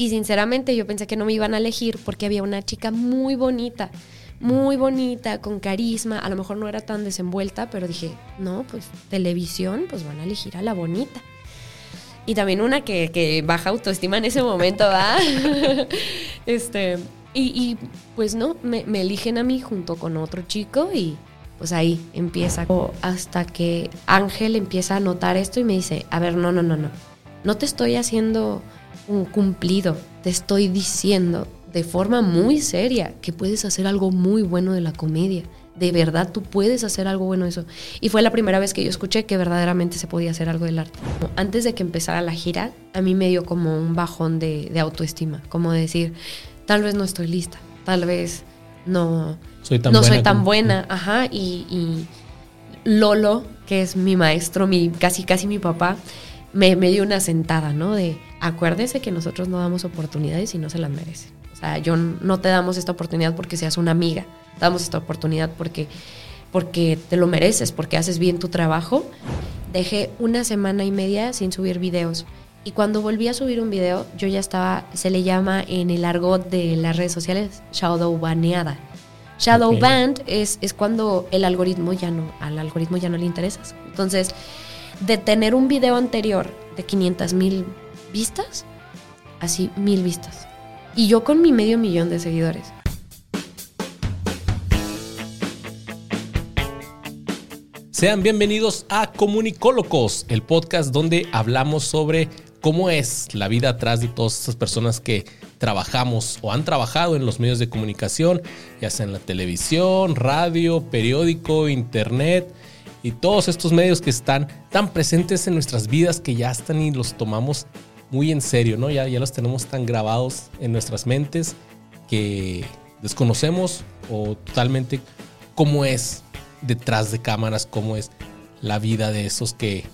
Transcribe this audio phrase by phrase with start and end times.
[0.00, 3.34] Y sinceramente yo pensé que no me iban a elegir porque había una chica muy
[3.34, 3.90] bonita,
[4.38, 6.20] muy bonita, con carisma.
[6.20, 10.24] A lo mejor no era tan desenvuelta, pero dije, no, pues televisión, pues van a
[10.24, 11.20] elegir a la bonita.
[12.26, 15.16] Y también una que, baja autoestima en ese momento, ¿va?
[16.46, 16.98] este,
[17.34, 17.76] y,
[18.14, 21.16] pues no, me, me eligen a mí junto con otro chico y
[21.58, 22.68] pues ahí empieza.
[23.02, 26.76] Hasta que Ángel empieza a notar esto y me dice, a ver, no, no, no,
[26.76, 26.88] no.
[27.42, 28.62] No te estoy haciendo
[29.08, 34.72] un cumplido, te estoy diciendo de forma muy seria que puedes hacer algo muy bueno
[34.72, 35.42] de la comedia.
[35.76, 37.64] De verdad, tú puedes hacer algo bueno de eso.
[38.00, 40.80] Y fue la primera vez que yo escuché que verdaderamente se podía hacer algo del
[40.80, 40.98] arte.
[41.36, 45.40] Antes de que empezara la gira, a mí me dio como un bajón de, autoestima,
[45.48, 46.14] como decir,
[46.66, 48.42] tal vez no estoy lista, tal vez
[48.86, 52.06] no soy tan no buena soy tan buena, ajá, y, y,
[52.84, 55.96] Lolo, que es mi maestro, mi casi casi mi papá,
[56.52, 57.94] me, me dio una sentada, ¿no?
[57.94, 61.28] De acuérdese que nosotros no damos oportunidades y no se las merece.
[61.52, 64.98] O sea, yo no te damos esta oportunidad porque seas una amiga, te damos esta
[64.98, 65.88] oportunidad porque,
[66.52, 69.04] porque te lo mereces, porque haces bien tu trabajo.
[69.72, 72.26] Dejé una semana y media sin subir videos.
[72.64, 76.04] Y cuando volví a subir un video, yo ya estaba, se le llama en el
[76.04, 78.78] argot de las redes sociales, shadow baneada.
[79.38, 83.74] Shadow band es, es cuando el algoritmo ya no, al algoritmo ya no le interesas.
[83.86, 84.34] Entonces,
[85.00, 87.64] de tener un video anterior de 500 mil
[88.12, 88.64] vistas,
[89.40, 90.46] así mil vistas.
[90.96, 92.72] Y yo con mi medio millón de seguidores.
[97.90, 102.28] Sean bienvenidos a Comunicólogos, el podcast donde hablamos sobre
[102.60, 105.24] cómo es la vida atrás de todas estas personas que
[105.58, 108.40] trabajamos o han trabajado en los medios de comunicación,
[108.80, 112.52] ya sea en la televisión, radio, periódico, internet
[113.02, 116.92] y todos estos medios que están tan presentes en nuestras vidas que ya están y
[116.92, 117.66] los tomamos
[118.10, 118.90] muy en serio, ¿no?
[118.90, 121.54] Ya, ya los tenemos tan grabados en nuestras mentes
[122.08, 122.64] que
[123.02, 125.00] desconocemos o totalmente
[125.54, 126.22] cómo es
[126.62, 128.10] detrás de cámaras, cómo es
[128.60, 129.84] la vida de esos que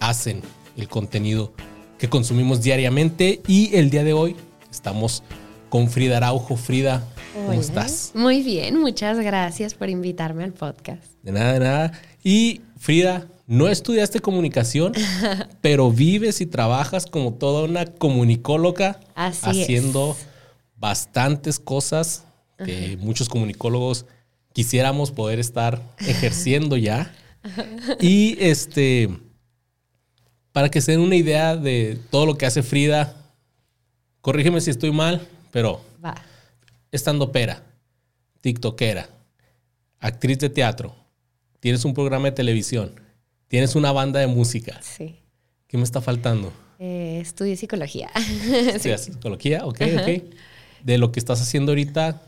[0.00, 0.42] hacen
[0.76, 1.52] el contenido
[1.98, 3.42] que consumimos diariamente.
[3.46, 4.36] Y el día de hoy
[4.70, 5.22] estamos
[5.68, 6.56] con Frida Araujo.
[6.56, 8.12] Frida, ¿cómo estás?
[8.14, 11.02] Muy bien, muchas gracias por invitarme al podcast.
[11.22, 11.92] De nada, de nada.
[12.22, 14.92] Y Frida, no estudiaste comunicación,
[15.60, 20.16] pero vives y trabajas como toda una comunicóloga, haciendo
[20.76, 22.24] bastantes cosas
[22.64, 24.06] que muchos comunicólogos
[24.52, 27.14] quisiéramos poder estar ejerciendo ya.
[28.00, 29.10] Y este,
[30.52, 33.14] para que se den una idea de todo lo que hace Frida,
[34.22, 36.14] corrígeme si estoy mal, pero Va.
[36.90, 37.62] estando pera,
[38.40, 39.10] tiktokera,
[39.98, 40.94] actriz de teatro,
[41.60, 42.94] tienes un programa de televisión,
[43.48, 44.80] tienes una banda de música.
[44.82, 45.16] Sí.
[45.66, 46.52] ¿Qué me está faltando?
[46.78, 48.10] Eh, estudio psicología.
[48.14, 49.64] ¿Estudias psicología?
[49.64, 50.22] Ok, ok.
[50.82, 52.22] De lo que estás haciendo ahorita.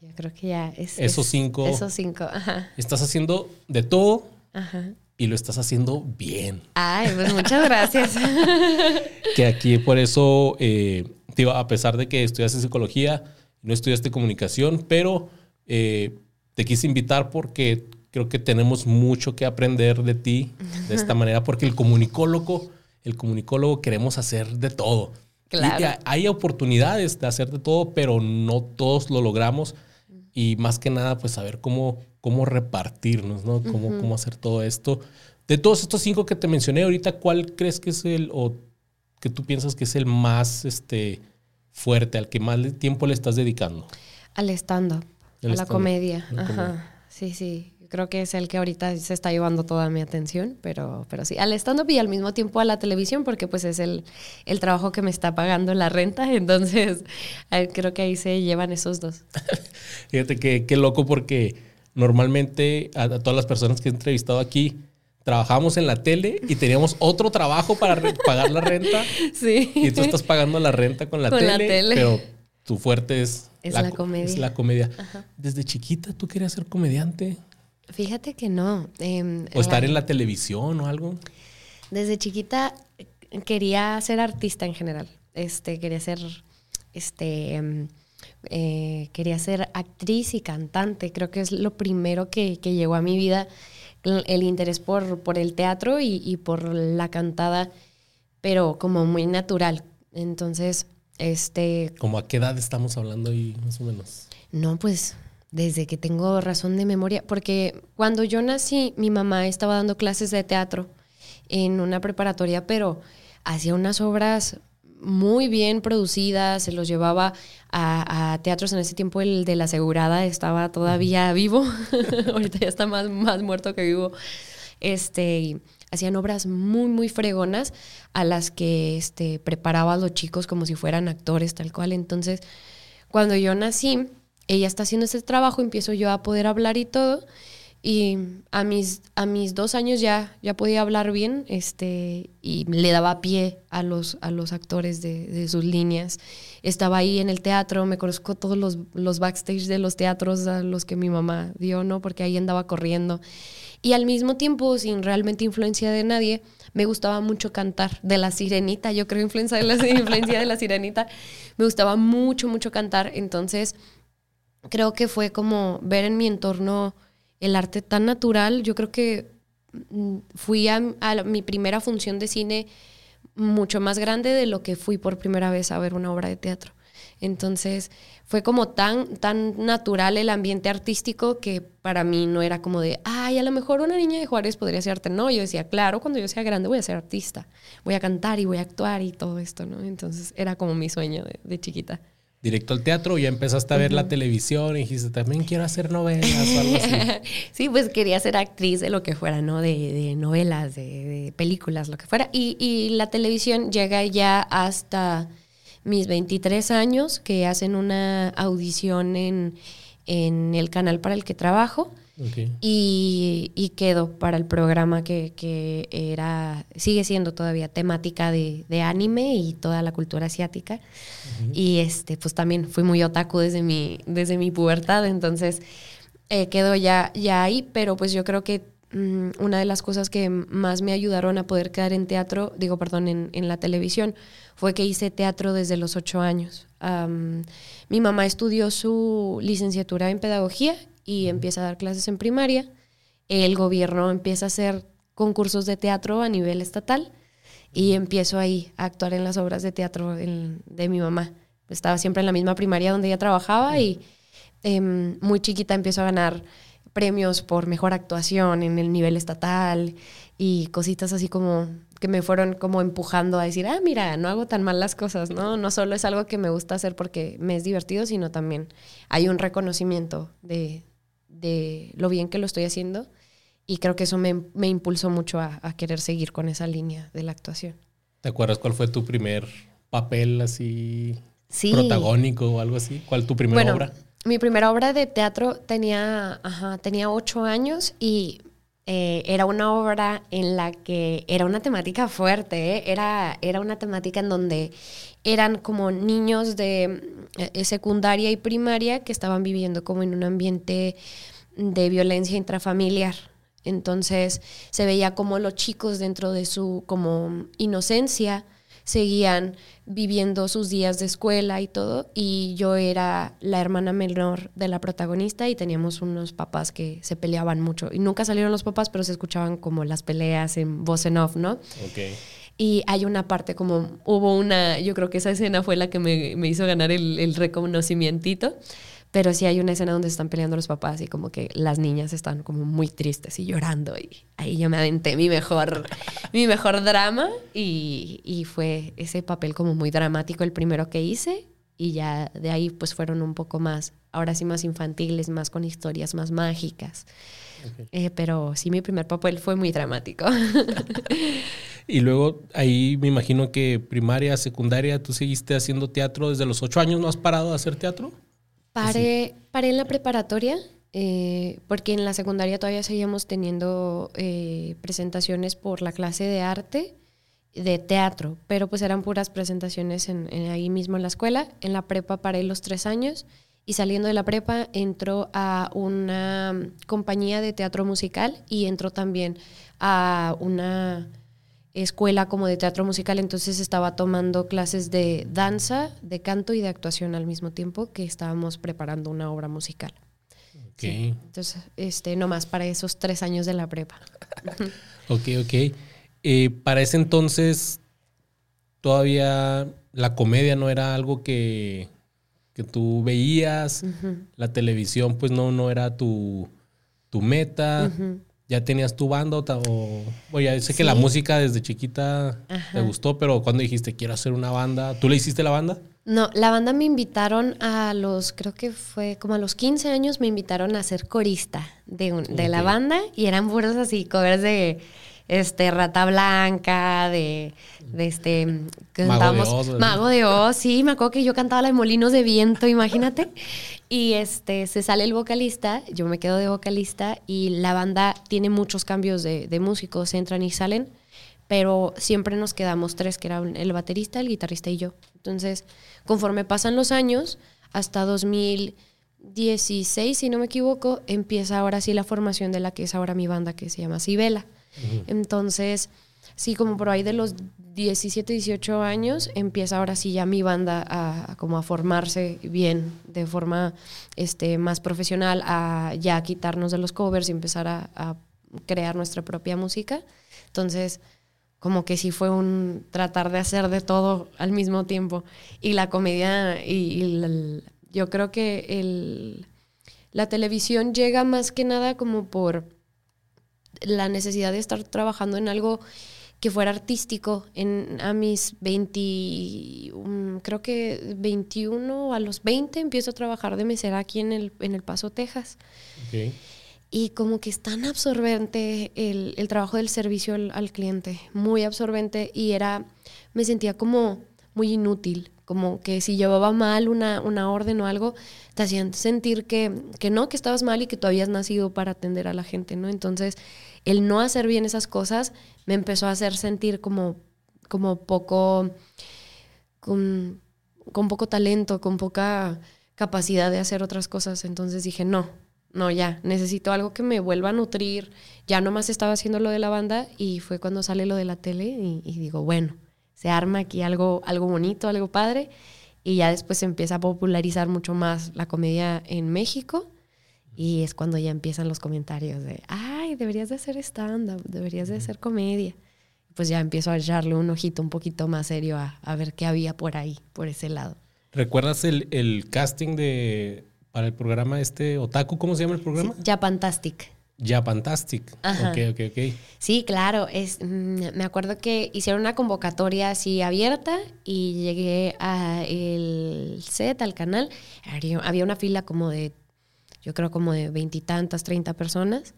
[0.00, 0.98] Yo creo que ya es.
[0.98, 1.66] Esos cinco.
[1.66, 2.70] Esos cinco, ajá.
[2.76, 4.26] Estás haciendo de todo.
[4.52, 6.62] Ajá y lo estás haciendo bien.
[6.74, 8.14] Ay, pues muchas gracias.
[9.36, 11.04] que aquí por eso, eh,
[11.52, 13.24] a pesar de que estudiaste psicología,
[13.60, 15.28] no estudiaste comunicación, pero
[15.66, 16.14] eh,
[16.54, 20.52] te quise invitar porque creo que tenemos mucho que aprender de ti
[20.88, 22.70] de esta manera, porque el comunicólogo,
[23.04, 25.12] el comunicólogo queremos hacer de todo.
[25.48, 25.98] Claro.
[26.04, 29.74] hay oportunidades de hacer de todo, pero no todos lo logramos.
[30.34, 33.62] Y más que nada, pues saber cómo cómo repartirnos, ¿no?
[33.62, 35.00] Cómo, cómo hacer todo esto.
[35.46, 38.56] De todos estos cinco que te mencioné ahorita, ¿cuál crees que es el, o
[39.20, 41.22] que tú piensas que es el más este,
[41.72, 43.86] fuerte, al que más tiempo le estás dedicando?
[44.34, 45.04] Al stand-up,
[45.42, 46.26] a la comedia.
[46.36, 46.92] Ajá.
[47.08, 47.72] Sí, sí.
[47.88, 51.38] Creo que es el que ahorita se está llevando toda mi atención, pero, pero sí,
[51.38, 54.04] al stand-up y al mismo tiempo a la televisión, porque pues es el,
[54.44, 57.04] el trabajo que me está pagando la renta, entonces
[57.72, 59.24] creo que ahí se llevan esos dos.
[60.10, 61.68] Fíjate que qué loco porque
[61.98, 64.78] normalmente a, todas las personas que he entrevistado aquí,
[65.24, 69.04] trabajamos en la tele y teníamos otro trabajo para pagar la renta.
[69.34, 69.72] Sí.
[69.74, 72.20] Y tú estás pagando la renta con la, tele, pero
[72.62, 74.24] tu fuerte es, la, comedia.
[74.24, 74.90] Es la comedia.
[75.36, 77.36] Desde chiquita tú querías ser comediante.
[77.92, 78.88] Fíjate que no.
[78.98, 81.14] Em, o estar en la televisión o algo.
[81.90, 82.74] Desde chiquita
[83.44, 85.08] quería ser artista en general.
[85.34, 86.18] Este, quería ser
[86.92, 87.88] este em,
[88.50, 91.12] eh, quería ser actriz y cantante.
[91.12, 93.48] Creo que es lo primero que, llegó a mi vida,
[94.04, 97.70] el interés por, por el teatro y, por la cantada,
[98.40, 99.84] pero como muy natural.
[100.12, 100.86] Entonces,
[101.18, 101.94] este...
[101.98, 104.28] ¿Cómo a qué edad estamos hablando ahí, más o menos?
[104.50, 105.16] No, pues
[105.50, 110.30] desde que tengo razón de memoria, porque cuando yo nací, mi mamá estaba dando clases
[110.30, 110.88] de teatro
[111.48, 113.00] en una preparatoria, pero
[113.44, 114.60] hacía unas obras
[115.00, 117.32] muy bien producidas, se los llevaba
[117.70, 121.64] a, teatros en ese tiempo, el de la asegurada estaba todavía vivo,
[122.32, 124.12] ahorita ya está más, más muerto que vivo.
[124.80, 125.60] Este,
[125.90, 127.72] hacían obras muy, muy fregonas
[128.12, 131.92] a las que este, preparaba a los chicos como si fueran actores, tal cual.
[131.92, 132.40] Entonces,
[133.08, 134.06] cuando yo nací,
[134.48, 137.24] ella está haciendo ese trabajo, empiezo yo a poder hablar y todo.
[137.80, 138.18] Y
[138.50, 143.20] a mis, a mis dos años ya, ya podía hablar bien este, y le daba
[143.20, 146.18] pie a los, a los actores de, sus líneas.
[146.62, 150.64] Estaba ahí en el teatro, me conozco todos los, los backstage de los teatros a
[150.64, 152.00] los que mi mamá dio, ¿no?
[152.00, 153.20] Porque ahí andaba corriendo.
[153.80, 156.42] Y al mismo tiempo, sin realmente influencia de nadie,
[156.72, 158.90] me gustaba mucho cantar de la sirenita.
[158.90, 161.06] Yo creo influencia de la, influencia de la sirenita.
[161.56, 163.12] Me gustaba mucho, mucho cantar.
[163.14, 163.76] Entonces,
[164.68, 166.94] creo que fue como ver en mi entorno
[167.40, 168.62] el arte tan natural.
[168.62, 169.30] Yo creo que
[169.90, 170.80] mm, fui a,
[171.24, 172.66] mi primera función de cine
[173.34, 176.36] mucho más grande de lo que fui por primera vez a ver una obra de
[176.36, 176.72] teatro.
[177.20, 177.90] Entonces
[178.24, 183.00] fue como tan, tan natural el ambiente artístico que para mí no era como de,
[183.04, 185.10] ay, a lo mejor una niña de Juárez podría ser arte.
[185.10, 187.48] No, yo decía, claro, cuando yo sea grande voy a ser artista,
[187.84, 189.80] voy a cantar y voy a actuar y todo esto, ¿no?
[189.80, 192.00] Entonces era como mi sueño de chiquita
[192.42, 196.48] directo al teatro, ya empezaste a ver la televisión y dijiste, también quiero hacer novelas
[196.56, 196.90] o algo así.
[197.52, 199.60] sí, pues quería ser actriz de lo que fuera, ¿no?
[199.60, 202.30] De, novelas, de, películas, lo que fuera.
[202.32, 205.28] Y, la televisión llega ya hasta
[205.84, 209.54] mis 23 años, que hacen una audición en,
[210.06, 211.92] en el canal para el que trabajo.
[212.60, 219.52] Y, y, quedó para el programa que, era, sigue siendo todavía temática de, anime y
[219.52, 220.80] toda la cultura asiática.
[221.52, 225.62] Y este, pues también fui muy otaku desde mi, desde mi pubertad, entonces
[226.28, 228.62] eh, quedó ya, ya ahí, pero pues yo creo que
[228.92, 232.76] mm, una de las cosas que más me ayudaron a poder quedar en teatro, digo,
[232.76, 234.14] perdón, en, en la televisión,
[234.54, 236.66] fue que hice teatro desde los ocho años.
[237.88, 240.74] mi mamá estudió su licenciatura en pedagogía
[241.04, 242.68] y empieza a dar clases en primaria.
[243.28, 244.84] El gobierno empieza a hacer
[245.14, 247.12] concursos de teatro a nivel estatal
[247.72, 251.32] y empiezo ahí a actuar en las obras de teatro de mi mamá.
[251.68, 254.00] Estaba siempre en la misma primaria donde ella trabajaba y
[254.62, 256.42] em, muy chiquita empiezo a ganar
[256.92, 259.94] premios por mejor actuación en el nivel estatal
[260.38, 261.68] y cositas así como
[262.00, 265.30] que me fueron como empujando a decir, ah, mira, no hago tan mal las cosas,
[265.30, 265.56] ¿no?
[265.56, 268.68] No solo es algo que me gusta hacer porque me es divertido, sino también
[269.08, 270.84] hay un reconocimiento de,
[271.28, 273.06] de lo bien que lo estoy haciendo
[273.70, 274.34] y creo que eso me,
[274.66, 277.74] impulsó mucho a, querer seguir con esa línea de la actuación.
[278.22, 279.46] ¿Te acuerdas cuál fue tu primer
[279.90, 281.20] papel así
[281.70, 283.02] protagónico o algo así?
[283.04, 283.92] ¿Cuál tu primera obra?
[284.24, 286.40] Mi primera obra de teatro tenía,
[286.80, 288.40] tenía ocho años y
[288.86, 292.84] eh, era una obra en la que era una temática fuerte, ¿eh?
[292.86, 294.72] era, era una temática en donde
[295.24, 297.02] eran como niños de
[297.36, 300.96] eh, secundaria y primaria que estaban viviendo como en un ambiente
[301.54, 303.14] de violencia intrafamiliar.
[303.64, 304.40] Entonces
[304.70, 308.44] se veía como los chicos dentro de su como inocencia
[308.88, 314.68] seguían viviendo sus días de escuela y todo y yo era la hermana menor de
[314.68, 317.90] la protagonista y teníamos unos papás que se peleaban mucho.
[317.92, 321.36] Y nunca salieron los papás pero se escuchaban como las peleas en voz en off,
[321.36, 321.58] ¿no?
[322.56, 325.98] Y hay una parte como, hubo una, yo creo que esa escena fue la que
[325.98, 328.56] me, me hizo ganar el, el reconocimiento,
[329.10, 332.12] pero sí hay una escena donde están peleando los papás y como que las niñas
[332.12, 335.86] están como muy tristes y llorando y ahí yo me aventé mi mejor,
[336.32, 341.46] mi mejor drama y, y fue ese papel como muy dramático el primero que hice
[341.78, 345.62] y ya de ahí pues fueron un poco más, ahora sí más infantiles, más con
[345.62, 347.06] historias más mágicas.
[347.92, 350.26] Eh, pero sí, mi primer papel fue muy dramático.
[351.86, 356.80] y luego ahí me imagino que primaria, secundaria, tú seguiste haciendo teatro desde los ocho
[356.80, 358.12] años, ¿no has parado de hacer teatro?
[358.72, 360.56] Paré, paré en la preparatoria,
[360.92, 366.94] eh, porque en la secundaria todavía seguíamos teniendo eh, presentaciones por la clase de arte
[367.54, 371.48] de teatro, pero pues eran puras presentaciones en, ahí mismo en la escuela.
[371.60, 373.26] En la prepa paré los tres años
[373.66, 379.38] y saliendo de la prepa entró a una compañía de teatro musical y entró también
[379.80, 381.10] a una
[381.82, 386.68] escuela como de teatro musical, entonces estaba tomando clases de danza, de canto y de
[386.68, 389.92] actuación al mismo tiempo que estábamos preparando una obra musical.
[390.80, 394.00] entonces, este, nomás para esos tres años de la prepa.
[395.08, 395.74] ok, ok.
[396.22, 397.80] Eh, para ese entonces,
[398.80, 401.88] todavía la comedia no era algo que,
[402.52, 403.84] que tú veías,
[404.36, 406.48] la televisión pues no, no era tu,
[407.10, 407.90] tu meta.
[408.48, 410.02] ¿Ya tenías tu banda o,
[410.32, 412.40] o- ya sé que la música desde chiquita
[412.72, 415.78] te gustó, pero cuando dijiste quiero hacer una banda, ¿tú le hiciste la banda?
[416.06, 420.18] No, la banda me invitaron a los, creo que fue como a los 15 años,
[420.20, 424.40] me invitaron a ser corista de, un- de la banda y eran puros así, covers
[424.40, 424.78] de
[425.28, 427.54] este Rata Blanca, de,
[427.84, 428.62] de este
[429.46, 429.78] Oz, ¿verdad?
[429.78, 433.28] Mago de Oz, sí, me acuerdo que yo cantaba la de Molinos de Viento, imagínate.
[433.90, 438.48] Y este se sale el vocalista, yo me quedo de vocalista y la banda tiene
[438.50, 440.88] muchos cambios de, de músicos, entran y salen,
[441.46, 444.94] pero siempre nos quedamos tres, que eran el baterista, el guitarrista y yo.
[445.14, 445.64] Entonces,
[446.06, 447.38] conforme pasan los años,
[447.72, 452.94] hasta 2016, si no me equivoco, empieza ahora sí la formación de la que es
[452.94, 454.00] ahora mi banda, que se llama
[455.06, 455.90] Entonces,
[456.36, 457.34] sí, como por ahí de los
[457.74, 463.24] 17, 18 años, empieza ahora sí ya mi banda a, como a formarse bien, de
[463.24, 463.72] forma
[464.16, 468.16] este, más profesional, a ya quitarnos de los covers y empezar a,
[468.66, 470.00] crear nuestra propia música.
[470.46, 471.00] Entonces,
[471.60, 475.22] como que sí fue un tratar de hacer de todo al mismo tiempo.
[475.60, 479.46] Y la comedia, y, yo creo que el,
[480.12, 482.64] la televisión llega más que nada como por
[483.82, 485.80] la necesidad de estar trabajando en algo
[486.40, 487.46] que fuera artístico.
[487.54, 493.64] En, a mis 20, um, creo que 21, a los 20 empiezo a trabajar de
[493.64, 495.58] mesera aquí en el, en el Paso, Texas.
[496.90, 501.64] Y como que es tan absorbente el, el trabajo del servicio al, al cliente, muy
[501.64, 502.86] absorbente y era,
[503.34, 504.22] me sentía como
[504.54, 508.14] muy inútil, como que si llevaba mal una, una orden o algo,
[508.52, 511.92] te hacían sentir que, que no, que estabas mal y que tú habías nacido para
[511.92, 512.86] atender a la gente, ¿no?
[512.90, 513.36] Entonces,
[513.86, 515.32] el no hacer bien esas cosas
[515.64, 517.16] me empezó a hacer sentir como,
[517.66, 518.72] como poco,
[519.80, 520.42] con,
[520.92, 522.60] con poco talento, con poca
[522.94, 524.44] capacidad de hacer otras cosas.
[524.44, 525.30] Entonces dije, no,
[525.72, 528.12] no, ya, necesito algo que me vuelva a nutrir.
[528.46, 531.36] Ya nomás estaba haciendo lo de la banda y fue cuando sale lo de la
[531.36, 532.76] tele y, y digo, bueno,
[533.18, 535.50] se arma aquí algo, algo bonito, algo padre.
[536.04, 539.90] Y ya después se empieza a popularizar mucho más la comedia en México.
[540.54, 544.98] Y es cuando ya empiezan los comentarios de, ay, deberías de hacer stand-up, deberías de
[544.98, 545.74] hacer comedia.
[546.34, 549.46] Pues ya empiezo a echarle un ojito un poquito más serio a, a ver qué
[549.46, 550.96] había por ahí, por ese lado.
[551.32, 555.38] ¿Recuerdas el, el casting de para el programa este Otaku?
[555.38, 556.14] ¿Cómo se llama el programa?
[556.22, 557.10] Ya Fantastic.
[557.40, 558.36] Ya Fantastic.
[558.42, 558.70] Ajá.
[558.72, 559.34] Ok, ok, ok.
[559.58, 560.26] Sí, claro.
[560.26, 567.00] Es, mm, me acuerdo que hicieron una convocatoria así abierta y llegué a el set,
[567.00, 567.48] al canal.
[568.22, 569.32] Había- una fila como de,
[570.02, 572.34] yo creo como de veintitantas, treinta personas.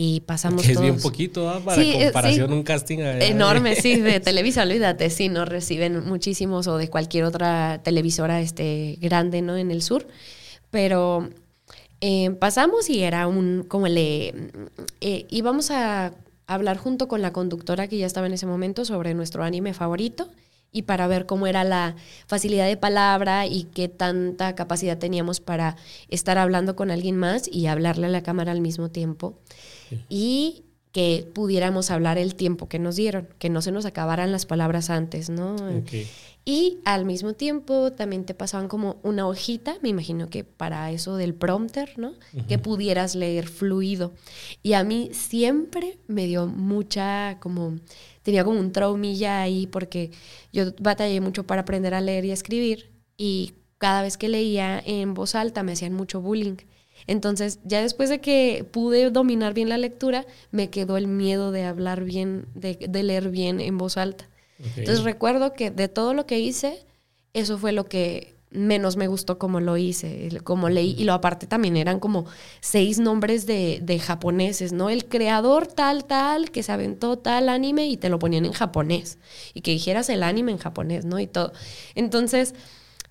[0.00, 0.88] Y pasamos Que es todos.
[0.88, 1.60] bien poquito, ¿ah?
[1.64, 2.54] Para Sí, eh, comparación, sí.
[2.54, 7.24] un casting de- Enorme, sí, de Televisa, olvídate, sí, nos reciben muchísimos o de cualquier
[7.24, 9.56] otra televisora este, grande, ¿no?
[9.56, 10.06] En el sur.
[10.70, 11.30] Pero
[12.00, 14.34] eh, pasamos y era un, como le,
[15.00, 16.12] eh, íbamos a
[16.46, 20.28] hablar junto con la conductora que ya estaba en ese momento sobre nuestro anime favorito
[20.70, 25.76] y para ver cómo era la facilidad de palabra y qué tanta capacidad teníamos para
[26.08, 29.38] estar hablando con alguien más y hablarle a la cámara al mismo tiempo
[30.08, 34.46] y que pudiéramos hablar el tiempo que nos dieron, que no se nos acabaran las
[34.46, 35.56] palabras antes, ¿no?
[36.50, 41.16] Y al mismo tiempo también te pasaban como una hojita, me imagino que para eso
[41.16, 42.14] del prompter, ¿no?
[42.48, 44.14] Que pudieras leer fluido.
[44.62, 47.76] Y a mí siempre me dio mucha como,
[48.22, 50.10] tenía como un traumilla ahí porque
[50.50, 54.82] yo batallé mucho para aprender a leer y a escribir y cada vez que leía
[54.86, 56.56] en voz alta me hacían mucho bullying.
[57.06, 61.64] Entonces, ya después de que pude dominar bien la lectura, me quedó el miedo de
[61.64, 64.30] hablar bien, de, de leer bien en voz alta.
[64.58, 66.84] Entonces recuerdo que de todo lo que hice,
[67.32, 70.94] eso fue lo que menos me gustó como lo hice, como leí.
[70.98, 72.26] Y lo aparte también eran como
[72.60, 74.90] seis nombres de, de japoneses, ¿no?
[74.90, 79.18] El creador tal, tal, que se aventó tal anime y te lo ponían en japonés.
[79.54, 81.18] Y que dijeras el anime en japonés, ¿no?
[81.18, 81.52] Y todo.
[81.94, 82.54] Entonces,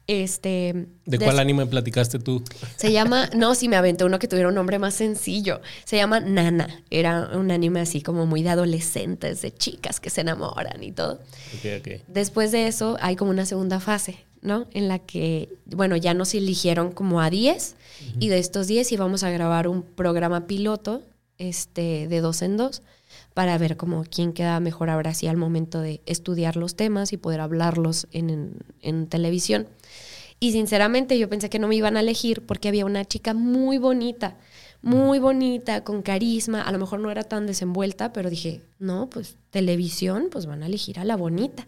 [0.07, 0.87] este...
[1.05, 2.41] ¿De cuál anime platicaste tú?
[2.77, 5.61] se llama, no, sí me aventé uno que tuviera un nombre más sencillo.
[5.83, 6.81] Se llama Nana.
[6.89, 11.13] Era un anime así como muy de adolescentes, de chicas que se enamoran y todo.
[11.13, 12.01] Ok, ok.
[12.07, 14.67] Después de eso hay como una segunda fase, ¿no?
[14.71, 17.75] En la que, bueno, ya nos eligieron como a 10
[18.19, 21.01] y de estos 10 íbamos a grabar un programa piloto
[21.37, 22.81] este, de dos en dos
[23.37, 27.17] para ver como quién queda mejor ahora sí al momento de estudiar los temas y
[27.17, 29.67] poder hablarlos en, en- televisión.
[30.39, 33.77] Y sinceramente yo pensé que no me iban a elegir porque había una chica muy
[33.77, 34.37] bonita,
[34.81, 36.63] muy bonita, con carisma.
[36.63, 40.65] A lo mejor no era tan desenvuelta, pero dije, no, pues televisión, pues van a
[40.65, 41.67] elegir a la bonita.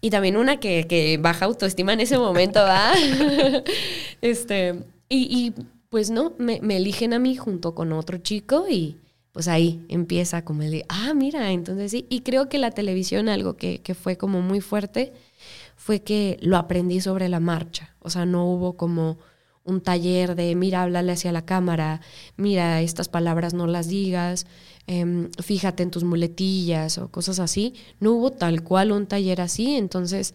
[0.00, 2.92] Y también una que, que baja autoestima en ese momento, ¿va?
[4.22, 5.52] este, y, y,
[5.88, 8.98] pues no, me, me eligen a mí junto con otro chico y
[9.32, 12.06] pues ahí empieza como el de, ah, mira, entonces sí.
[12.08, 15.12] Y creo que la televisión, algo que, que fue como muy fuerte,
[15.76, 17.94] fue que lo aprendí sobre la marcha.
[18.00, 19.18] O sea, no hubo como
[19.64, 22.00] un taller de, mira, háblale hacia la cámara,
[22.36, 24.46] mira, estas palabras no las digas,
[24.86, 27.74] em, fíjate en tus muletillas o cosas así.
[28.00, 30.34] No hubo tal cual un taller así, entonces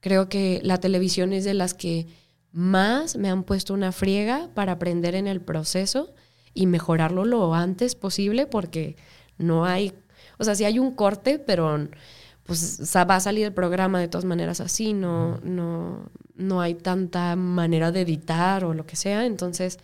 [0.00, 2.06] creo que la televisión es de las que
[2.52, 6.14] más me han puesto una friega para aprender en el proceso
[6.56, 8.96] y mejorarlo lo antes posible porque
[9.38, 9.92] no hay,
[10.38, 11.88] o sea, sí hay un corte, pero
[12.44, 17.36] pues va a salir el programa de todas maneras así, no, no, no hay tanta
[17.36, 19.78] manera de editar o lo que sea, entonces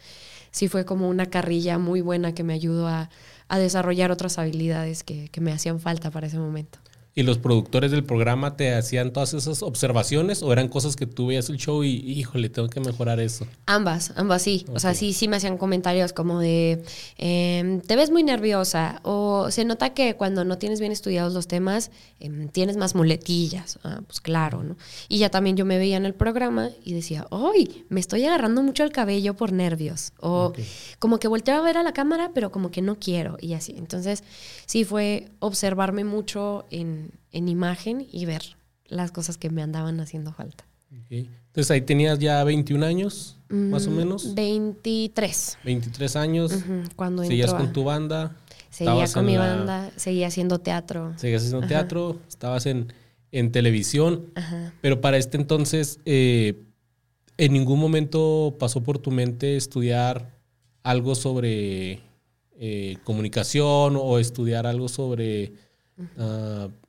[0.50, 3.10] sí fue como una carrilla muy buena que me ayudó a,
[3.50, 6.78] desarrollar otras habilidades que me hacían falta para ese momento.
[7.14, 11.26] ¿Y los productores del programa te hacían todas esas observaciones o eran cosas que tú
[11.26, 13.46] veías el show y, híjole, tengo que mejorar eso?
[13.66, 14.64] Ambas, ambas sí.
[14.72, 16.82] O sea, sí, sí me hacían comentarios como de,
[17.18, 21.48] em, te ves muy nerviosa o se nota que cuando no tienes bien estudiados los
[21.48, 23.78] temas, em, tienes más muletillas.
[23.84, 24.78] Ah, pues claro, ¿no?
[25.10, 27.84] Y ya también yo me veía en el programa y decía, ¡ay!
[27.90, 30.12] Me estoy agarrando mucho el cabello por nervios.
[30.20, 30.54] O
[30.98, 33.74] como que volteaba a ver a la cámara, pero como que no quiero y así.
[33.76, 34.24] Entonces,
[34.64, 37.01] sí fue observarme mucho en
[37.32, 38.42] en, imagen y ver
[38.86, 40.64] las cosas que me andaban haciendo falta.
[41.10, 44.34] Entonces ahí tenías ya 21 años, más o mm, menos.
[44.34, 45.58] 23.
[45.64, 46.52] 23 años.
[46.96, 48.36] cuando Seguías con tu banda.
[48.70, 51.12] Seguía con mi banda, seguía haciendo teatro.
[51.16, 52.92] Seguías haciendo teatro, estabas en,
[53.30, 54.32] en televisión.
[54.80, 56.62] Pero para este entonces, eh,
[57.36, 60.30] ¿en ningún momento pasó por tu mente estudiar
[60.82, 62.00] algo sobre
[62.58, 65.52] eh, comunicación o estudiar algo sobre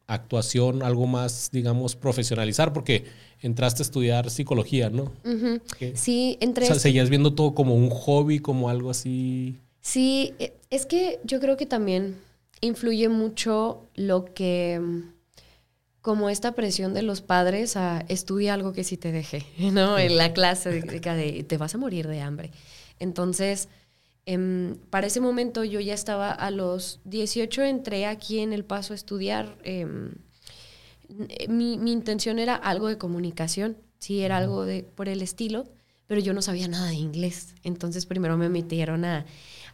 [0.07, 3.05] actuación, algo más, digamos, profesionalizar, porque
[3.41, 5.11] entraste a estudiar psicología, ¿no?
[5.95, 6.65] Sí, entré.
[6.65, 9.59] O sea, seguías viendo todo como un hobby, como algo así.
[9.81, 12.17] Sí, e, es que yo creo que también
[12.61, 14.81] influye mucho lo que
[16.01, 19.97] como esta presión de los padres a estudiar algo que sí te deje, ¿no?
[19.97, 22.51] En la clase de, de, te vas a morir de hambre.
[22.99, 23.69] Entonces,
[24.25, 28.93] Em, para ese momento yo ya estaba a los 18, entré aquí en El Paso
[28.93, 29.57] a estudiar.
[29.63, 30.13] Em,
[31.49, 35.65] mi, intención era algo de comunicación, sí, era algo de, por el estilo,
[36.07, 37.55] pero yo no sabía nada de inglés.
[37.63, 39.25] Entonces primero me metieron a,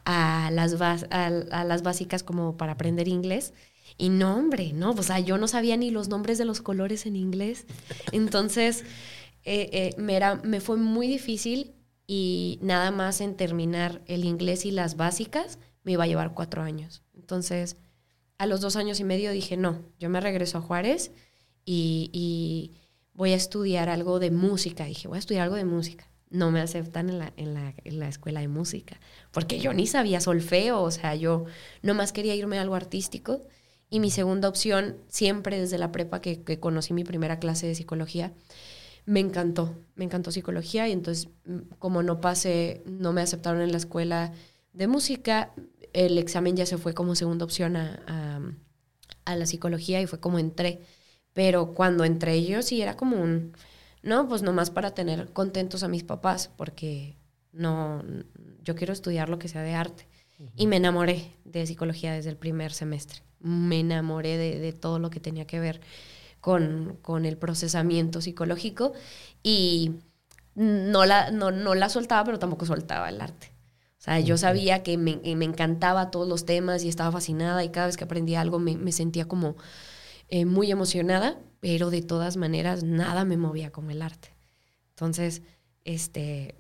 [0.06, 1.30] a las, a,
[1.64, 3.54] las básicas como para aprender inglés.
[3.98, 7.06] Y no, hombre, no, o sea, yo no sabía ni los nombres de los colores
[7.06, 7.66] en inglés.
[8.12, 8.84] Entonces,
[9.44, 11.74] eh, eh, me, era, me fue muy difícil
[12.12, 16.64] y nada más en terminar el inglés y las básicas me iba a llevar cuatro
[16.64, 17.04] años.
[17.14, 17.78] Entonces,
[18.40, 21.12] a los dos años y medio dije, no, yo me regreso a Juárez
[21.66, 22.72] y,
[23.14, 24.86] voy a estudiar algo de música.
[24.86, 26.10] Dije, voy a estudiar algo de música.
[26.32, 29.00] No me aceptan en la, en la, en la escuela de música,
[29.32, 31.46] porque yo ni sabía solfeo, o sea, yo
[31.84, 33.44] nomás quería irme a algo artístico.
[33.92, 37.76] Y mi segunda opción, siempre desde la prepa que, que conocí mi primera clase de
[37.76, 38.34] psicología,
[39.10, 43.72] me encantó, me encantó psicología y entonces mm, como no pasé, no me aceptaron en
[43.72, 44.34] la escuela
[44.72, 45.52] de música,
[45.94, 48.40] el examen ya se fue como segunda opción a,
[49.26, 50.82] a, la psicología y fue como entré.
[51.34, 53.54] Pero cuando entré yo sí era como un,
[54.04, 57.18] no, pues nomás para tener contentos a mis papás, porque
[57.52, 58.04] no,
[58.62, 60.08] yo quiero estudiar lo que sea de arte.
[60.56, 63.24] Y me enamoré de psicología desde el primer semestre.
[63.40, 65.82] Me enamoré de, de todo lo que tenía que ver
[66.42, 68.94] con, con el procesamiento psicológico
[69.44, 69.94] y
[70.56, 73.52] no la, no, no la soltaba, pero tampoco soltaba el arte.
[73.98, 77.70] O sea, yo sabía que me, me, encantaba todos los temas y estaba fascinada y
[77.70, 79.58] cada vez que aprendía algo me, me sentía como
[80.30, 84.34] eh, muy emocionada, pero de todas maneras nada me movía como el arte.
[84.92, 85.42] Entonces,
[85.84, 86.56] este,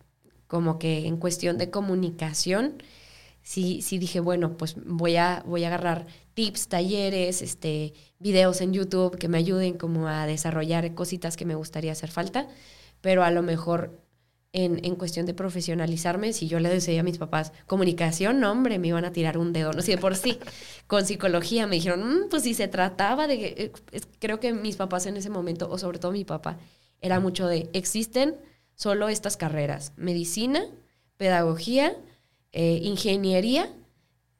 [0.48, 2.82] como que en cuestión de comunicación,
[3.50, 8.74] sí, sí dije, bueno, pues voy a, voy a agarrar tips, talleres, este, videos en
[8.74, 12.48] YouTube que me ayuden como a desarrollar cositas que me gustaría hacer falta,
[13.02, 14.04] pero a lo mejor
[14.54, 18.78] en, en, cuestión de profesionalizarme, si yo le decía a mis papás comunicación, no, hombre,
[18.78, 20.38] me iban a tirar un dedo, no sé, por sí.
[20.86, 25.08] Con psicología me dijeron, mm, pues si se trataba de, eh, creo que mis papás
[25.08, 26.60] en ese momento, o sobre todo mi papá,
[27.02, 28.36] era mucho de, existen
[28.76, 30.68] solo estas carreras, medicina,
[31.18, 31.98] pedagogía,
[32.52, 33.70] eh, ingeniería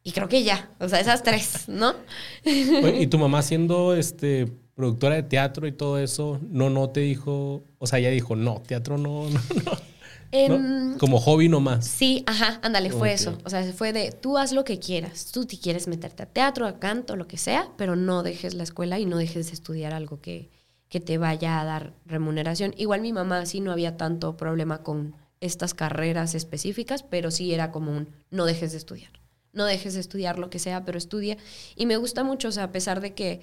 [0.04, 1.94] y creo que ya, o sea, esas tres, ¿no?
[2.44, 7.66] y tu mamá siendo este productora de teatro y todo eso, no, no te dijo,
[7.78, 9.90] o sea, ella dijo, no, teatro no, no, no.
[10.32, 11.86] Em, Como hobby nomás.
[11.86, 13.38] Sí, ajá, ándale, fue eso.
[13.46, 15.32] O sea, fue de tú haz lo que quieras.
[15.32, 18.64] Tú si quieres meterte a teatro, a canto, lo que sea, pero no dejes la
[18.64, 20.50] escuela y no dejes de estudiar algo que,
[20.88, 22.74] que te vaya a dar remuneración.
[22.78, 27.72] Igual mi mamá sí no había tanto problema con estas carreras específicas, pero sí era
[27.72, 29.20] como un no dejes de estudiar
[29.52, 31.38] no dejes de estudiar lo que sea, pero estudia.
[31.76, 33.42] Y me gusta mucho, o sea, a pesar de que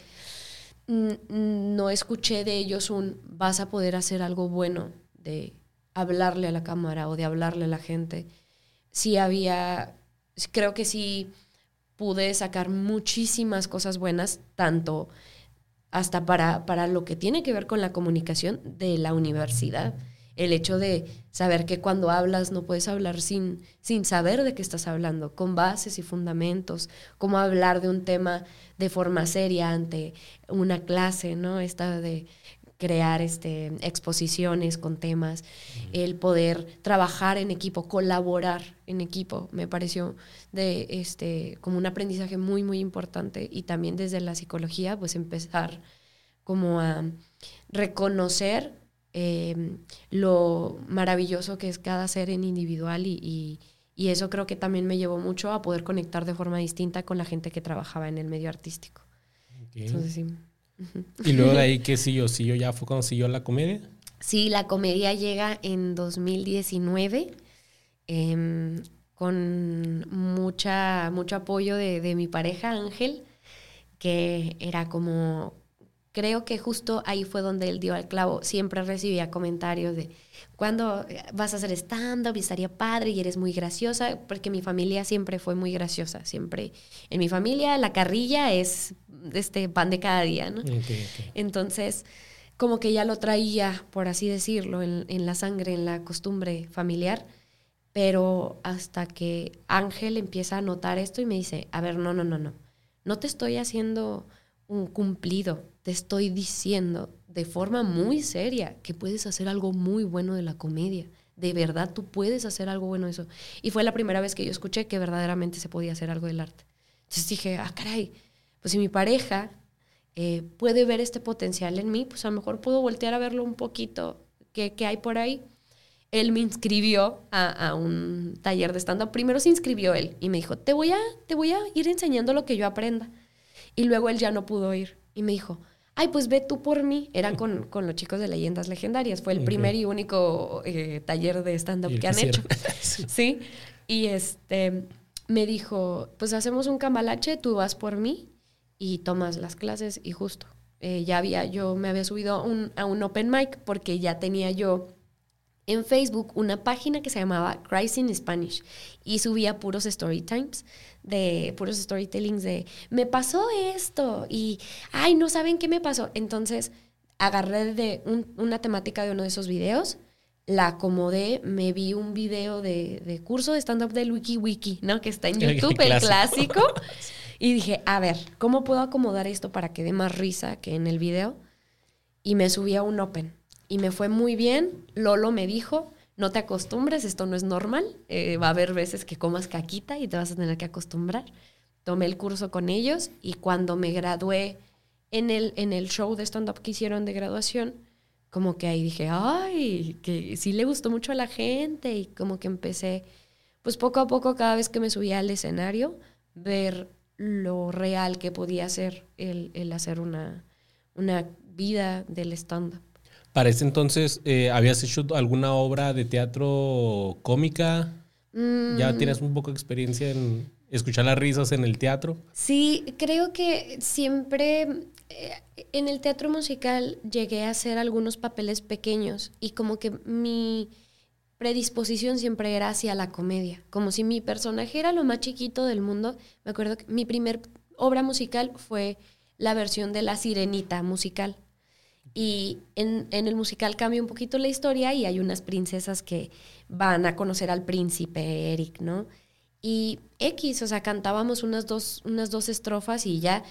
[0.87, 5.53] no escuché de ellos un vas a poder hacer algo bueno de
[5.95, 8.27] hablarle a la cámara o de hablarle a la gente.
[8.93, 9.97] Sí había,
[10.53, 11.33] creo que sí
[11.97, 15.09] pude sacar muchísimas cosas buenas, tanto
[15.91, 19.95] hasta para, para lo que tiene que ver con la comunicación de la universidad.
[20.37, 24.63] El hecho de saber que cuando hablas no puedes hablar sin, sin saber de qué
[24.63, 28.45] estás hablando, con bases y fundamentos, cómo hablar de un tema
[28.79, 30.15] de forma seria ante
[30.49, 31.61] una clase, ¿no?
[31.61, 32.27] Esta de
[32.79, 35.45] crear este, exposiciones con temas,
[35.93, 40.15] el poder trabajar en equipo, colaborar en equipo, me pareció
[40.53, 45.81] de, este, como un aprendizaje muy, muy importante y también desde la psicología, pues empezar
[46.45, 47.05] como a
[47.71, 48.86] reconocer
[49.19, 49.79] em,
[50.11, 53.59] lo maravilloso que es cada ser en individual y,
[53.95, 57.17] y eso creo que también me llevó mucho a poder conectar de forma distinta con
[57.17, 59.01] la gente que trabajaba en el medio artístico.
[59.75, 60.27] Entonces, sí.
[61.25, 62.29] Y luego de ahí, ¿qué siguió?
[62.29, 63.81] ¿Siguió ya fue cuando siguió la comedia?
[64.21, 67.31] Sí, la comedia llega en 2019
[68.07, 68.83] em,
[69.15, 73.25] con mucha, mucho apoyo de, de mi pareja Ángel,
[73.99, 75.55] que era como,
[76.17, 78.43] creo que justo ahí fue donde él dio al clavo.
[78.43, 80.09] Siempre recibía comentarios de,
[80.57, 82.35] ¿cuándo vas a hacer stand-up?
[82.37, 86.73] Y estaría padre y eres muy graciosa, porque mi familia siempre fue muy graciosa, siempre.
[87.11, 88.95] En mi familia la carrilla es
[89.35, 90.63] este pan de cada día, ¿no?
[91.35, 92.07] Entonces,
[92.57, 96.67] como que ya lo traía, por así decirlo, en, en, la sangre, en la costumbre
[96.71, 97.27] familiar,
[97.93, 102.25] pero hasta que Ángel empieza a notar esto y me dice, a ver, no, no,
[102.25, 102.55] no, no,
[103.05, 104.27] no te estoy haciendo
[104.69, 110.35] un cumplido, te estoy diciendo de forma muy seria que puedes hacer algo muy bueno
[110.35, 111.07] de la comedia.
[111.37, 113.27] De verdad, tú puedes hacer algo bueno de eso.
[113.61, 116.41] Y fue la primera vez que yo escuché que verdaderamente se podía hacer algo del
[116.41, 116.65] arte.
[117.03, 118.15] Entonces dije, ah, caray,
[118.61, 119.51] pues si mi pareja
[120.17, 123.45] eh, puede ver este potencial en mí, pues a lo mejor puedo voltear a verlo
[123.45, 125.45] un poquito, ¿qué, hay por ahí?
[126.11, 129.11] Él me inscribió a, un taller de stand-up.
[129.11, 132.33] Primero se inscribió él y me dijo, te voy, a, te voy a ir enseñando
[132.33, 133.11] lo que yo aprenda.
[133.77, 135.61] Y luego él ya no pudo ir y me dijo,
[135.95, 137.11] ay, pues ve tú por mí.
[137.13, 139.23] Eran con, con los chicos de Leyendas Legendarias.
[139.23, 142.43] Fue el primer y único eh, taller de stand-up que han hecho.
[142.81, 143.41] sí.
[143.87, 144.89] Y este,
[145.29, 148.31] me dijo, pues hacemos un cambalache, tú vas por mí
[148.79, 150.47] y tomas las clases y justo.
[150.81, 152.35] Eh, ya había, yo me había subido
[152.77, 154.89] a un open mic porque ya tenía yo
[155.67, 158.63] en Facebook una página que se llamaba Cries in Spanish
[159.05, 160.65] y subía puros story times
[161.07, 164.59] de puros storytellings de me pasó esto y
[164.93, 166.73] ay no saben qué me pasó entonces
[167.19, 168.03] agarré de
[168.37, 169.97] una temática de uno de esos videos
[170.47, 174.79] la acomodé me vi un video de, de curso de stand up del wiki wiki
[174.83, 176.63] no que está en YouTube el clásico
[177.39, 180.87] Y dije, a ver, ¿cómo puedo acomodar esto para que dé más risa que en
[180.87, 181.37] el video?
[182.23, 183.35] Y me subí a un Open.
[183.69, 184.87] Y me fue muy bien.
[184.95, 187.85] Lolo me dijo, no te acostumbres, esto no es normal.
[188.09, 191.25] Eh, va a haber veces que comas caquita y te vas a tener que acostumbrar.
[191.85, 194.59] Tomé el curso con ellos y cuando me gradué
[195.11, 197.75] en el, en el show de stand-up que hicieron de graduación,
[198.31, 202.39] como que ahí dije, ay, que sí le gustó mucho a la gente y como
[202.39, 203.05] que empecé,
[203.63, 205.99] pues poco a poco, cada vez que me subía al escenario,
[206.35, 210.45] ver lo real que podía ser el, hacer una,
[210.95, 212.86] una vida del stand-up.
[213.37, 217.93] Para ese entonces, eh, ¿habías hecho alguna obra de teatro cómica?
[218.33, 218.97] ¿Ya mm.
[218.97, 222.17] tienes un poco de experiencia en escuchar las risas en el teatro?
[222.33, 224.63] Sí, creo que siempre
[225.11, 225.33] eh,
[225.75, 230.71] en el teatro musical llegué a hacer algunos papeles pequeños y como que mi
[231.37, 235.83] predisposición siempre era hacia la comedia, como si mi personaje era lo más chiquito del
[235.83, 236.17] mundo.
[236.47, 237.43] Me acuerdo que mi primer
[237.77, 238.97] obra musical fue
[239.37, 241.37] la versión de La Sirenita musical.
[242.19, 246.31] Y en, el musical cambia un poquito la historia y hay unas princesas que
[246.67, 249.07] van a conocer al príncipe Eric, ¿no?
[249.61, 253.45] Y X, o sea, cantábamos unas dos, unas dos estrofas y ya,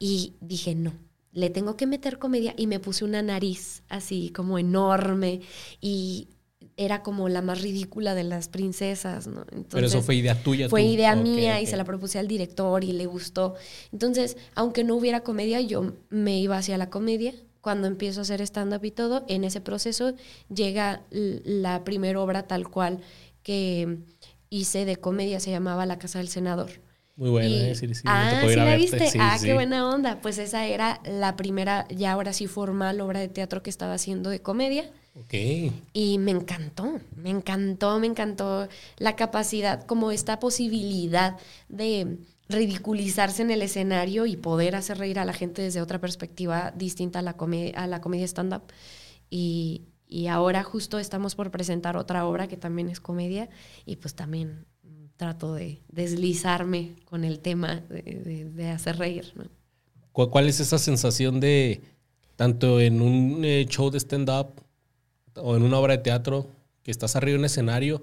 [0.00, 0.94] y dije, no,
[1.32, 5.40] le tengo que meter comedia y me puse una nariz así como enorme
[5.80, 6.26] y
[6.76, 9.46] era como la más ridícula de las princesas, ¿no?
[9.70, 10.68] Pero eso fue idea tuya.
[10.68, 13.54] Fue idea mía y se la propuse al director y le gustó.
[13.92, 17.32] Entonces, aunque no hubiera comedia, yo me iba hacia la comedia.
[17.60, 20.14] Cuando empiezo a hacer stand-up y todo, en ese proceso
[20.52, 23.00] llega la primera obra tal cual
[23.42, 23.98] que
[24.50, 26.70] hice de comedia, se llamaba La Casa del Senador.
[27.18, 29.10] Muy buena, eh, sí, sí, ah, ¿sí la viste?
[29.18, 30.20] ah, qué buena onda.
[30.20, 34.30] Pues esa era la primera, ya ahora sí formal, obra de teatro que estaba haciendo
[34.30, 34.88] de comedia.
[35.16, 35.34] Ok.
[35.92, 38.68] Y me encantó, me encantó, me encantó
[38.98, 41.36] la capacidad, como esta posibilidad
[41.68, 42.18] de
[42.48, 47.18] ridiculizarse en el escenario y poder hacer reír a la gente desde otra perspectiva distinta
[47.18, 47.36] a la,
[47.74, 48.62] a la comedia stand-up.
[49.30, 53.50] Y, y ahora justo estamos por presentar otra obra que también es comedia
[53.84, 54.66] y pues también
[55.16, 59.34] trato de deslizarme con el tema de, de, hacer reír.
[60.12, 61.82] ¿Cuál es esa sensación de,
[62.36, 64.52] tanto en un eh, show de stand-up
[65.34, 66.48] o en una obra de teatro,
[66.82, 68.02] que estás arriba en un escenario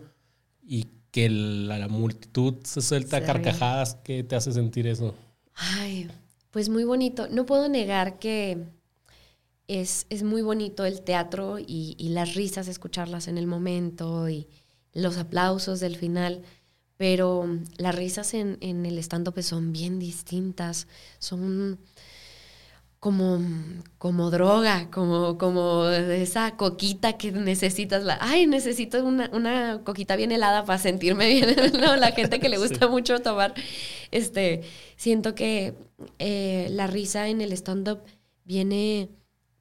[0.62, 3.96] y que la, multitud se suelta a carcajadas?
[4.04, 5.16] ¿Qué te hace sentir eso?
[5.54, 6.12] Ay,
[6.52, 7.30] pues muy bonito.
[7.30, 8.66] No puedo negar que
[9.70, 14.50] es, es muy bonito el teatro y, y las risas, escucharlas en el momento y
[14.92, 16.42] los aplausos del final
[16.98, 17.46] pero
[17.78, 20.88] las risas en, en el stand-up son bien distintas,
[21.20, 21.78] son
[23.06, 23.40] como,
[24.00, 28.04] como droga, como, como esa coquita que necesitas.
[28.04, 31.56] La, Ay, necesito una, una coquita bien helada para sentirme bien.
[31.80, 33.54] no, la gente que le gusta mucho tomar,
[34.10, 34.62] este,
[34.96, 35.76] siento que
[36.18, 38.00] eh, la risa en el stand-up
[38.44, 39.12] viene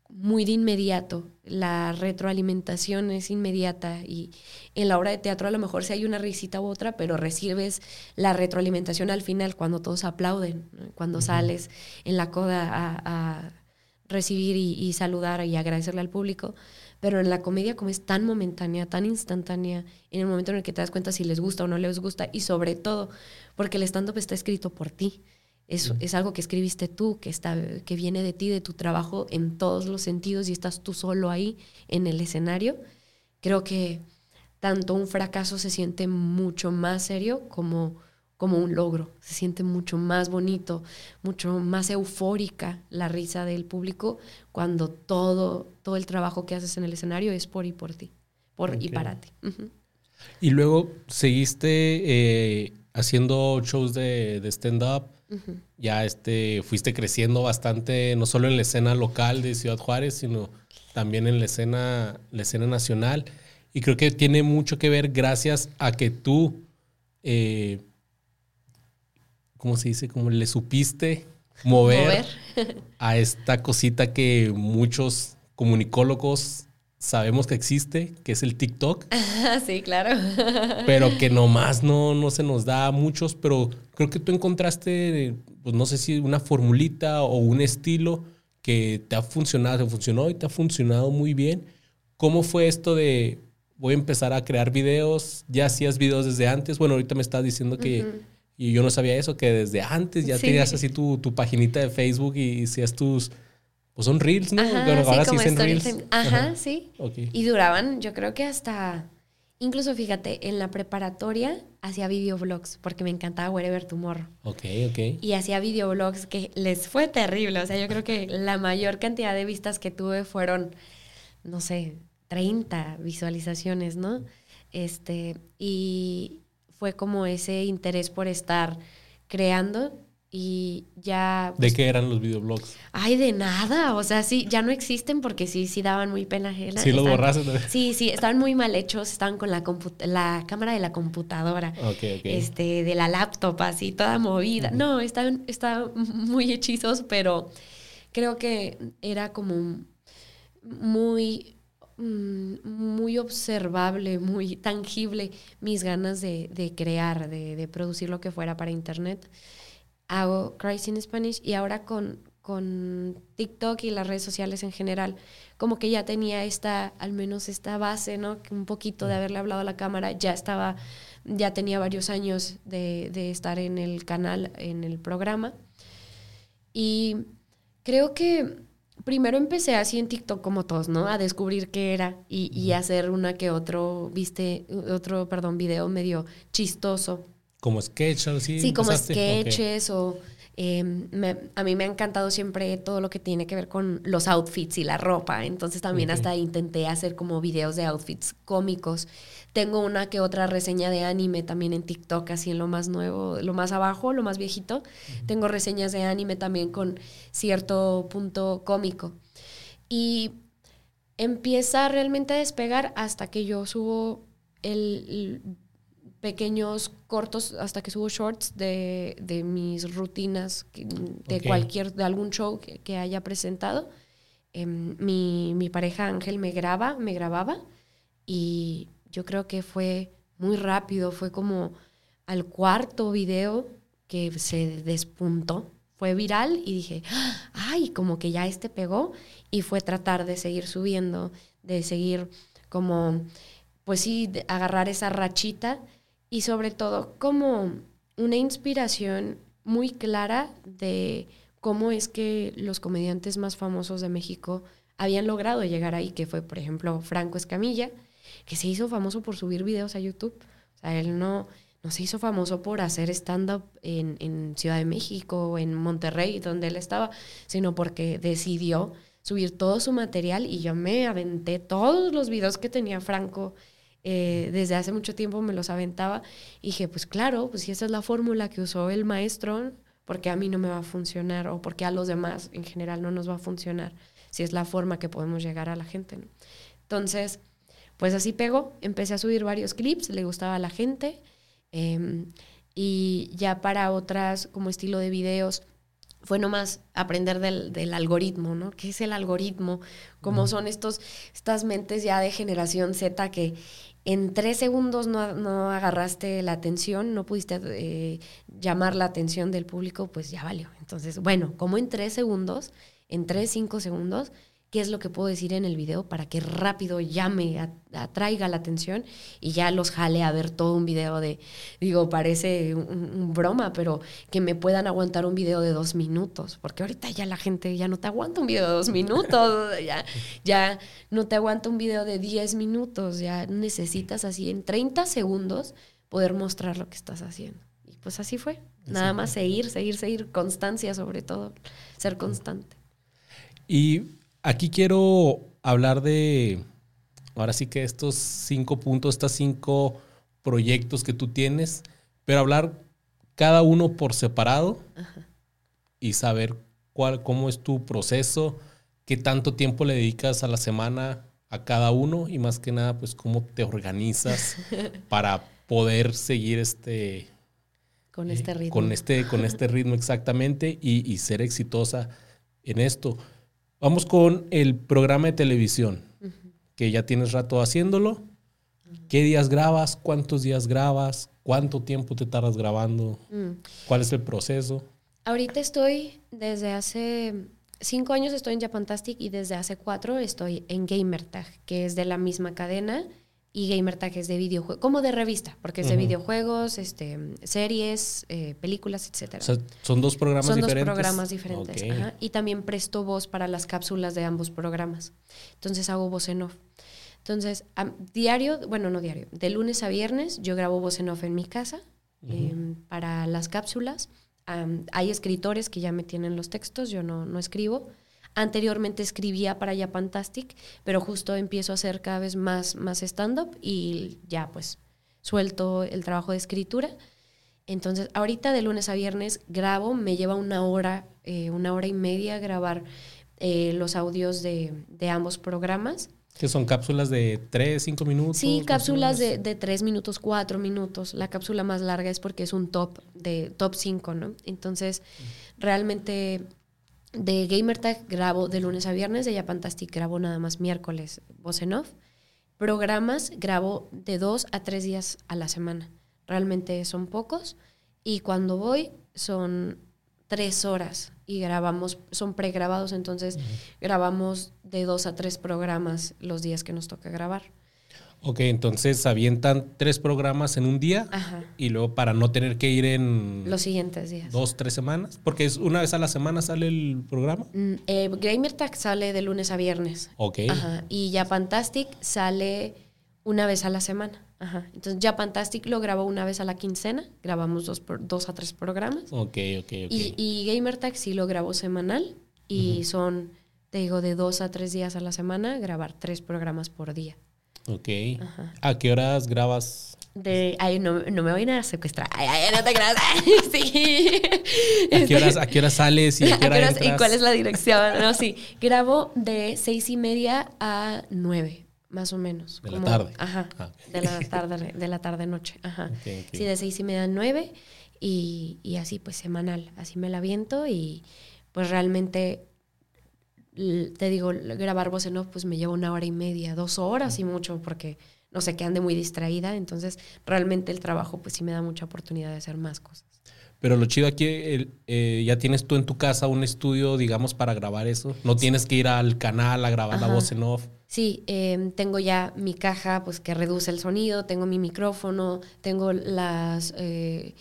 [0.09, 1.28] muy de inmediato.
[1.44, 4.30] La retroalimentación es inmediata y
[4.74, 7.18] en la obra de teatro a lo mejor si hay una risita u otra, pero
[7.18, 7.83] recibes
[8.16, 11.68] la retroalimentación al final cuando todos aplauden, cuando sales
[12.04, 12.70] en la coda
[13.04, 13.52] a,
[14.07, 16.54] recibir y, saludar y agradecerle al público.
[17.00, 20.62] Pero en la comedia como es tan momentánea, tan instantánea, en el momento en el
[20.62, 23.11] que te das cuenta si les gusta o no les gusta y sobre todo
[23.57, 25.22] porque el stand-up está escrito por ti.
[25.66, 29.27] Es, es, algo que escribiste tú, que, está, que viene de ti, de tu trabajo
[29.31, 31.57] en todos los sentidos y estás tú solo ahí
[31.88, 32.77] en el escenario.
[33.40, 34.00] Creo que
[34.61, 37.96] tanto un fracaso se siente mucho más serio como,
[38.37, 39.11] como un logro.
[39.20, 40.83] Se siente mucho más bonito,
[41.22, 44.18] mucho más eufórica la risa del público
[44.53, 48.12] cuando todo, todo el trabajo que haces en el escenario es por y por ti,
[48.55, 49.31] por y para ti.
[50.40, 55.13] Y luego seguiste eh, haciendo shows de, de stand-up
[55.79, 60.51] ya este, fuiste creciendo bastante, no solo en la escena local de Ciudad Juárez, sino
[60.93, 63.25] también en la escena, la escena nacional.
[63.73, 66.63] Y creo que tiene mucho que ver gracias a que tú,
[67.23, 67.81] eh,
[69.57, 70.09] ¿cómo se dice?
[70.09, 71.27] Como le supiste
[71.65, 72.83] mover, mover.
[72.99, 76.63] a esta cosita que muchos comunicólogos
[77.05, 79.05] sabemos que existe, que es el TikTok.
[79.67, 80.19] sí, claro.
[80.87, 85.35] pero que nomás no, no se nos da a muchos, pero creo que tú encontraste,
[85.62, 88.25] pues no sé si una formulita o un estilo
[88.62, 91.67] que te ha funcionado, te funcionó y te ha funcionado muy bien.
[92.17, 93.38] ¿Cómo fue esto de
[93.77, 95.45] voy a empezar a crear videos?
[95.49, 96.79] ¿Ya hacías videos desde antes?
[96.79, 98.23] Bueno, ahorita me estás diciendo que,
[98.57, 101.90] y yo no sabía eso, que desde antes ya tenías así tu, tu paginita de
[101.90, 103.31] Facebook y hacías tus
[103.94, 104.62] pues son reels, ¿no?
[104.62, 105.96] ahora sí, reels.
[106.11, 106.90] Ajá, sí.
[107.33, 109.11] Y duraban, yo creo que hasta.
[109.61, 114.26] Incluso fíjate, en la preparatoria hacía videoblogs porque me encantaba Wherever Tomorrow.
[114.42, 114.98] Ok, ok.
[115.22, 117.61] Y hacía videoblogs que les fue terrible.
[117.61, 120.74] O sea, yo creo que la mayor cantidad de vistas que tuve fueron,
[121.44, 121.96] no sé,
[122.28, 124.24] 30 visualizaciones, ¿no?
[124.72, 126.40] Este, y
[126.72, 128.76] fue como ese interés por estar
[129.28, 130.04] creando
[130.37, 131.53] y ya...
[131.53, 132.75] ¿De pues, qué eran los videoblogs?
[132.90, 136.49] Ay, de nada, o sea, sí, ya no existen porque sí, sí daban muy pena
[136.49, 136.81] ajena.
[136.81, 137.44] Sí, los borraste.
[137.68, 139.62] Sí, sí, estaban muy mal hechos, estaban con la,
[140.01, 141.73] la cámara de la computadora,
[142.25, 144.73] este, de la laptop, así, toda movida.
[144.73, 147.49] No, estaban, estaban muy hechizos, pero
[148.11, 149.85] creo que era como
[150.62, 151.59] muy
[151.97, 158.33] mm, muy observable, muy tangible mis ganas de, de crear, de, de producir lo que
[158.33, 159.31] fuera para internet
[160.09, 165.17] hago Christ in Spanish y ahora con, con TikTok y las redes sociales en general,
[165.57, 168.38] como que ya tenía esta, al menos esta base, ¿no?
[168.51, 170.77] Un poquito de haberle hablado a la cámara, ya estaba,
[171.25, 175.55] ya tenía varios años de, de estar en el canal, en el programa.
[176.73, 177.17] Y
[177.83, 178.59] creo que
[179.05, 181.07] primero empecé así en TikTok como todos, ¿no?
[181.07, 186.27] A descubrir qué era y, y hacer una que otro, viste, otro, perdón, video medio
[186.53, 187.34] chistoso
[187.64, 188.61] como sketch, así.
[188.61, 190.18] Sí, como sketches o...
[190.57, 191.09] Em,
[191.55, 194.77] a mí me ha encantado siempre todo lo que tiene que ver con los outfits
[194.77, 195.46] y la ropa.
[195.46, 199.09] Entonces también hasta intenté hacer como videos de outfits cómicos.
[199.55, 203.38] Tengo una que otra reseña de anime también en TikTok, así en lo más nuevo,
[203.40, 204.83] lo más abajo, lo más viejito.
[205.24, 207.00] Tengo reseñas de anime también con
[207.31, 209.12] cierto punto cómico.
[209.88, 210.33] Y
[211.16, 214.27] empieza realmente a despegar hasta que yo subo
[214.61, 215.57] el
[216.25, 222.59] pequeños cortos hasta que subo shorts de, de mis rutinas de cualquier, de algún show
[222.61, 223.91] que, haya presentado.
[224.55, 227.59] em, mi, mi pareja Ángel me graba, me grababa
[228.25, 231.75] y yo creo que fue muy rápido, fue como
[232.25, 233.67] al cuarto video
[234.07, 237.03] que se despuntó, fue viral y dije,
[237.53, 239.13] ay, como que ya este pegó
[239.51, 241.33] y fue tratar de seguir subiendo,
[241.63, 242.31] de seguir
[242.71, 243.27] como,
[243.85, 245.81] pues sí, agarrar esa rachita
[246.35, 247.70] y sobre todo como
[248.16, 251.29] una inspiración muy clara de
[251.61, 254.64] cómo es que los comediantes más famosos de México
[254.97, 257.92] habían logrado llegar ahí, que fue, por ejemplo, Franco Escamilla,
[258.47, 260.35] que se hizo famoso por subir videos a YouTube.
[260.75, 261.47] O sea, él no,
[261.85, 266.40] no se hizo famoso por hacer stand-up en, en Ciudad de México o en Monterrey,
[266.40, 267.11] donde él estaba,
[267.47, 268.92] sino porque decidió
[269.23, 273.55] subir todo su material y yo me aventé todos los videos que tenía Franco.
[274.05, 276.23] Eh, desde hace mucho tiempo me los aventaba
[276.61, 279.73] y dije, pues claro, pues si esa es la fórmula que usó el maestro,
[280.05, 283.01] porque a mí no me va a funcionar o porque a los demás en general
[283.01, 283.95] no nos va a funcionar,
[284.31, 286.19] si es la forma que podemos llegar a la gente.
[286.19, 286.27] ¿no?
[286.83, 287.40] Entonces,
[287.97, 291.23] pues así pegó, empecé a subir varios clips, le gustaba a la gente
[291.73, 292.27] eh,
[292.75, 295.62] y ya para otras como estilo de videos
[296.25, 298.71] fue nomás aprender del, del, algoritmo, ¿no?
[298.71, 299.81] ¿Qué es el algoritmo?
[300.23, 301.01] ¿Cómo son estos,
[301.35, 303.55] estas mentes ya de generación Z que
[304.05, 309.64] en tres segundos no, no agarraste la atención, no pudiste eh, llamar la atención del
[309.64, 310.69] público, pues ya valió.
[310.81, 312.73] Entonces, bueno, como en tres segundos,
[313.09, 314.33] en tres, cinco segundos,
[314.75, 317.61] qué es lo que puedo decir en el video para que rápido llame,
[317.93, 319.05] atraiga la atención
[319.41, 321.39] y ya los jale a ver todo un video de,
[321.81, 324.01] digo, parece un, un, broma, pero
[324.33, 327.87] que me puedan aguantar un video de dos minutos, porque ahorita ya la gente ya
[327.87, 330.05] no te aguanta un video de dos minutos, ya,
[330.43, 335.77] ya no te aguanta un video de diez minutos, ya necesitas así en 30 segundos
[336.09, 337.61] poder mostrar lo que estás haciendo.
[337.87, 341.53] Y pues así fue, nada más seguir, seguir, seguir, constancia sobre todo,
[341.97, 342.77] ser constante.
[343.69, 344.03] Y
[344.46, 346.62] Aquí quiero hablar de,
[347.35, 349.98] ahora sí que estos cinco puntos, estos cinco
[350.42, 351.83] proyectos que tú tienes,
[352.26, 352.78] pero hablar
[353.37, 355.26] cada uno por separado Ajá.
[355.98, 356.57] y saber
[356.92, 358.59] cuál, cómo es tu proceso,
[359.07, 362.98] qué tanto tiempo le dedicas a la semana a cada uno y más que nada,
[362.98, 364.57] pues cómo te organizas
[365.09, 367.28] para poder seguir este...
[368.11, 368.66] Con este ritmo.
[368.66, 372.11] Eh, con, este, con este ritmo exactamente y, y ser exitosa
[372.62, 373.16] en esto.
[373.85, 376.53] Vamos con el programa de televisión, uh -huh.
[376.75, 378.23] que ya tienes rato haciéndolo.
[379.11, 379.97] ¿Qué días grabas?
[379.97, 381.29] ¿Cuántos días grabas?
[381.42, 383.18] ¿Cuánto tiempo te tardas grabando?
[383.31, 383.59] -huh.
[383.87, 384.83] ¿Cuál es el proceso?
[385.27, 387.35] Ahorita estoy desde hace
[387.79, 392.07] cinco años estoy en Japantastic y desde hace cuatro estoy en Gamertag, que es de
[392.07, 393.05] la misma cadena
[393.57, 398.57] y Gamertag es de videojuegos, como de revista, porque es de videojuegos, este, series, eh,
[398.61, 399.37] películas, etc.
[399.38, 400.81] O sea, son dos programas son diferentes.
[400.81, 401.77] Son dos programas diferentes.
[401.77, 401.90] Okay.
[401.90, 402.14] Ajá.
[402.19, 405.12] Y también presto voz para las cápsulas de ambos programas.
[405.55, 406.57] Entonces hago voz en off.
[407.19, 411.23] Entonces, a, diario, bueno, no diario, de lunes a viernes yo grabo voz en off
[411.23, 411.81] en mi casa
[412.23, 412.51] uh -huh.
[412.51, 414.09] eh, para las cápsulas.
[414.49, 417.87] Um, hay escritores que ya me tienen los textos, yo no, no escribo.
[418.35, 424.18] Anteriormente escribía para Japantastic, pero justo empiezo a hacer cada vez más, más stand-up y
[424.27, 424.79] ya pues
[425.20, 426.90] suelto el trabajo de escritura.
[427.66, 431.92] Entonces, ahorita de lunes a viernes grabo, me lleva una hora, eh, una hora y
[431.92, 432.85] media grabar
[433.38, 436.11] eh, los audios de, de, ambos programas.
[436.37, 438.37] ¿Que son cápsulas de 3, 5 minutos?
[438.37, 441.14] Sí, cápsulas de, de 3 minutos, 4 minutos.
[441.14, 444.35] La cápsula más larga es porque es un top de top 5, ¿no?
[444.44, 445.03] Entonces,
[445.57, 446.42] realmente
[447.16, 451.72] de Gamertag grabo de lunes a viernes, de Japantastic grabo nada más miércoles, voz en
[451.74, 451.92] off.
[452.57, 455.90] Programas grabo de dos a tres días a la semana.
[456.27, 457.57] Realmente son pocos.
[458.03, 459.79] Y cuando voy son
[460.27, 463.77] tres horas y grabamos, son pregrabados, entonces uh -huh.
[463.81, 467.42] grabamos de dos a tres programas los días que nos toca grabar.
[468.27, 471.45] Ok, entonces avientan tres programas en un día Ajá.
[471.59, 474.33] y luego para no tener que ir en los siguientes días.
[474.33, 477.47] Dos, tres semanas, porque es una vez a la semana sale el programa.
[477.53, 480.11] Mm, eh, Gamertag sale de lunes a viernes.
[480.17, 480.39] Ok.
[480.49, 480.85] Ajá.
[480.89, 482.75] Y Japantastic sale
[483.25, 484.25] una vez a la semana.
[484.39, 484.71] Ajá.
[484.75, 489.05] Entonces Japantastic lo grabo una vez a la quincena, grabamos dos, dos a tres programas.
[489.11, 489.91] Ok, ok, ok.
[489.91, 492.17] Y, y Gamertag sí lo grabo semanal
[492.49, 492.85] y uh -huh.
[492.85, 493.31] son,
[493.68, 497.16] te digo, de dos a tres días a la semana, grabar tres programas por día.
[497.67, 497.89] Ok.
[498.21, 498.53] Ajá.
[498.61, 499.97] ¿A qué horas grabas?
[500.15, 502.09] De, ay, no, no me voy a secuestrar.
[502.12, 502.95] Ay, ay, no te creas.
[503.53, 504.23] sí.
[504.93, 507.21] ¿A qué, horas, ¿A qué horas sales y a qué hora horas, ¿Y cuál es
[507.21, 507.99] la dirección?
[507.99, 508.37] No, sí.
[508.61, 512.62] Grabo de seis y media a nueve, más o menos.
[512.62, 513.12] ¿De como, la tarde?
[513.19, 513.49] Ajá.
[513.59, 513.73] Ah.
[513.93, 515.59] De la tarde, de la tarde-noche.
[515.62, 515.91] Ajá.
[516.01, 516.41] Okay, okay.
[516.41, 517.53] Sí, de seis y media a nueve
[517.99, 519.73] y, y así, pues, semanal.
[519.77, 521.03] Así me la viento y,
[521.51, 522.47] pues, realmente
[523.55, 527.18] te digo, grabar voz en off pues me lleva una hora y media, dos horas
[527.18, 527.98] y mucho porque
[528.34, 529.55] no sé, que ande muy distraída.
[529.57, 533.05] Entonces, realmente el trabajo pues sí me da mucha oportunidad de hacer más cosas.
[533.61, 537.55] Pero lo chido aquí, eh, ya tienes tú en tu casa un estudio, digamos, para
[537.55, 538.14] grabar eso.
[538.22, 540.66] No tienes que ir al canal a grabar la voz en off.
[540.86, 545.94] Sí, em, tengo ya mi caja, pues que reduce el sonido, tengo mi micrófono, tengo
[545.94, 547.34] las eh,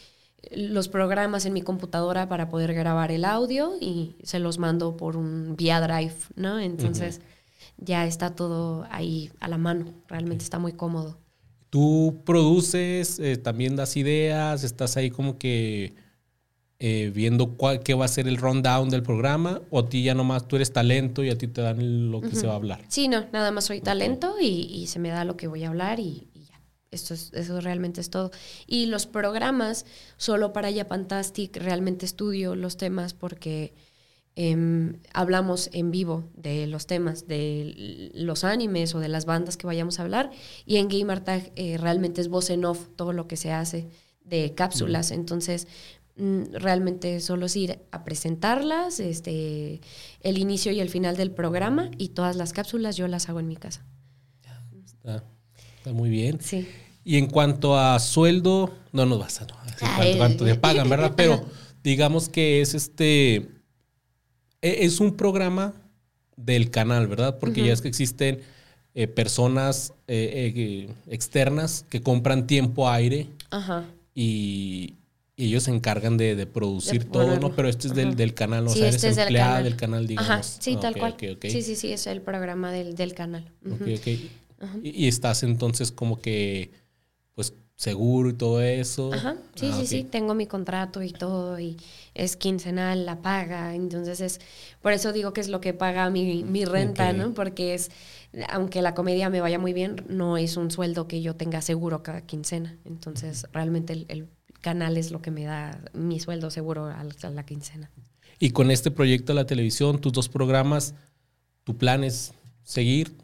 [0.52, 5.18] los programas en mi computadora para poder grabar el audio y se los mando por
[5.18, 6.60] un vía drive, ¿no?
[6.60, 7.22] Entonces
[7.78, 11.18] ya está todo ahí a la mano, realmente está muy cómodo.
[11.70, 15.96] ¿Tú produces, eh, también das ideas, estás ahí como que
[16.86, 20.14] eh, viendo cuál, qué va a ser el rundown del programa o a ti ya
[20.14, 22.82] nomás tú eres talento y a ti te dan lo que se va a hablar?
[22.90, 26.00] Sí, no, nada más soy talento y, se me da lo que voy a hablar
[26.00, 26.28] y.
[26.94, 28.32] Esto es, eso realmente es todo.
[28.68, 29.86] Y los programas,
[30.18, 33.74] solo para Fantastic realmente estudio los temas porque
[34.36, 39.68] em, hablamos en vivo de los temas, de los animes o de las bandas que
[39.68, 40.32] vayamos a hablar.
[40.66, 43.90] Y en Gamer Tag eh, realmente es voz en off todo lo que se hace
[44.24, 45.12] de cápsulas.
[45.12, 45.68] Entonces,
[46.16, 49.82] Mm, realmente solo es ir a presentarlas, este,
[50.22, 53.48] el inicio y el final del programa y todas las cápsulas yo las hago en
[53.48, 53.84] mi casa.
[54.86, 56.40] Está, muy bien.
[56.40, 56.68] Sí.
[57.04, 61.14] Y en cuanto a sueldo, no nos vas a no, cuánto, te pagan, ¿verdad?
[61.18, 61.44] Pero
[61.84, 63.36] digamos que es este
[64.62, 65.74] e, es un programa
[66.38, 67.38] del canal, ¿verdad?
[67.40, 68.42] Porque ya es que existen
[68.96, 73.86] eh, personas eh, eh, externas que compran tiempo aire Ajá.
[74.16, 74.96] y,
[75.36, 77.56] y ellos se encargan de, producir todo, ¿no?
[77.56, 80.06] Pero este es del, del canal, o sea, eres este empleada del canal.
[80.06, 80.30] digamos.
[80.30, 81.16] Ajá, sí, tal cual.
[81.42, 83.52] Sí, sí, sí, es el programa del, del canal.
[83.66, 84.08] Ok, ok.
[84.84, 86.72] Y, estás entonces como que,
[87.76, 89.14] seguro y todo eso.
[89.14, 91.78] Ajá, sí, ah, sí, sí, tengo mi contrato y todo, y
[92.14, 94.40] es quincenal, la paga, entonces es,
[94.82, 97.34] por eso digo que es lo que paga mi, mi renta, ¿no?
[97.34, 97.92] Porque es,
[98.50, 102.04] aunque la comedia me vaya muy bien, no es un sueldo que yo tenga seguro
[102.04, 104.30] cada quincena, entonces realmente el, el
[104.62, 107.92] canal es lo que me da mi sueldo seguro a la, quincena.
[108.40, 110.96] Y con este proyecto de la televisión, tus dos programas,
[111.64, 113.16] ¿tu plan es seguir?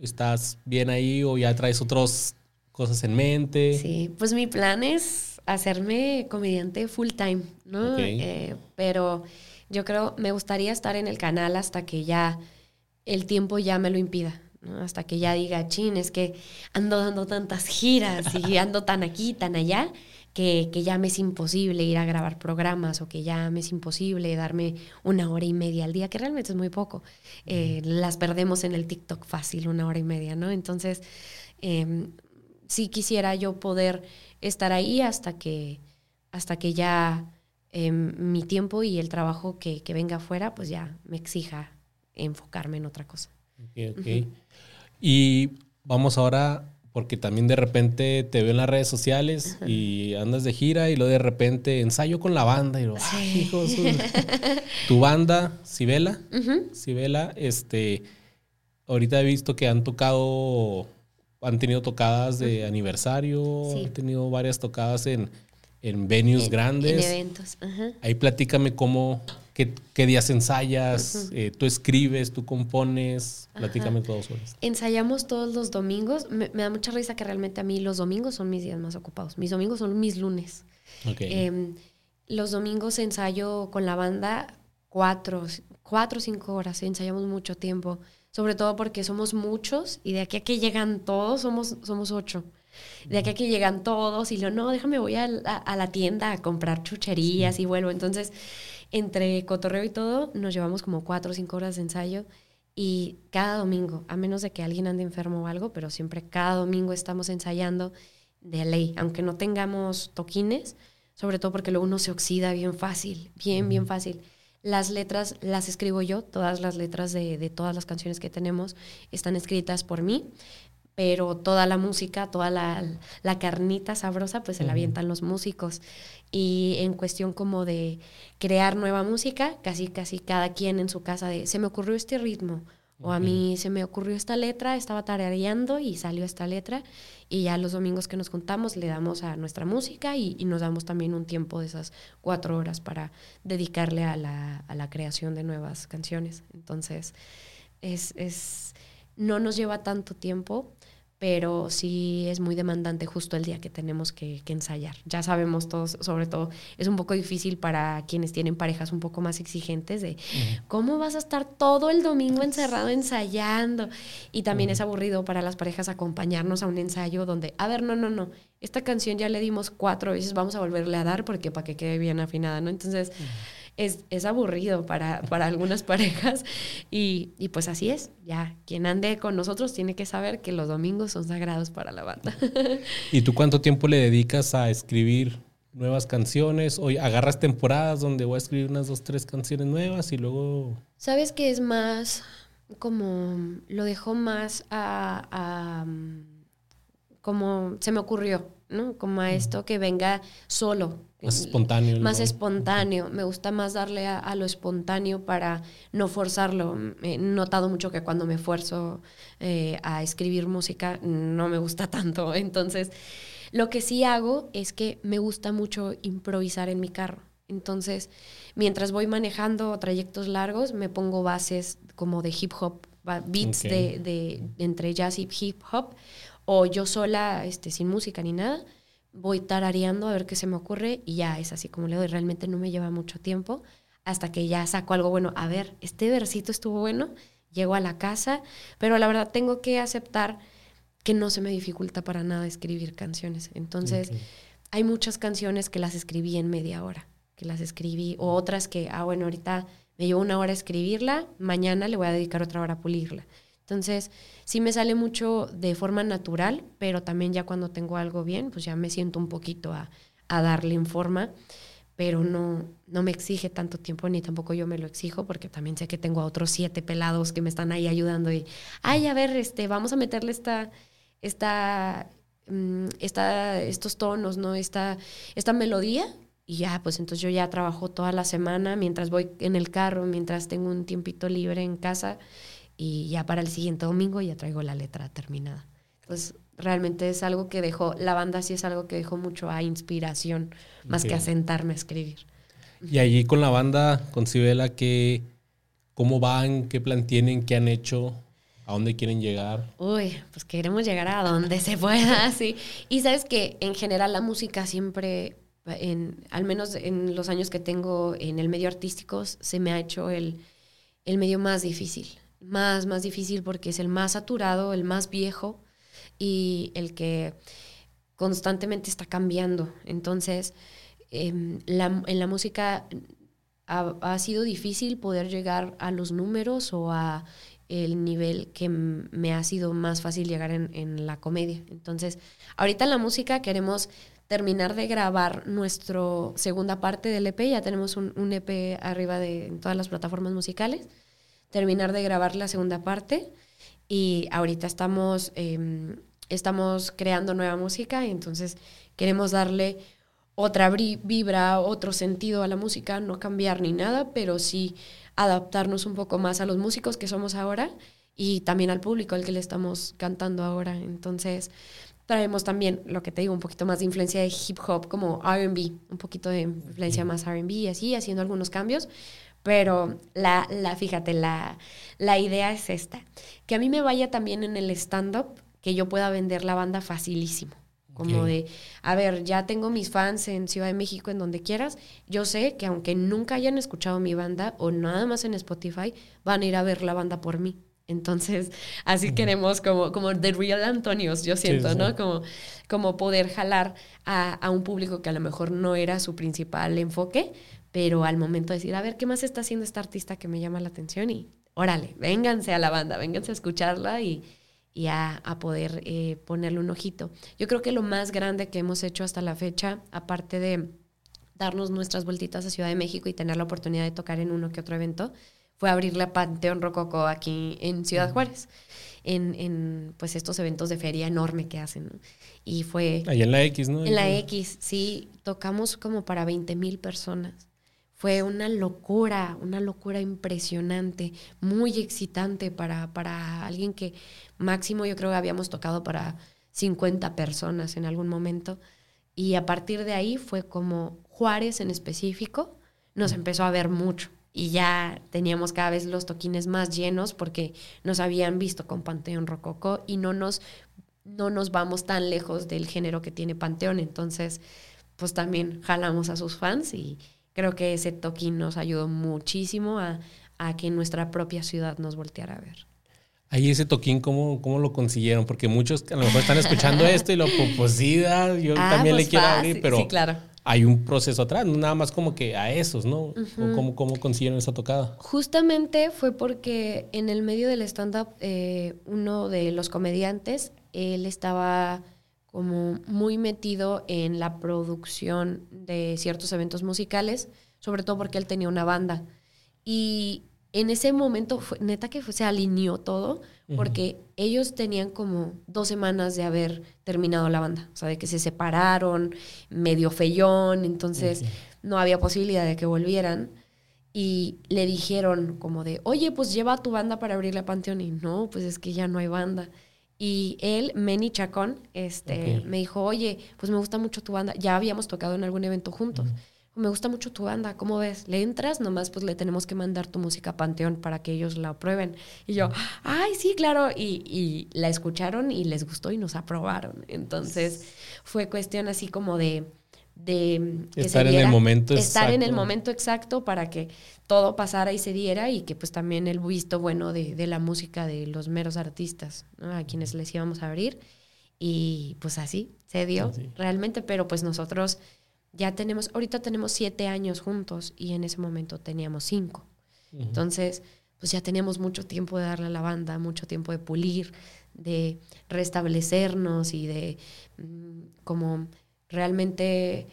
[0.00, 2.36] ¿Estás bien ahí o ya traes otras
[2.72, 3.78] cosas en mente?
[3.78, 7.98] Sí, pues mi plan es hacerme comediante full time, ¿no?
[7.98, 9.22] Eh, pero
[9.68, 12.38] yo creo, me gustaría estar en el canal hasta que ya
[13.04, 14.40] el tiempo ya me lo impida.
[14.60, 14.80] ¿no?
[14.80, 16.34] Hasta que ya diga, chin, es que
[16.72, 19.92] ando dando tantas giras y ando tan aquí, tan allá,
[20.32, 24.34] que, ya me es imposible ir a grabar programas o que ya me es imposible
[24.34, 27.02] darme una hora y media al día, que realmente es muy poco.
[27.44, 30.50] Eh, las perdemos en el TikTok fácil, una hora y media, ¿no?
[30.50, 31.02] Entonces,
[31.60, 32.08] eh,
[32.72, 34.02] sí quisiera yo poder
[34.40, 35.80] estar ahí hasta que,
[36.30, 37.30] hasta que ya
[37.70, 41.70] em, mi tiempo y el trabajo que, venga afuera, pues ya me exija
[42.14, 43.30] enfocarme en otra cosa.
[45.00, 45.50] Y
[45.84, 50.52] vamos ahora porque también de repente te veo en las redes sociales y andas de
[50.52, 52.96] gira y luego de repente ensayo con la banda y lo,
[54.88, 56.20] tu banda, Sibela,
[56.72, 58.02] Sibela, este,
[58.86, 60.86] ahorita he visto que han tocado,
[61.42, 65.28] han tenido tocadas de aniversario, han tenido varias tocadas en,
[65.82, 67.04] en venues grandes.
[67.04, 67.58] En eventos.
[68.00, 69.20] Ahí platícame cómo,
[69.54, 71.28] ¿Qué, días ensayas?
[71.32, 72.32] Eh, ¿Tú escribes?
[72.32, 73.50] ¿Tú compones?
[73.52, 74.58] Platícame todo sobre esto.
[74.62, 76.30] Ensayamos todos los domingos.
[76.30, 79.36] Me, da mucha risa que realmente a mí los domingos son mis días más ocupados.
[79.36, 80.64] Mis domingos son mis lunes.
[81.04, 81.74] Em,
[82.28, 84.46] los domingos ensayo con la banda
[84.88, 85.46] cuatro,
[85.82, 86.82] cuatro o cinco horas.
[86.82, 87.98] Ensayamos mucho tiempo.
[88.32, 92.44] Sobre todo porque somos muchos y de aquí a que llegan todos somos, somos ocho.
[93.06, 96.38] De aquí a que llegan todos y lo no, déjame voy a la, tienda a
[96.38, 97.90] comprar chucherías y vuelvo.
[97.90, 98.32] Entonces
[98.90, 102.24] entre cotorreo y todo, nos llevamos como cuatro o cinco horas de ensayo
[102.74, 106.56] y cada domingo, a menos de que alguien ande enfermo o algo, pero siempre cada
[106.56, 107.92] domingo estamos ensayando
[108.40, 110.76] de ley, aunque no tengamos toquines,
[111.14, 114.20] sobre todo porque luego uno se oxida bien fácil, bien, bien fácil.
[114.62, 118.76] Las letras las escribo yo, todas las letras de, de todas las canciones que tenemos
[119.10, 120.30] están escritas por mí
[120.94, 122.84] pero toda la música, toda la,
[123.22, 125.80] la carnita sabrosa, pues se la avientan los músicos.
[126.30, 127.98] Y en cuestión como de
[128.38, 132.18] crear nueva música, casi, casi cada quien en su casa de, se me ocurrió este
[132.18, 132.62] ritmo,
[133.02, 136.82] o a mí se me ocurrió esta letra, estaba tarareando y salió esta letra,
[137.28, 140.84] y ya los domingos que nos juntamos le damos a nuestra música y, nos damos
[140.84, 143.10] también un tiempo de esas cuatro horas para
[143.42, 146.44] dedicarle a la, a la creación de nuevas canciones.
[146.54, 147.14] Entonces,
[147.80, 148.74] es, es,
[149.16, 150.72] no nos lleva tanto tiempo
[151.22, 154.96] pero sí es muy demandante justo el día que tenemos que, ensayar.
[155.04, 159.20] Ya sabemos todos, sobre todo, es un poco difícil para quienes tienen parejas un poco
[159.20, 160.16] más exigentes de
[160.66, 163.88] cómo vas a estar todo el domingo encerrado ensayando.
[164.32, 167.94] Y también es aburrido para las parejas acompañarnos a un ensayo donde, a ver, no,
[167.94, 171.52] no, no, esta canción ya le dimos cuatro veces, vamos a volverle a dar porque
[171.52, 172.68] para que quede bien afinada, ¿no?
[172.68, 173.12] Entonces
[173.76, 176.44] es, aburrido para, para algunas parejas
[176.90, 181.12] y, pues así es, ya quien ande con nosotros tiene que saber que los domingos
[181.12, 182.36] son sagrados para la banda.
[183.12, 185.40] ¿Y tú cuánto tiempo le dedicas a escribir
[185.72, 186.78] nuevas canciones?
[186.78, 190.76] O agarras temporadas donde voy a escribir unas dos, tres canciones nuevas y luego...
[190.96, 192.22] ¿Sabes que es más
[192.78, 195.84] como lo dejo más a
[197.22, 198.96] como se me ocurrió, ¿no?
[198.98, 200.98] Como a esto que venga solo.
[201.22, 202.00] Más espontáneo.
[202.00, 203.08] Más espontáneo.
[203.10, 205.62] Me gusta más darle a, lo espontáneo para
[205.92, 206.76] no forzarlo.
[207.02, 209.02] He notado mucho que cuando me esfuerzo
[209.38, 212.34] eh, a escribir música no me gusta tanto.
[212.34, 212.90] Entonces,
[213.52, 217.22] lo que sí hago es que me gusta mucho improvisar en mi carro.
[217.48, 218.10] Entonces,
[218.54, 222.86] mientras voy manejando trayectos largos, me pongo bases como de hip hop,
[223.26, 225.94] beats de, de, entre jazz y hip hop
[226.44, 228.64] o yo sola, este, sin música ni nada,
[229.12, 232.06] voy tarareando a ver qué se me ocurre y ya es así como le doy.
[232.06, 233.62] Realmente no me lleva mucho tiempo
[234.04, 235.32] hasta que ya saco algo bueno.
[235.36, 237.10] A ver, este versito estuvo bueno,
[237.50, 238.42] llego a la casa,
[238.78, 240.38] pero la verdad tengo que aceptar
[241.04, 243.50] que no se me dificulta para nada escribir canciones.
[243.54, 244.12] Entonces,
[244.70, 248.88] hay muchas canciones que las escribí en media hora, que las escribí, o otras que,
[248.90, 249.66] ah, bueno, ahorita
[249.98, 253.26] me llevo una hora a escribirla, mañana le voy a dedicar otra hora a pulirla.
[253.72, 254.10] Entonces,
[254.44, 258.66] sí me sale mucho de forma natural, pero también ya cuando tengo algo bien, pues
[258.66, 259.88] ya me siento un poquito a,
[260.28, 261.30] darle en forma,
[261.96, 265.76] pero no, no me exige tanto tiempo ni tampoco yo me lo exijo porque también
[265.76, 268.46] sé que tengo a otros siete pelados que me están ahí ayudando y,
[268.82, 270.70] ay, a ver, este, vamos a meterle esta,
[271.22, 272.10] esta,
[272.46, 274.54] mm, esta estos tonos, ¿no?
[274.54, 274.96] Esta,
[275.34, 276.06] esta melodía
[276.46, 280.04] y ya, pues entonces yo ya trabajo toda la semana mientras voy en el carro,
[280.04, 282.18] mientras tengo un tiempito libre en casa
[282.76, 285.66] y ya para el siguiente domingo ya traigo la letra terminada.
[286.06, 289.62] Pues realmente es algo que dejó, la banda sí es algo que dejó mucho a
[289.62, 290.54] inspiración,
[290.86, 292.26] más que a sentarme a escribir.
[292.82, 295.22] Y allí con la banda, con Sibela, que,
[295.94, 296.68] ¿cómo van?
[296.68, 297.44] ¿Qué plan tienen?
[297.44, 298.14] ¿Qué han hecho?
[298.66, 299.72] ¿A dónde quieren llegar?
[299.78, 302.56] Uy, pues queremos llegar a donde se pueda, sí.
[302.88, 307.60] Y sabes que en general la música siempre, en, al menos en los años que
[307.60, 310.40] tengo en el medio artístico, se me ha hecho el,
[311.04, 315.62] el medio más difícil más, más difícil porque es el más saturado, el más viejo
[316.18, 317.34] y el que
[318.16, 319.72] constantemente está cambiando.
[319.84, 320.54] Entonces,
[321.10, 322.86] em, en la música
[323.66, 327.24] ha, sido difícil poder llegar a los números o a
[327.68, 331.62] el nivel que me ha sido más fácil llegar en, la comedia.
[331.68, 332.18] Entonces,
[332.56, 333.88] ahorita en la música queremos
[334.26, 336.00] terminar de grabar nuestra
[336.36, 337.40] segunda parte del EP.
[337.48, 340.86] Ya tenemos un, un EP arriba de en todas las plataformas musicales
[341.52, 343.32] terminar de grabar la segunda parte
[343.86, 345.96] y ahorita estamos, em,
[346.28, 348.56] estamos creando nueva música y entonces
[348.96, 349.78] queremos darle
[350.34, 354.74] otra vibra, otro sentido a la música, no cambiar ni nada, pero sí
[355.14, 357.70] adaptarnos un poco más a los músicos que somos ahora
[358.16, 360.74] y también al público al que le estamos cantando ahora.
[360.74, 361.50] Entonces,
[362.06, 365.20] traemos también, lo que te digo, un poquito más de influencia de hip hop, como
[365.22, 368.88] RB, un poquito de influencia más RB así, haciendo algunos cambios,
[369.42, 371.58] pero la, la fíjate, la,
[371.98, 373.04] la idea es esta,
[373.46, 376.80] que a mí me vaya también en el stand-up, que yo pueda vender la banda
[376.80, 377.54] facilísimo.
[377.94, 378.46] Como de,
[378.80, 381.76] a ver, ya tengo mis fans en Ciudad de México, en donde quieras.
[382.08, 385.92] Yo sé que aunque nunca hayan escuchado mi banda o nada más en Spotify,
[386.24, 387.58] van a ir a ver la banda por mí.
[387.88, 388.50] Entonces,
[388.84, 391.94] así queremos como, como The Real Antonios, yo siento, ¿no?
[391.94, 392.22] Como,
[392.68, 393.74] como poder jalar
[394.04, 397.32] a, a, un público que a lo mejor no era su principal enfoque,
[397.72, 400.38] pero al momento de decir, a ver, ¿qué más está haciendo esta artista que me
[400.38, 401.10] llama la atención?
[401.10, 404.22] Y órale, vénganse a la banda, vénganse a escucharla y,
[404.74, 407.10] y a, a, poder eh, ponerle un ojito.
[407.38, 410.68] Yo creo que lo más grande que hemos hecho hasta la fecha, aparte de
[411.34, 414.50] darnos nuestras vueltitas a Ciudad de México y tener la oportunidad de tocar en uno
[414.50, 415.12] que otro evento,
[415.56, 418.48] fue abrirle a Panteón Rococo aquí en Ciudad Juárez,
[419.04, 422.00] en, en, pues estos eventos de feria enorme que hacen.
[422.44, 423.02] Y fue...
[423.06, 423.84] Ahí en la X, ¿no?
[423.84, 427.51] En la X, sí, tocamos como para 20 mil personas.
[428.02, 433.94] Fue una locura, una locura impresionante, muy excitante para, para alguien que
[434.38, 436.16] máximo yo creo que habíamos tocado para
[436.50, 438.58] 50 personas en algún momento.
[439.14, 442.58] Y a partir de ahí fue como Juárez en específico
[442.96, 447.54] nos empezó a ver mucho y ya teníamos cada vez los toquines más llenos porque
[447.84, 450.42] nos habían visto con Panteón Rococó y no nos
[451.04, 453.78] no nos vamos tan lejos del género que tiene Panteón.
[453.78, 454.40] Entonces,
[454.96, 456.98] pues también jalamos a sus fans y
[457.32, 460.00] creo que ese toquín nos ayudó muchísimo a,
[460.38, 462.66] a que nuestra propia ciudad nos volteara a ver.
[463.32, 465.24] Ahí ese toquín, ¿cómo, ¿cómo lo consiguieron?
[465.24, 467.24] Porque muchos a lo mejor están escuchando esto y lo,
[467.56, 468.04] pues yo
[468.58, 470.18] ah, también le pues quiero abrir, pero sí, claro.
[470.44, 473.14] hay un proceso atrás, nada más como que a esos, ¿no?
[473.54, 474.96] ¿Cómo, ¿Cómo consiguieron esa tocada?
[474.98, 481.82] Justamente fue porque en el medio del stand-up, eh, uno de los comediantes, él estaba
[482.32, 487.28] como muy metido en la producción de ciertos eventos musicales,
[487.60, 489.04] sobre todo porque él tenía una banda.
[489.64, 493.20] Y en ese momento, fue, neta que se alineó todo,
[493.54, 498.06] porque ellos tenían como dos semanas de haber terminado la banda, o sea, de que
[498.06, 499.14] se separaron,
[499.50, 501.22] medio feyón, entonces
[501.62, 503.30] no había posibilidad de que volvieran.
[503.92, 507.82] Y le dijeron como de, oye, pues lleva a tu banda para abrirle a Panteón.
[507.82, 509.50] Y no, pues es que ya no hay banda.
[510.04, 514.34] Y él, Manny Chacón, este, me dijo, oye, pues me gusta mucho tu banda.
[514.36, 516.08] Ya habíamos tocado en algún evento juntos
[516.54, 518.08] me gusta mucho tu banda, ¿cómo ves?
[518.08, 518.60] ¿Le entras?
[518.60, 521.96] Nomás pues le tenemos que mandar tu música a Panteón para que ellos la aprueben.
[522.26, 522.50] Y yo,
[522.82, 523.70] ay, sí, claro.
[523.74, 526.84] Y, la escucharon y les gustó y nos aprobaron.
[526.88, 527.64] Entonces
[528.04, 529.50] fue cuestión así como de...
[529.94, 531.98] de estar en el momento exacto.
[531.98, 533.68] Estar en el momento exacto para que
[534.06, 537.86] todo pasara y se diera y que pues también el visto bueno de, la música
[537.86, 540.78] de los meros artistas, a quienes les íbamos a abrir.
[541.38, 544.78] Y pues así se dio realmente, pero pues nosotros
[545.32, 549.46] ya tenemos, ahorita tenemos siete años juntos y en ese momento teníamos cinco.
[549.98, 550.62] Entonces,
[550.98, 554.12] pues ya teníamos mucho tiempo de darle a la banda, mucho tiempo de pulir,
[554.54, 556.98] de restablecernos y de
[557.38, 558.46] mm, como
[558.92, 559.86] realmente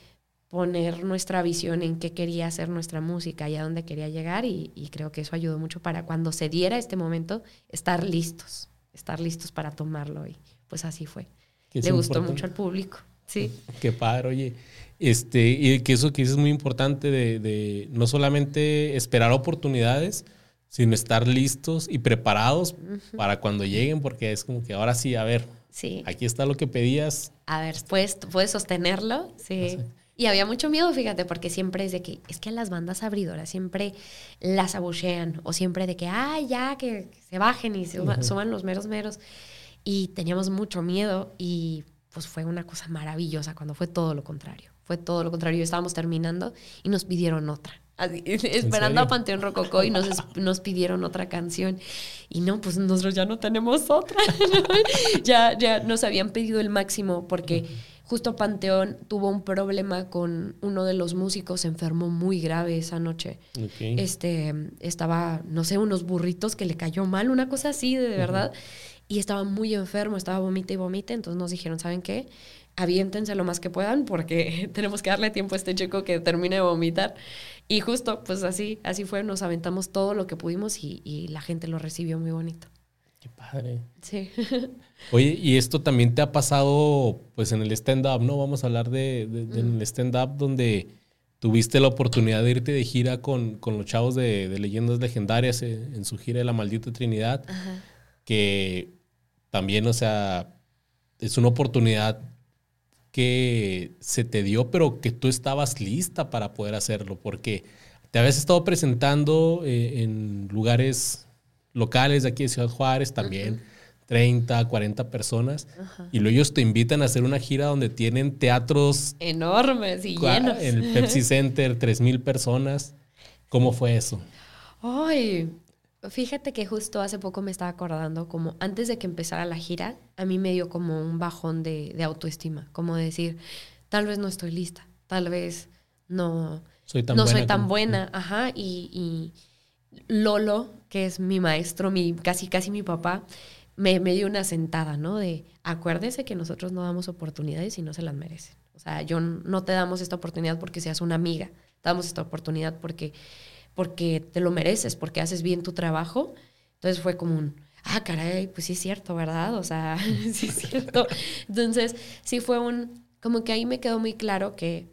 [0.49, 4.71] poner nuestra visión en qué quería hacer nuestra música y a dónde quería llegar y,
[4.91, 9.51] creo que eso ayudó mucho para cuando se diera este momento estar listos, estar listos
[9.51, 10.37] para tomarlo y
[10.67, 11.27] pues así fue.
[11.73, 12.97] Le gustó mucho al público,
[13.27, 13.51] sí.
[13.79, 14.53] Qué padre, oye.
[14.97, 20.25] Este, y que eso que es muy importante de, no solamente esperar oportunidades,
[20.67, 22.75] sino estar listos y preparados
[23.15, 26.03] para cuando lleguen, porque es como que ahora sí, a ver, sí.
[26.05, 27.31] aquí está lo que pedías.
[27.49, 29.33] A ver, ¿puedes, puedes sostenerlo?
[29.35, 29.79] Sí.
[30.15, 33.49] Y había mucho miedo, fíjate, porque siempre es de que, es que las bandas abridoras
[33.49, 33.95] siempre
[34.39, 38.63] las abuchean, o siempre de que, ay, ya, que, se bajen y se suban los
[38.63, 39.19] meros meros.
[39.83, 44.71] Y teníamos mucho miedo y pues fue una cosa maravillosa cuando fue todo lo contrario.
[44.83, 45.63] Fue todo lo contrario.
[45.63, 47.81] Estábamos terminando y nos pidieron otra.
[48.25, 51.79] esperando a Panteón Rococó y nos, nos pidieron otra canción.
[52.29, 54.17] Y no, pues nosotros ya no tenemos otra.
[55.23, 57.65] ya, ya nos habían pedido el máximo porque
[58.09, 62.99] justo Panteón tuvo un problema con uno de los músicos, se enfermó muy grave esa
[62.99, 63.37] noche.
[63.79, 68.51] Este, estaba, no sé, unos burritos que le cayó mal, una cosa así, de verdad.
[69.07, 71.13] Y estaba muy enfermo, estaba vomita y vomita.
[71.13, 72.27] Entonces nos dijeron, ¿saben qué?
[72.79, 76.55] Aviéntense lo más que puedan porque tenemos que darle tiempo a este chico que termine
[76.55, 77.15] de vomitar.
[77.67, 81.67] Y justo, pues así, así fue, nos aventamos todo lo que pudimos y, la gente
[81.67, 82.67] lo recibió muy bonito.
[83.19, 83.81] Qué padre.
[84.01, 84.31] Sí.
[85.11, 88.37] Oye, y esto también te ha pasado, pues en el stand-up, ¿no?
[88.37, 90.95] Vamos a hablar de, del stand-up donde
[91.39, 95.93] tuviste la oportunidad de irte de gira con, con los chavos de, leyendas legendarias en,
[95.93, 97.43] en, su gira de la maldita Trinidad,
[98.23, 98.93] que
[99.49, 100.55] también, o sea,
[101.19, 102.21] es una oportunidad
[103.11, 107.63] que se te dio, pero que tú estabas lista para poder hacerlo, porque
[108.11, 111.27] te habías estado presentando eh, en lugares
[111.73, 113.61] locales de aquí de Ciudad Juárez también.
[114.09, 115.67] 30, 40 personas.
[116.11, 120.59] Y luego ellos te invitan a hacer una gira donde tienen teatros enormes y llenos.
[120.59, 122.95] En el Pepsi Center, 3 mil personas.
[123.49, 124.19] ¿Cómo fue eso?
[124.81, 125.51] Ay,
[126.07, 129.97] Fíjate que justo hace poco me estaba acordando, como antes de que empezara la gira,
[130.15, 133.37] a mí me dio como un bajón de, autoestima, como decir,
[133.89, 135.67] tal vez no estoy lista, tal vez
[136.07, 138.09] no soy tan no buena, soy tan buena.
[138.13, 139.33] ajá, y,
[140.07, 143.23] Lolo, que es mi maestro, mi, casi casi mi papá,
[143.75, 145.17] me, me dio una sentada, ¿no?
[145.17, 148.55] De acuérdese que nosotros no damos oportunidades y no se las merecen.
[148.73, 152.21] O sea, yo no te damos esta oportunidad porque seas una amiga, te damos esta
[152.21, 153.11] oportunidad porque
[153.79, 156.33] porque te lo mereces, porque haces bien tu trabajo.
[156.73, 159.55] Entonces fue como un, ah, caray, pues sí es cierto, ¿verdad?
[159.55, 159.97] O sea,
[160.33, 161.07] sí es cierto.
[161.47, 164.89] Entonces sí fue un, como que ahí me quedó muy claro que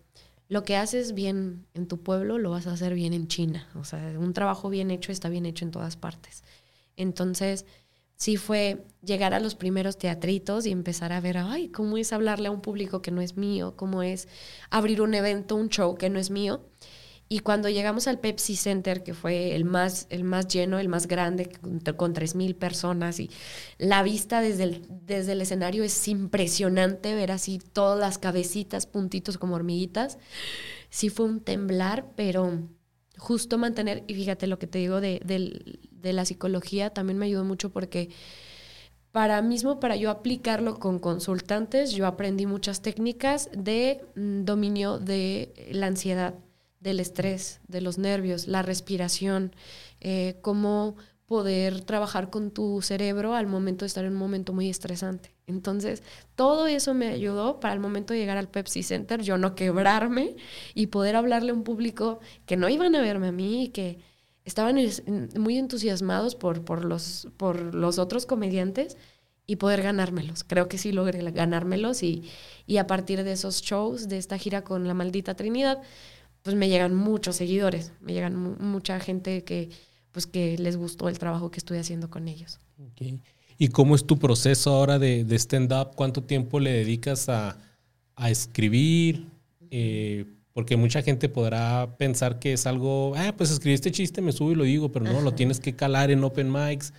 [0.48, 3.68] lo que haces bien en tu pueblo lo vas a hacer bien en China.
[3.74, 6.44] O sea, un trabajo bien hecho está bien hecho en todas partes.
[6.94, 7.66] Entonces,
[8.14, 12.46] sí fue llegar a los primeros teatritos y empezar a ver, ay, cómo es hablarle
[12.46, 14.28] a un público que no es mío, cómo es
[14.70, 16.62] abrir un evento, un show que no es mío
[17.28, 21.08] Y cuando llegamos al Pepsi Center, que fue el más, el más lleno, el más
[21.08, 23.30] grande, con, con 3.000 personas, y
[23.78, 29.38] la vista desde el, desde el escenario es impresionante, ver así todas las cabecitas, puntitos
[29.38, 30.18] como hormiguitas.
[30.88, 32.68] Sí fue un temblar, pero
[33.18, 37.44] justo mantener, y fíjate lo que te digo de, de la psicología, también me ayudó
[37.44, 38.10] mucho porque
[39.10, 45.70] para mismo, para yo aplicarlo con consultantes, yo aprendí muchas técnicas de mm, dominio de
[45.72, 46.34] la ansiedad
[46.86, 49.52] del estrés, de los nervios, la respiración,
[50.00, 50.94] eh, cómo
[51.26, 55.34] poder trabajar con tu cerebro al momento de estar en un momento muy estresante.
[55.48, 56.04] Entonces,
[56.36, 60.36] todo eso me ayudó para el momento de llegar al Pepsi Center, yo no quebrarme
[60.74, 63.98] y poder hablarle a un público que no iban a verme a mí y que
[64.44, 64.78] estaban
[65.36, 67.26] muy entusiasmados por, los,
[67.98, 68.96] otros comediantes
[69.44, 70.44] y poder ganármelos.
[70.44, 72.22] Creo que sí logré ganármelos y
[72.78, 75.82] a partir de esos shows, de esta gira con la maldita Trinidad,
[76.46, 79.68] pues me llegan muchos seguidores, me llegan mucha gente que,
[80.12, 82.60] pues que les gustó el trabajo que estoy haciendo con ellos.
[83.58, 85.96] ¿Y cómo es tu proceso ahora de, de stand-up?
[85.96, 87.58] ¿Cuánto tiempo le dedicas a,
[88.14, 89.26] a escribir?
[89.72, 94.30] Eh, porque mucha gente podrá pensar que es algo, ah, pues escribí este chiste, me
[94.30, 96.92] subo y lo digo, pero no, lo tienes que calar en open mics.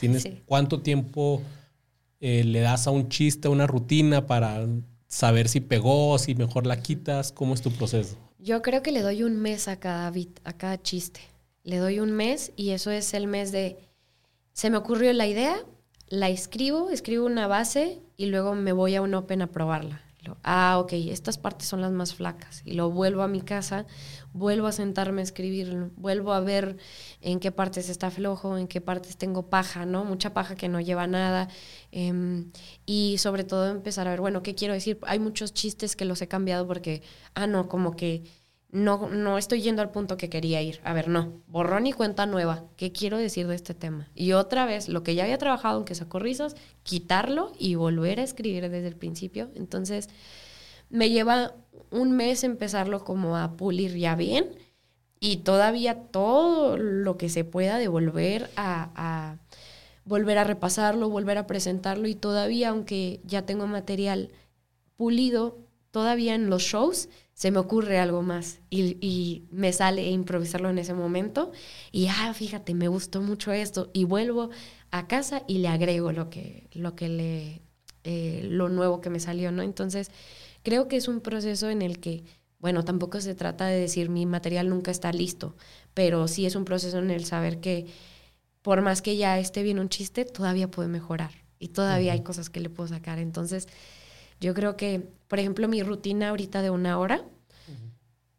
[0.00, 1.40] tienes cuánto tiempo
[2.18, 4.66] eh, le das a un chiste, a una rutina para
[5.06, 8.18] saber si pegó, si mejor la quitas, ¿cómo es tu proceso?
[8.38, 11.20] Yo creo que le doy un mes a cada bit, a cada chiste.
[11.64, 13.78] Le doy un mes y eso es el mes de
[14.52, 15.56] se me ocurrió la idea,
[16.08, 20.07] la escribo, escribo una base y luego me voy a un open a probarla.
[20.42, 22.62] Ah, ok, estas partes son las más flacas.
[22.64, 23.86] Y lo vuelvo a mi casa,
[24.32, 26.76] vuelvo a sentarme a escribirlo, vuelvo a ver
[27.20, 30.04] en qué partes está flojo, en qué partes tengo paja, ¿no?
[30.04, 31.48] Mucha paja que no lleva nada.
[31.92, 32.50] Em,
[32.86, 34.98] y sobre todo empezar a ver, bueno, ¿qué quiero decir?
[35.02, 37.02] Hay muchos chistes que los he cambiado porque,
[37.34, 38.24] ah, no, como que
[38.70, 40.80] no, no estoy yendo al punto que quería ir.
[40.84, 42.64] A ver, no, borrón y cuenta nueva.
[42.76, 44.08] ¿Qué quiero decir de este tema?
[44.14, 48.24] Y otra vez, lo que ya había trabajado, aunque sacó risas, quitarlo y volver a
[48.24, 49.50] escribir desde el principio.
[49.54, 50.08] Entonces,
[50.90, 51.54] me lleva
[51.90, 54.50] un mes empezarlo como a pulir ya bien
[55.20, 59.38] y todavía todo lo que se pueda de volver a,
[60.04, 64.30] volver a repasarlo, volver a presentarlo y todavía, aunque ya tengo material
[64.96, 65.58] pulido,
[65.90, 67.08] todavía en los shows
[67.38, 71.52] se me ocurre algo más y, me sale improvisarlo en ese momento
[71.92, 74.50] y, ah, fíjate, me gustó mucho esto y vuelvo
[74.90, 77.62] a casa y le agrego lo que, lo que le,
[78.02, 79.62] eh, lo nuevo que me salió, ¿no?
[79.62, 80.10] Entonces,
[80.64, 82.24] creo que es un proceso en el que
[82.58, 85.54] bueno, tampoco se trata de decir mi material nunca está listo,
[85.94, 87.86] pero sí es un proceso en el saber que
[88.62, 91.30] por más que ya esté bien un chiste, todavía puede mejorar
[91.60, 93.20] y todavía hay cosas que le puedo sacar.
[93.20, 93.68] Entonces,
[94.40, 97.24] yo creo que, por ejemplo, mi rutina ahorita de una hora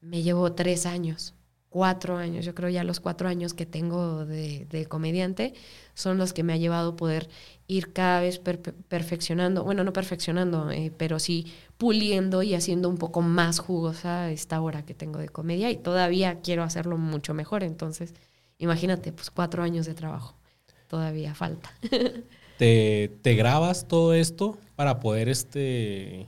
[0.01, 1.33] me llevó tres años,
[1.69, 2.45] cuatro años.
[2.45, 5.53] Yo creo ya los cuatro años que tengo de, de comediante
[5.93, 7.29] son los que me ha llevado poder
[7.67, 13.21] ir cada vez perfeccionando, bueno, no perfeccionando, eh, pero sí puliendo y haciendo un poco
[13.21, 17.63] más jugosa esta hora que tengo de comedia y todavía quiero hacerlo mucho mejor.
[17.63, 18.13] Entonces,
[18.57, 20.35] imagínate, pues cuatro años de trabajo,
[20.87, 21.71] todavía falta.
[22.59, 26.27] ¿Te, te grabas todo esto para poder este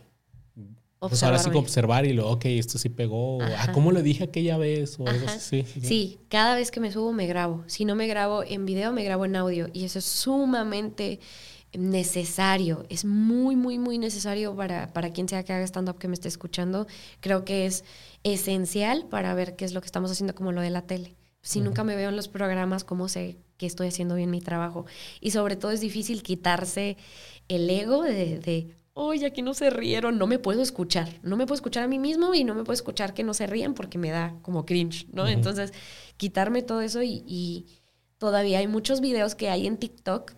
[0.98, 3.40] pues ahora sí observar y lo, ok, esto sí pegó.
[3.42, 4.98] Ah, ¿cómo lo dije aquella vez?
[4.98, 5.64] O algo así.
[5.64, 7.66] Sí, cada vez que me subo me grabo.
[7.68, 9.68] Si no me grabo en video, me grabo en audio.
[9.74, 11.20] Y eso es sumamente
[11.74, 12.86] necesario.
[12.88, 16.30] Es muy, muy, muy necesario para, para quien sea que haga stand-up que me esté
[16.30, 16.88] escuchando.
[17.20, 17.84] Creo que es
[18.24, 21.18] esencial para ver qué es lo que estamos haciendo como lo de la tele.
[21.42, 24.88] Si nunca me veo en los programas, ¿cómo sé que estoy haciendo bien mi trabajo?
[25.20, 26.98] Y sobre todo es difícil quitarse
[27.48, 31.46] el ego de, de oye, aquí no se rieron, no me puedo escuchar, no me
[31.46, 34.00] puedo escuchar a mí mismo y no me puedo escuchar que no se rían porque
[34.00, 35.28] me da como cringe, ¿no?
[35.28, 35.74] Entonces,
[36.18, 37.68] quitarme todo eso y,
[38.18, 40.34] todavía hay muchos videos que hay en TikTok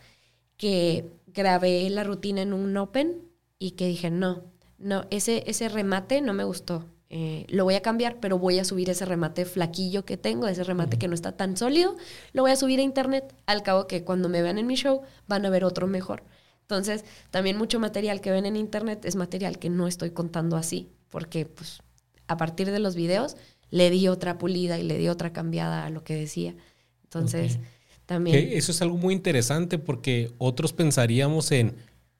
[0.55, 4.43] que grabé la rutina en un open y que dije, no,
[4.77, 6.85] no, ese, ese remate no me gustó.
[7.15, 10.63] Eh, lo voy a cambiar, pero voy a subir ese remate flaquillo que tengo, ese
[10.63, 11.95] remate que no está tan sólido,
[12.31, 13.35] lo voy a subir a internet.
[13.45, 16.23] Al cabo que cuando me vean en mi show van a ver otro mejor.
[16.61, 20.89] Entonces, también mucho material que ven en internet es material que no estoy contando así,
[21.09, 21.83] porque pues
[22.25, 23.37] a partir de los videos
[23.69, 26.55] le di otra pulida y le di otra cambiada a lo que decía.
[27.03, 27.59] Entonces,
[28.07, 28.49] también...
[28.53, 31.75] eso es algo muy interesante porque otros pensaríamos en,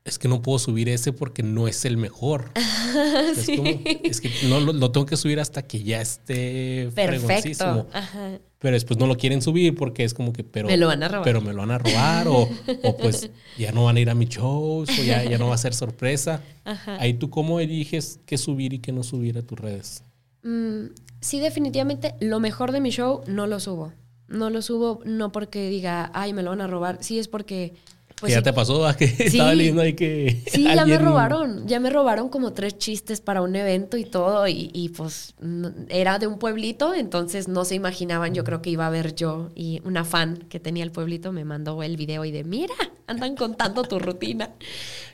[0.06, 2.52] es que no puedo subir ese porque no es el mejor.
[3.36, 7.88] es, es, que no lo, tengo que subir hasta que ya esté perfecto.
[7.94, 11.04] Ajá pero después no lo quieren subir porque es como que, pero me lo van
[11.04, 11.26] a robar.
[11.26, 12.48] Pero me lo van a robar o,
[12.84, 15.58] o pues ya no van a ir a mi shows o ya, no va a
[15.58, 16.42] ser sorpresa.
[16.98, 20.06] Ahí tú cómo eliges qué subir y qué no subir a tus redes.
[20.44, 23.92] mm, sí, definitivamente lo mejor de mi show no lo subo.
[24.30, 27.00] No lo subo no porque diga, ay, me lo van a robar.
[27.02, 27.74] Sí, es porque
[28.24, 28.88] pues ¿Ya te pasó?
[28.88, 30.44] ¿A que estaba leyendo ahí que.
[30.48, 31.68] Sí, ya me robaron.
[31.68, 34.48] Ya me robaron como tres chistes para un evento y todo.
[34.48, 35.36] Y, pues
[35.90, 38.34] era de un pueblito, entonces no se imaginaban.
[38.34, 39.50] Yo creo que iba a ver yo.
[39.56, 42.76] Y una fan que tenía el pueblito me mandó el video y de: Mira,
[43.08, 44.52] andan contando tu rutina.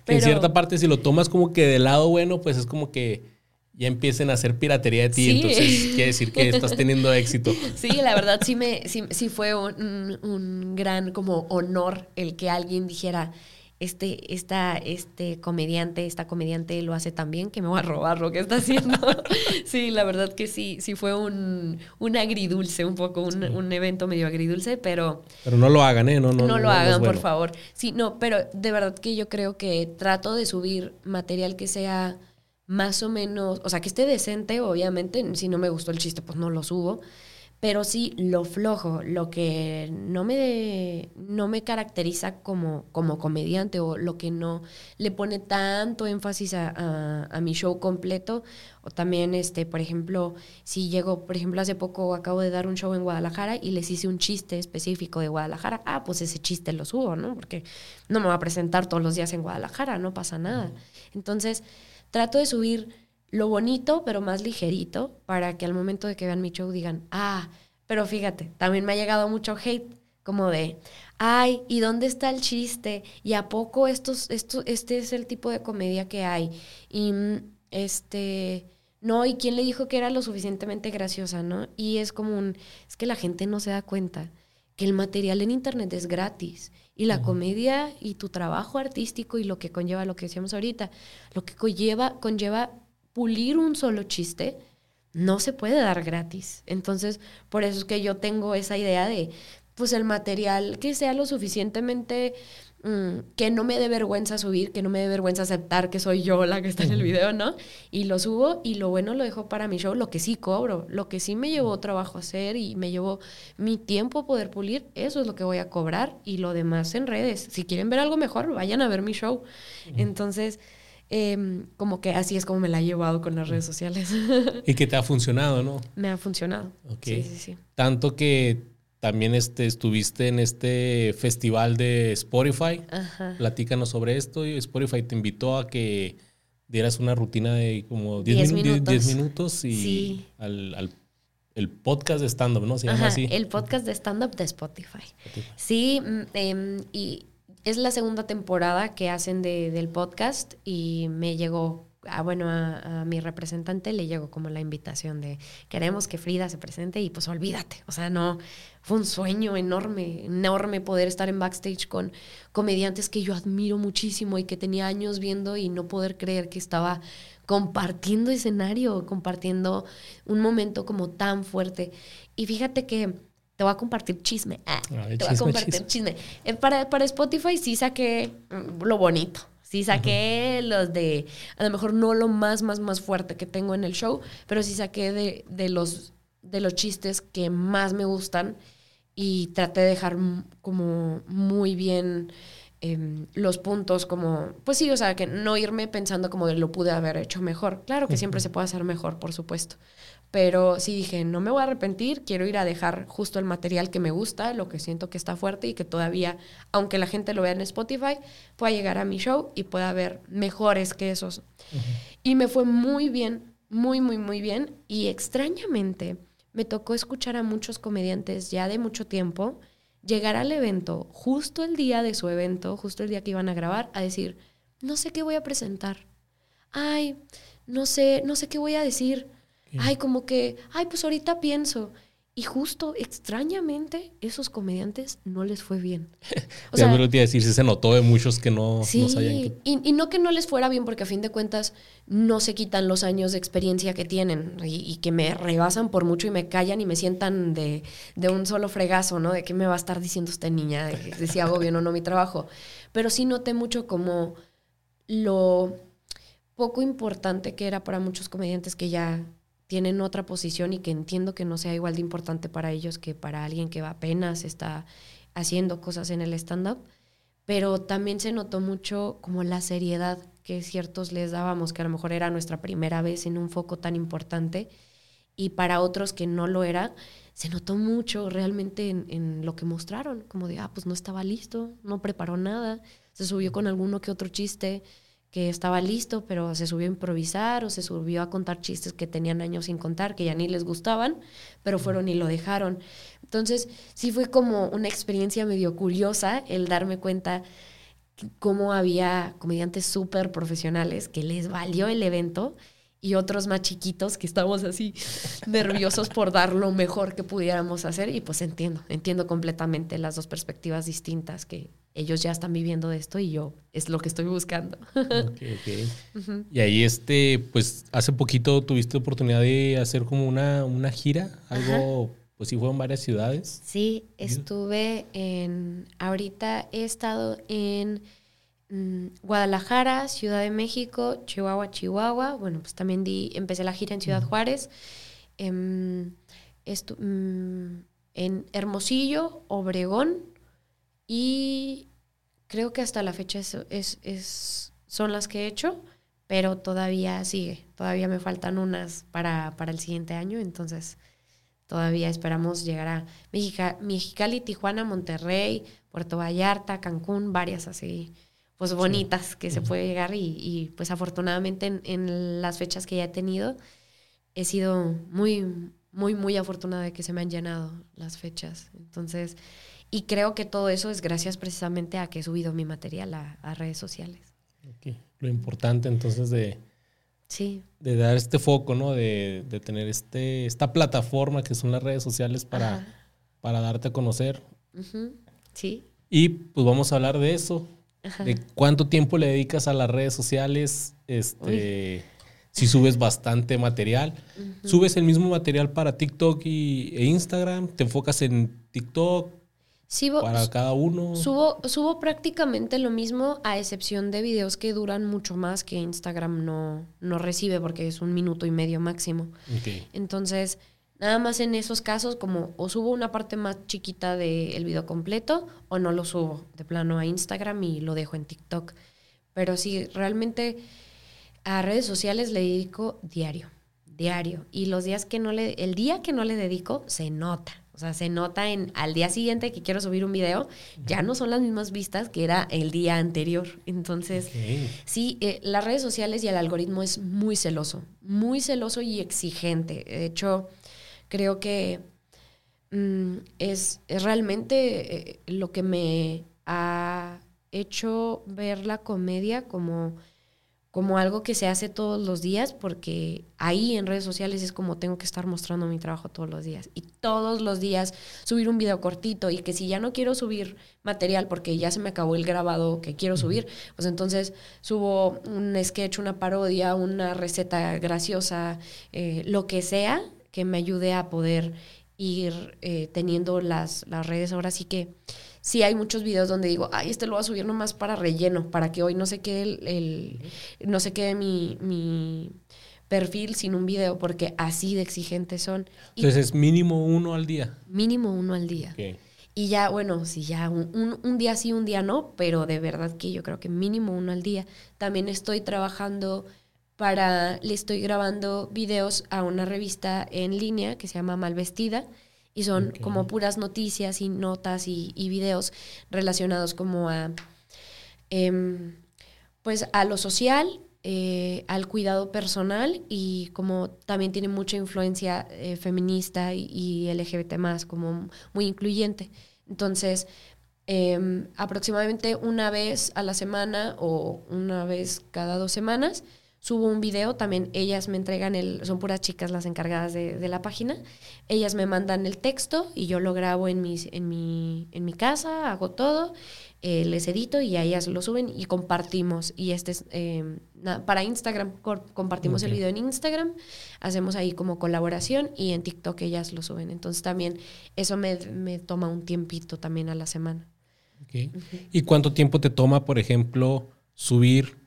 [0.06, 3.39] En cierta parte, si lo tomas como que del lado bueno, pues es como que
[3.80, 7.56] ya empiecen a hacer piratería de ti, entonces quiere decir que estás teniendo éxito.
[7.76, 13.32] Sí, la verdad sí me sí, fue un, gran como honor el que alguien dijera
[13.80, 18.20] este, esta, este comediante, esta comediante lo hace tan bien que me voy a robar
[18.20, 18.98] lo que está haciendo.
[19.66, 24.28] sí, la verdad que sí, sí fue un, un agridulce, un poco, un, evento medio
[24.28, 25.24] agridulce, pero...
[25.46, 26.20] Pero no lo hagan, ¿eh?
[26.20, 27.54] No, no, no lo hagan, por favor.
[27.74, 32.18] Sí, no, pero de verdad que yo creo que trato de subir material que sea
[32.70, 36.22] más o menos, o sea, que esté decente, obviamente, si no me gustó el chiste,
[36.22, 37.02] pues no lo subo,
[37.60, 43.98] pero sí lo flojo, lo que no me, no me caracteriza como, como comediante o
[43.98, 44.62] lo que no
[45.00, 48.44] le pone tanto énfasis a, a, mi show completo,
[48.84, 52.76] o también, este, por ejemplo, si llego, por ejemplo, hace poco acabo de dar un
[52.76, 56.72] show en Guadalajara y les hice un chiste específico de Guadalajara, ah, pues ese chiste
[56.72, 57.34] lo subo, ¿no?
[57.34, 57.64] Porque
[58.10, 60.72] no me va a presentar todos los días en Guadalajara, no pasa nada.
[61.16, 61.64] Entonces,
[62.12, 62.90] trato de subir
[63.30, 67.08] lo bonito, pero más ligerito, para que al momento de que vean mi show digan,
[67.12, 67.50] ah,
[67.86, 70.78] pero fíjate, también me ha llegado mucho hate, como de,
[71.18, 73.04] ay, ¿y dónde está el chiste?
[73.24, 76.52] ¿Y a poco estos, esto, este es el tipo de comedia que hay?
[76.90, 77.14] Y
[77.72, 78.68] este,
[79.02, 81.68] no, ¿y quién le dijo que era lo suficientemente graciosa, no?
[81.78, 82.58] Y es como un,
[82.88, 84.32] es que la gente no se da cuenta
[84.76, 89.46] que el material en internet es gratis y la comedia y tu trabajo artístico y
[89.46, 90.92] lo que conlleva lo que decíamos ahorita,
[91.34, 92.72] lo que conlleva, conlleva
[93.14, 94.58] pulir un solo chiste,
[95.14, 96.62] no se puede dar gratis.
[96.66, 99.30] Entonces, por eso es que yo tengo esa idea de,
[99.76, 102.34] pues el material que sea lo suficientemente
[102.82, 106.24] Mm, que no me dé vergüenza subir, que no me dé vergüenza aceptar que soy
[106.24, 107.56] yo la que está en el video, ¿no?
[107.92, 110.86] Y lo subo y lo bueno lo dejo para mi show, lo que sí cobro,
[110.90, 113.20] lo que sí me llevó trabajo hacer y me llevó
[113.58, 117.08] mi tiempo poder pulir, eso es lo que voy a cobrar y lo demás en
[117.08, 117.50] redes.
[117.52, 119.44] Si quieren ver algo mejor, vayan a ver mi show.
[119.98, 120.62] Entonces,
[121.10, 124.10] em, como que así es como me la he llevado con las redes sociales.
[124.66, 125.82] y que te ha funcionado, ¿no?
[125.98, 126.72] Me ha funcionado.
[127.02, 127.58] Sí, sí, sí.
[127.76, 132.82] Tanto que también este, estuviste en este festival de Spotify.
[132.90, 133.36] Ajá.
[133.38, 134.46] Platícanos sobre esto.
[134.46, 136.18] Spotify te invitó a que
[136.68, 139.06] dieras una rutina de como 10 minutos.
[139.06, 140.92] minutos y al,
[141.56, 142.78] el podcast de stand-up, ¿no?
[142.78, 143.28] Se llama así.
[143.32, 145.04] El podcast de stand-up de Spotify.
[145.56, 147.26] Sí, mm, em, y
[147.64, 153.04] es la segunda temporada que hacen de, del podcast y me llegó Ah, bueno, a,
[153.06, 155.38] mi representante le llegó como la invitación de
[155.68, 158.38] queremos que Frida se presente y pues olvídate, o sea, no,
[158.82, 162.14] fue un sueño enorme, enorme poder estar en backstage con
[162.54, 166.58] comediantes que yo admiro muchísimo y que tenía años viendo y no poder creer que
[166.58, 167.02] estaba
[167.46, 169.84] compartiendo escenario, compartiendo
[170.26, 171.92] un momento como tan fuerte.
[172.38, 173.14] Y fíjate que
[173.58, 174.62] te voy a compartir chisme.
[174.66, 176.16] Ah, te voy a compartir chisme.
[176.46, 179.49] Eh, para, para Spotify sí saqué mm, lo bonito.
[179.70, 183.76] Sí saqué los de, a lo mejor no lo más, más, más fuerte que tengo
[183.76, 188.04] en el show, pero sí saqué de, de los, de los chistes que más me
[188.04, 188.58] gustan
[189.14, 190.18] y traté de dejar
[190.62, 192.32] como muy bien
[192.82, 196.72] em, los puntos como, pues sí, o sea, que no irme pensando como de lo
[196.72, 197.84] pude haber hecho mejor.
[197.86, 199.78] Claro que siempre se puede hacer mejor, por supuesto.
[200.32, 203.90] Pero sí dije, no me voy a arrepentir, quiero ir a dejar justo el material
[203.90, 206.38] que me gusta, lo que siento que está fuerte y que todavía,
[206.72, 208.20] aunque la gente lo vea en Spotify,
[208.56, 211.42] pueda llegar a mi show y pueda ver mejores que esos.
[212.22, 214.76] Y me fue muy bien, muy, muy, muy bien.
[214.88, 216.18] Y extrañamente
[216.54, 219.60] me tocó escuchar a muchos comediantes ya de mucho tiempo
[220.06, 223.54] llegar al evento, justo el día de su evento, justo el día que iban a
[223.54, 224.38] grabar, a decir,
[224.82, 226.08] no sé qué voy a presentar.
[226.72, 227.18] Ay,
[227.66, 229.28] no sé, no sé qué voy a decir
[229.78, 231.94] Ay, como que, ay, pues ahorita pienso.
[232.36, 236.16] Y justo, extrañamente, esos comediantes no les fue bien.
[236.72, 239.08] O sea, me lo decir, se notó de muchos que no, sí,
[239.64, 241.74] y, no que no les fuera bien, porque a fin de cuentas
[242.06, 246.28] no se quitan los años de experiencia que tienen y, que me rebasan por mucho
[246.28, 247.84] y me callan y me sientan de,
[248.16, 249.34] de, un solo fregazo, ¿no?
[249.34, 251.92] De qué me va a estar diciendo esta niña, de, si hago bien o no
[251.92, 252.46] mi trabajo.
[252.92, 254.36] Pero sí noté mucho como
[255.08, 255.76] lo
[256.56, 259.26] poco importante que era para muchos comediantes que ya
[259.70, 263.14] tienen otra posición y que entiendo que no sea igual de importante para ellos que
[263.14, 264.88] para alguien que apenas está
[265.36, 266.80] haciendo cosas en el stand-up,
[267.46, 271.92] pero también se notó mucho como la seriedad que ciertos les dábamos, que a lo
[271.92, 274.70] mejor era nuestra primera vez en un foco tan importante
[275.36, 276.96] y para otros que no lo era,
[277.36, 281.24] se notó mucho realmente en, en, lo que mostraron, como de, ah, pues no estaba
[281.24, 282.82] listo, no preparó nada,
[283.14, 284.82] se subió con alguno que otro chiste
[285.32, 289.06] que estaba listo, pero se subió a improvisar o se subió a contar chistes que
[289.06, 291.20] tenían años sin contar, que ya ni les gustaban,
[291.62, 292.80] pero fueron y lo dejaron.
[293.24, 297.44] Entonces, sí fue como una experiencia medio curiosa el darme cuenta
[298.40, 302.56] cómo había comediantes súper profesionales que les valió el evento
[303.02, 304.94] y otros más chiquitos que estábamos así
[305.48, 310.28] nerviosos por dar lo mejor que pudiéramos hacer y pues entiendo, entiendo completamente las dos
[310.28, 311.70] perspectivas distintas que
[312.00, 314.78] ellos ya están viviendo de esto y yo es lo que estoy buscando.
[316.52, 322.16] Y ahí este, pues hace poquito tuviste oportunidad de hacer como una, una gira, algo,
[322.36, 323.62] pues sí fue en varias ciudades.
[323.64, 328.02] Sí, estuve en, ahorita he estado en
[328.70, 332.36] Mm, Guadalajara, Ciudad de México, Chihuahua, Chihuahua.
[332.36, 334.70] Bueno, pues también di, empecé la gira en Ciudad Juárez.
[335.38, 336.14] Em,
[336.66, 337.80] mm,
[338.14, 340.18] en Hermosillo, Obregón
[341.08, 341.89] y
[342.50, 343.56] creo que hasta la fecha es,
[344.02, 345.82] es, son las que he hecho,
[346.28, 350.98] pero todavía sigue, todavía me faltan unas para, para el siguiente año, entonces
[351.68, 358.14] todavía esperamos llegar a Mexicali, Tijuana, Monterrey, Puerto Vallarta, Cancún, varias así
[358.58, 363.08] pues bonitas que se puede llegar y, pues afortunadamente en, las fechas que ya he
[363.08, 363.56] tenido
[364.36, 368.70] he sido muy, muy, muy afortunada de que se me han llenado las fechas.
[368.74, 369.38] Entonces,
[369.92, 373.54] y creo que todo eso es gracias precisamente a que he subido mi material a,
[373.56, 374.22] redes sociales.
[375.20, 376.58] Lo importante entonces de,
[377.28, 377.64] sí.
[377.80, 378.92] de dar este foco, ¿no?
[378.92, 382.88] De, tener este, esta plataforma que son las redes sociales para,
[383.42, 384.42] para darte a conocer.
[385.54, 385.84] Sí.
[386.10, 387.68] Y pues vamos a hablar de eso,
[388.24, 392.04] de cuánto tiempo le dedicas a las redes sociales, este,
[392.52, 394.14] si subes bastante material.
[394.64, 397.68] ¿Subes el mismo material para TikTok y, e Instagram?
[397.68, 399.39] ¿Te enfocas en TikTok?
[400.22, 401.16] Para cada uno.
[401.16, 406.46] Subo, subo prácticamente lo mismo, a excepción de videos que duran mucho más que Instagram
[406.46, 409.28] no, no recibe porque es un minuto y medio máximo.
[409.94, 410.60] Entonces,
[411.00, 415.48] Nada más en esos casos, como o subo una parte más chiquita del video completo
[415.70, 418.74] o no lo subo de plano a Instagram y lo dejo en TikTok.
[419.34, 420.58] Pero sí, realmente
[421.46, 423.48] a redes sociales le dedico diario,
[423.86, 424.46] diario.
[424.52, 427.64] Y los días que no le, el día que no le dedico, se nota.
[427.80, 430.50] O sea, se nota en al día siguiente que quiero subir un video,
[430.86, 433.48] ya no son las mismas vistas que era el día anterior.
[433.66, 434.30] Entonces,
[434.84, 439.86] sí, eh, las redes sociales y el algoritmo es muy celoso, muy celoso y exigente.
[439.88, 440.50] De hecho,
[441.08, 441.80] creo que
[442.72, 447.22] mm, es, realmente eh, lo que me ha
[447.54, 449.96] hecho ver la comedia como,
[450.72, 454.78] como algo que se hace todos los días, porque ahí en redes sociales es como
[454.78, 456.70] tengo que estar mostrando mi trabajo todos los días.
[456.76, 457.94] Y todos los días
[458.24, 461.80] subir un video cortito y que si ya no quiero subir material porque ya se
[461.80, 467.16] me acabó el grabado que quiero subir, pues entonces subo un sketch, una parodia, una
[467.16, 468.60] receta graciosa,
[468.92, 471.54] eh, lo que sea, que me ayude a poder
[471.98, 474.34] ir eh, teniendo las, las redes.
[474.34, 474.94] Ahora sí que
[475.42, 478.50] sí hay muchos videos donde digo, ay, este lo voy a subir nomás para relleno,
[478.52, 480.20] para que hoy no se quede el,
[480.66, 482.32] no se quede mi, mi
[482.88, 485.70] perfil sin un video, porque así de exigentes son.
[485.96, 487.58] Entonces es mínimo uno al día.
[487.68, 488.76] Mínimo uno al día.
[489.36, 492.98] Y ya, bueno, si ya un, un, día sí, un día no, pero de verdad
[492.98, 494.46] que yo creo que mínimo uno al día.
[494.78, 496.26] También estoy trabajando
[496.76, 501.86] para, le estoy grabando videos a una revista en línea que se llama Malvestida
[502.40, 505.52] y son como puras noticias y notas y, videos
[505.92, 507.12] relacionados como a,
[508.10, 508.78] em,
[509.42, 515.58] pues a lo social, eh, al cuidado personal y como también tiene mucha influencia eh,
[515.58, 519.12] feminista y, LGBT más, como muy incluyente.
[519.50, 520.08] Entonces,
[520.66, 526.06] em, aproximadamente una vez a la semana o una vez cada dos semanas,
[526.40, 530.42] subo un video, también ellas me entregan el, son puras chicas las encargadas de, la
[530.42, 530.78] página,
[531.28, 534.94] ellas me mandan el texto y yo lo grabo en, mis, en, mi, en mi
[534.94, 536.14] casa, hago todo,
[536.62, 539.34] eh, les edito y a ellas lo suben y compartimos.
[539.38, 540.40] Y este es em,
[540.86, 543.34] para Instagram, compartimos el video en Instagram,
[543.80, 546.70] hacemos ahí como colaboración y en TikTok ellas lo suben.
[546.70, 547.38] Entonces también
[547.78, 548.18] eso me,
[548.60, 550.48] toma un tiempito también a la semana.
[551.72, 554.59] ¿Y cuánto tiempo te toma, por ejemplo, subir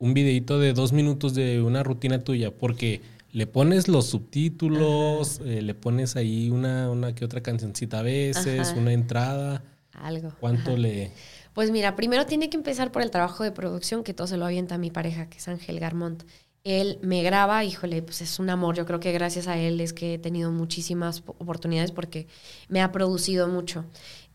[0.00, 5.62] un videito de dos minutos de una rutina tuya, porque le pones los subtítulos, eh,
[5.62, 9.62] le pones ahí una, una que otra cancioncita a veces, una entrada.
[9.92, 10.32] Algo.
[10.40, 11.12] ¿Cuánto le...?
[11.52, 14.46] Pues mira, primero tiene que empezar por el trabajo de producción, que todo se lo
[14.46, 16.24] avienta a mi pareja, que es Ángel Garmont.
[16.64, 18.76] él me graba, híjole, pues es un amor.
[18.76, 22.26] Yo creo que gracias a él es que he tenido muchísimas oportunidades porque
[22.68, 23.84] me ha producido mucho.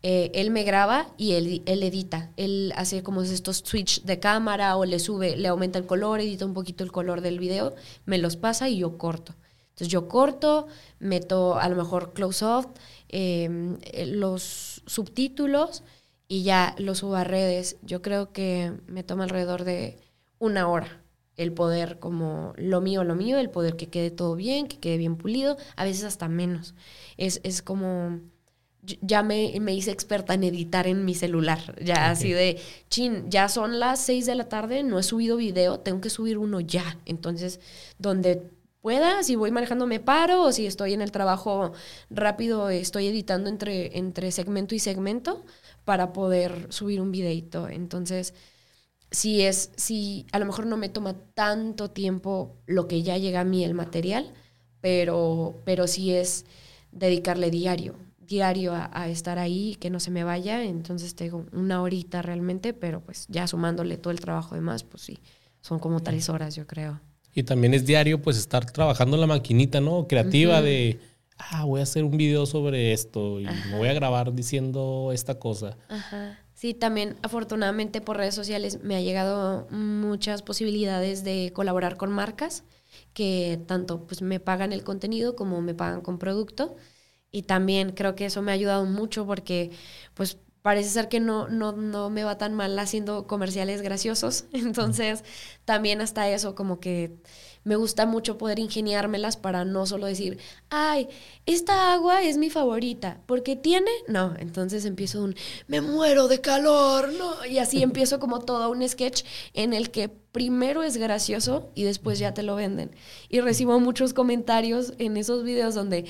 [0.02, 2.30] Eh, él me graba y él, él, edita.
[2.36, 6.46] Él hace como estos switch de cámara o le sube, le aumenta el color, edita
[6.46, 7.74] un poquito el color del video,
[8.04, 9.34] me los pasa y yo corto.
[9.70, 10.68] Entonces yo corto,
[11.00, 12.68] meto a lo mejor close-up,
[13.08, 15.82] em, los subtítulos
[16.28, 17.76] y ya lo subo a redes.
[17.82, 19.98] Yo creo que me toma alrededor de
[20.38, 21.02] una hora
[21.36, 24.96] el poder como lo mío, lo mío, el poder que quede todo bien, que quede
[24.96, 26.74] bien pulido, a veces hasta menos.
[27.18, 28.20] Es, es como,
[29.00, 33.48] ya me, me, hice experta en editar en mi celular, ya así de, chin, ya
[33.48, 36.98] son las seis de la tarde, no he subido video, tengo que subir uno ya.
[37.04, 37.60] Entonces,
[37.98, 38.50] donde
[38.86, 41.72] pueda, si voy manejando me paro o si estoy en el trabajo
[42.08, 45.44] rápido, estoy editando entre, entre segmento y segmento
[45.84, 47.68] para poder subir un videito.
[47.68, 48.32] Entonces,
[49.10, 53.40] si es, si a lo mejor no me toma tanto tiempo lo que ya llega
[53.40, 54.32] a mí el material,
[54.80, 56.44] pero, pero sí es
[56.92, 62.22] dedicarle diario, diario a, estar ahí, que no se me vaya, entonces tengo una horita
[62.22, 65.18] realmente, pero pues ya sumándole todo el trabajo demás, pues sí,
[65.60, 67.00] son como tres horas yo creo.
[67.34, 70.06] Y también es diario pues estar trabajando en la maquinita, ¿no?
[70.08, 70.98] Creativa de,
[71.36, 75.38] ah, voy a hacer un video sobre esto y me voy a grabar diciendo esta
[75.38, 75.76] cosa.
[75.88, 76.38] Ajá.
[76.56, 82.64] Sí, también afortunadamente por redes sociales me ha llegado muchas posibilidades de colaborar con marcas
[83.12, 86.76] que tanto pues me pagan el contenido como me pagan con producto
[87.30, 89.70] y también creo que eso me ha ayudado mucho porque
[90.14, 94.46] pues parece ser que no, no, no me va tan mal haciendo comerciales graciosos.
[94.52, 95.22] Entonces,
[95.64, 97.16] también hasta eso, como que
[97.66, 101.08] me gusta mucho poder ingeniármelas para no solo decir, ay,
[101.46, 105.34] esta agua es mi favorita, porque tiene, no, entonces empiezo un,
[105.66, 110.08] me muero de calor, no, y así empiezo como todo un sketch en el que
[110.08, 112.90] primero es gracioso y después ya te lo venden.
[113.28, 116.04] Y recibo muchos comentarios en esos videos donde,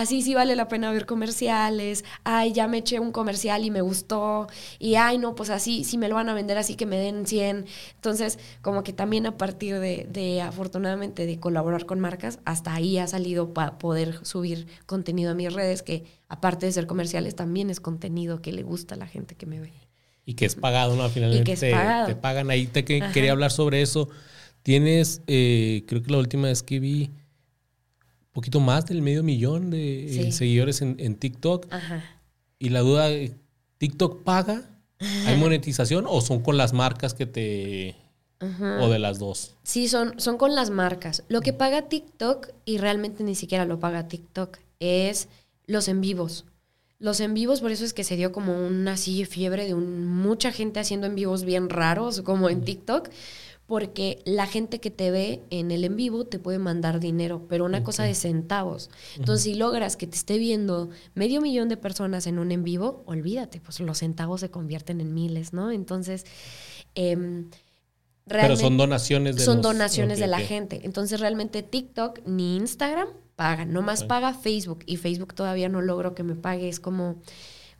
[0.00, 3.80] así sí vale la pena ver comerciales, ay, ya me eché un comercial y me
[3.80, 4.46] gustó,
[4.78, 7.26] y ay, no, pues así, sí me lo van a vender así que me den
[7.26, 7.66] 100.
[7.94, 12.98] Entonces, como que también a partir de, de afortunadamente, de colaborar con marcas, hasta ahí
[12.98, 17.70] ha salido para poder subir contenido a mis redes, que aparte de ser comerciales, también
[17.70, 19.72] es contenido que le gusta a la gente que me ve.
[20.24, 21.08] Y que es pagado, ¿no?
[21.08, 21.72] Finalmente te,
[22.06, 22.66] te, pagan ahí.
[22.66, 24.08] Te quería hablar sobre eso.
[24.64, 27.12] Tienes, eh, creo que la última vez que vi
[28.36, 31.72] poquito más del medio millón de eh, seguidores en, TikTok.
[31.72, 32.04] Ajá.
[32.58, 33.08] Y la duda,
[33.78, 34.62] ¿TikTok paga?
[35.26, 37.96] ¿Hay monetización o son con las marcas que te...
[38.38, 39.54] o de las dos?
[39.62, 41.24] Sí, son, son con las marcas.
[41.28, 45.28] Lo que paga TikTok, y realmente ni siquiera lo paga TikTok, es
[45.66, 46.44] los en vivos.
[46.98, 50.52] Los en vivos, por eso es que se dio como una así fiebre de mucha
[50.52, 53.08] gente haciendo en vivos bien raros, como en TikTok
[53.66, 57.64] porque la gente que te ve en el en vivo te puede mandar dinero, pero
[57.64, 58.90] una cosa de centavos.
[59.16, 63.02] Entonces, si logras que te esté viendo medio millón de personas en un en vivo,
[63.06, 65.72] olvídate, pues los centavos se convierten en miles, ¿no?
[65.72, 66.24] Entonces,
[66.94, 67.44] eh,
[68.28, 70.80] pero son donaciones de Son donaciones de la gente.
[70.84, 76.22] Entonces, realmente TikTok ni Instagram pagan, nomás paga Facebook y Facebook todavía no logro que
[76.22, 77.16] me pague, es como,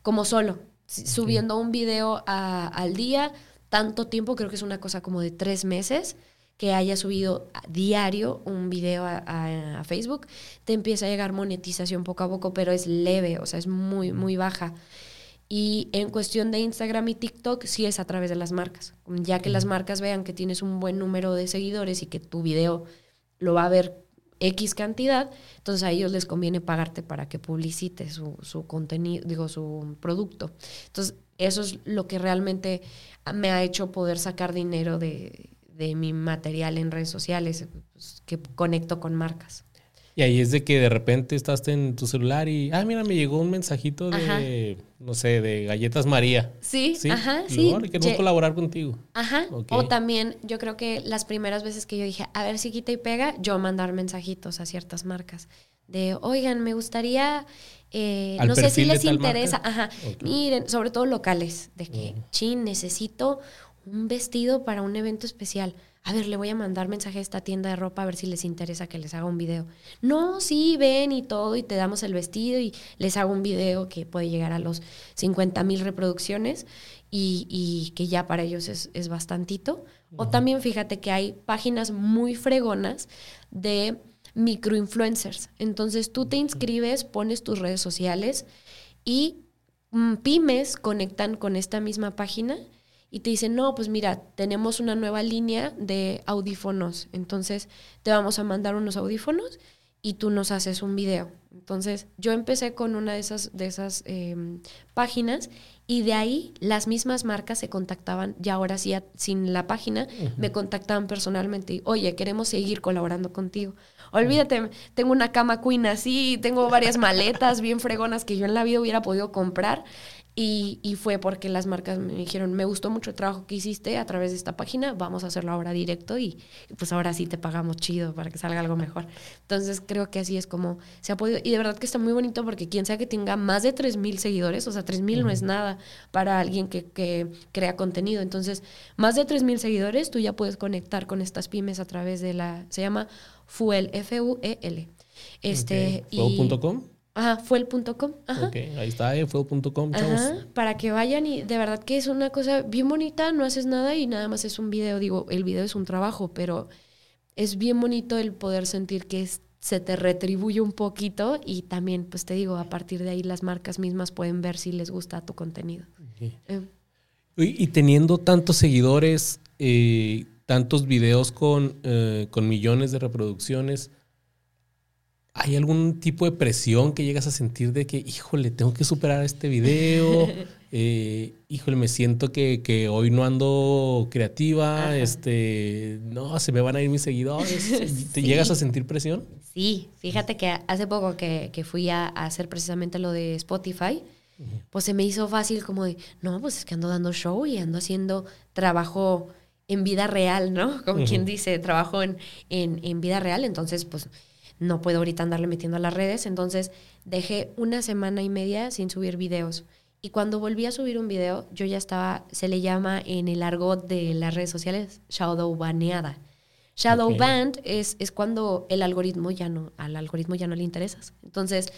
[0.01, 3.33] como solo, subiendo un video al día
[3.69, 6.15] tanto tiempo, creo que es una cosa como de tres meses,
[6.57, 10.27] que haya subido a diario un video a, Facebook,
[10.65, 14.11] te empieza a llegar monetización poco a poco, pero es leve, o sea, es muy,
[14.11, 14.73] muy baja.
[15.49, 18.95] Y en cuestión de Instagram y TikTok, sí es a través de las marcas.
[19.05, 22.41] Ya que las marcas vean que tienes un buen número de seguidores y que tu
[22.41, 22.83] video
[23.39, 24.03] lo va a ver
[24.39, 29.47] X cantidad, entonces a ellos les conviene pagarte para que publicites su, su contenido, digo,
[29.47, 30.51] su producto.
[30.87, 32.81] Entonces, eso es lo que realmente
[33.33, 35.49] me ha hecho poder sacar dinero de,
[35.95, 39.63] mi material en redes sociales, pues, que conecto con marcas.
[40.15, 43.13] Y ahí es de que de repente estás en tu celular y, ah, mira, me
[43.13, 46.51] llegó un mensajito de, no sé, de Galletas María.
[46.59, 47.11] Sí, ¿Sí?
[47.11, 47.71] ajá, sí.
[47.91, 48.97] queremos colaborar contigo.
[49.13, 49.45] Ajá.
[49.69, 52.91] O también, yo creo que las primeras veces que yo dije, a ver si quita
[52.91, 55.49] y pega, yo mandar mensajitos a ciertas marcas
[55.87, 57.45] de, oigan, me gustaría
[57.91, 59.89] eh, no sé si les interesa, ajá,
[60.21, 63.39] miren, sobre todo locales, de que, chin, necesito
[63.85, 65.73] un vestido para un evento especial.
[66.03, 68.27] A ver, le voy a mandar mensaje a esta tienda de ropa a ver si
[68.27, 69.67] les interesa que les haga un video.
[70.01, 73.89] No, sí, ven y todo, y te damos el vestido y les hago un video
[73.89, 74.81] que puede llegar a los
[75.15, 76.65] 50 mil reproducciones
[77.09, 79.83] y, que ya para ellos es, es bastantito.
[80.15, 83.09] O también fíjate que hay páginas muy fregonas
[83.51, 83.97] de
[84.37, 85.49] microinfluencers.
[85.57, 88.45] Entonces tú te inscribes, pones tus redes sociales
[89.03, 89.37] y
[89.91, 92.57] mm, pymes conectan con esta misma página
[93.09, 97.67] y te dicen, no, pues mira, tenemos una nueva línea de audífonos, entonces
[98.03, 99.59] te vamos a mandar unos audífonos
[100.01, 101.31] y tú nos haces un video.
[101.51, 104.61] Entonces yo empecé con una de esas, de esas em,
[104.93, 105.49] páginas
[105.89, 110.51] y de ahí las mismas marcas se contactaban, ya ahora sí, sin la página, me
[110.51, 113.73] contactaban personalmente y, oye, queremos seguir colaborando contigo.
[114.11, 118.65] Olvídate, tengo una cama queen así, tengo varias maletas bien fregonas que yo en la
[118.65, 119.85] vida hubiera podido comprar
[120.39, 123.97] y, y, fue porque las marcas me dijeron, me gustó mucho el trabajo que hiciste
[123.97, 126.37] a través de esta página, vamos a hacerlo ahora directo y
[126.77, 129.07] pues ahora sí te pagamos chido para que salga algo mejor.
[129.41, 131.39] Entonces creo que así es como se ha podido.
[131.43, 134.17] Y de verdad que está muy bonito porque quien sea que tenga más de 3.000
[134.17, 135.79] seguidores, o sea, 3.000 no es nada
[136.11, 138.21] para alguien que, que crea contenido.
[138.21, 138.61] Entonces,
[138.95, 142.67] más de 3.000 seguidores, tú ya puedes conectar con estas pymes a través de la,
[142.69, 143.07] se llama
[143.47, 144.87] Fuel, F-U-E-L.
[145.41, 146.37] Este, y,
[147.17, 148.11] Ajá, fuel.com.
[148.27, 148.45] Ajá.
[148.45, 152.29] Ok, ahí está, eh, fuel.com, Ajá, para que vayan y de verdad que es una
[152.29, 154.99] cosa bien bonita, no haces nada y nada más es un video.
[154.99, 156.69] Digo, el video es un trabajo, pero
[157.35, 159.27] es bien bonito el poder sentir que
[159.59, 163.41] se te retribuye un poquito y también, pues te digo, a partir de ahí las
[163.41, 165.85] marcas mismas pueden ver si les gusta tu contenido.
[166.19, 166.61] Eh.
[167.35, 173.89] y, teniendo tantos seguidores, eh, tantos videos con, eh, con millones de reproducciones,
[175.39, 179.23] ¿Hay algún tipo de presión que llegas a sentir de que, híjole, tengo que superar
[179.23, 180.27] este video?
[180.69, 186.81] Eh, híjole, me siento que, hoy no ando creativa, este, no, se me van a
[186.81, 188.09] ir mis seguidores.
[188.13, 189.23] ¿Te llegas a sentir presión?
[189.53, 194.03] Sí, fíjate que hace poco que, fui a, hacer precisamente lo de Spotify,
[194.69, 197.57] pues se me hizo fácil como de, no, pues es que ando dando show y
[197.59, 199.29] ando haciendo trabajo
[199.69, 200.83] en vida real, ¿no?
[200.83, 202.17] Como quien dice, trabajo en,
[202.49, 204.09] en, en vida real, entonces pues
[204.59, 206.71] no puedo ahorita andarle metiendo a las redes, entonces
[207.05, 209.65] dejé una semana y media sin subir videos.
[210.01, 213.41] Y cuando volví a subir un video, yo ya estaba, se le llama en el
[213.43, 216.17] argot de las redes sociales, shadow baneada.
[216.75, 221.13] Shadow banned es, es cuando el algoritmo ya no, al algoritmo ya no le interesas.
[221.23, 221.73] Entonces,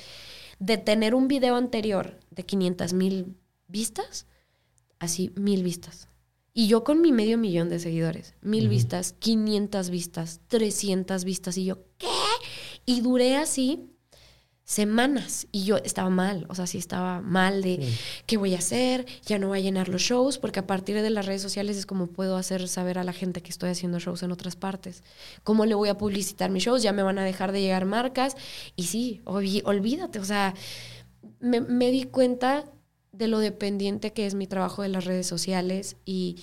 [0.60, 3.38] de tener un video anterior de 500 mil
[3.68, 4.28] vistas,
[5.00, 6.10] así mil vistas.
[6.54, 11.66] Y yo con mi medio millón de seguidores, mil vistas, 500 vistas, 300 vistas, y
[11.66, 12.08] yo, ¿qué?
[12.90, 13.88] Y duré así
[14.64, 17.88] semanas y yo estaba mal, o sea, sí estaba mal de
[18.26, 21.12] qué voy a hacer, ya no voy a llenar los shows, porque a partir de
[21.12, 24.24] las redes sociales es como puedo hacer saber a la gente que estoy haciendo shows
[24.24, 25.04] en otras partes.
[25.44, 26.82] ¿Cómo le voy a publicitar mis shows?
[26.82, 28.36] Ya me van a dejar de llegar marcas.
[28.76, 30.56] Y sí, olvídate, o sea,
[31.40, 32.66] me, me di cuenta
[33.12, 36.38] de lo dependiente que es mi trabajo de las redes sociales y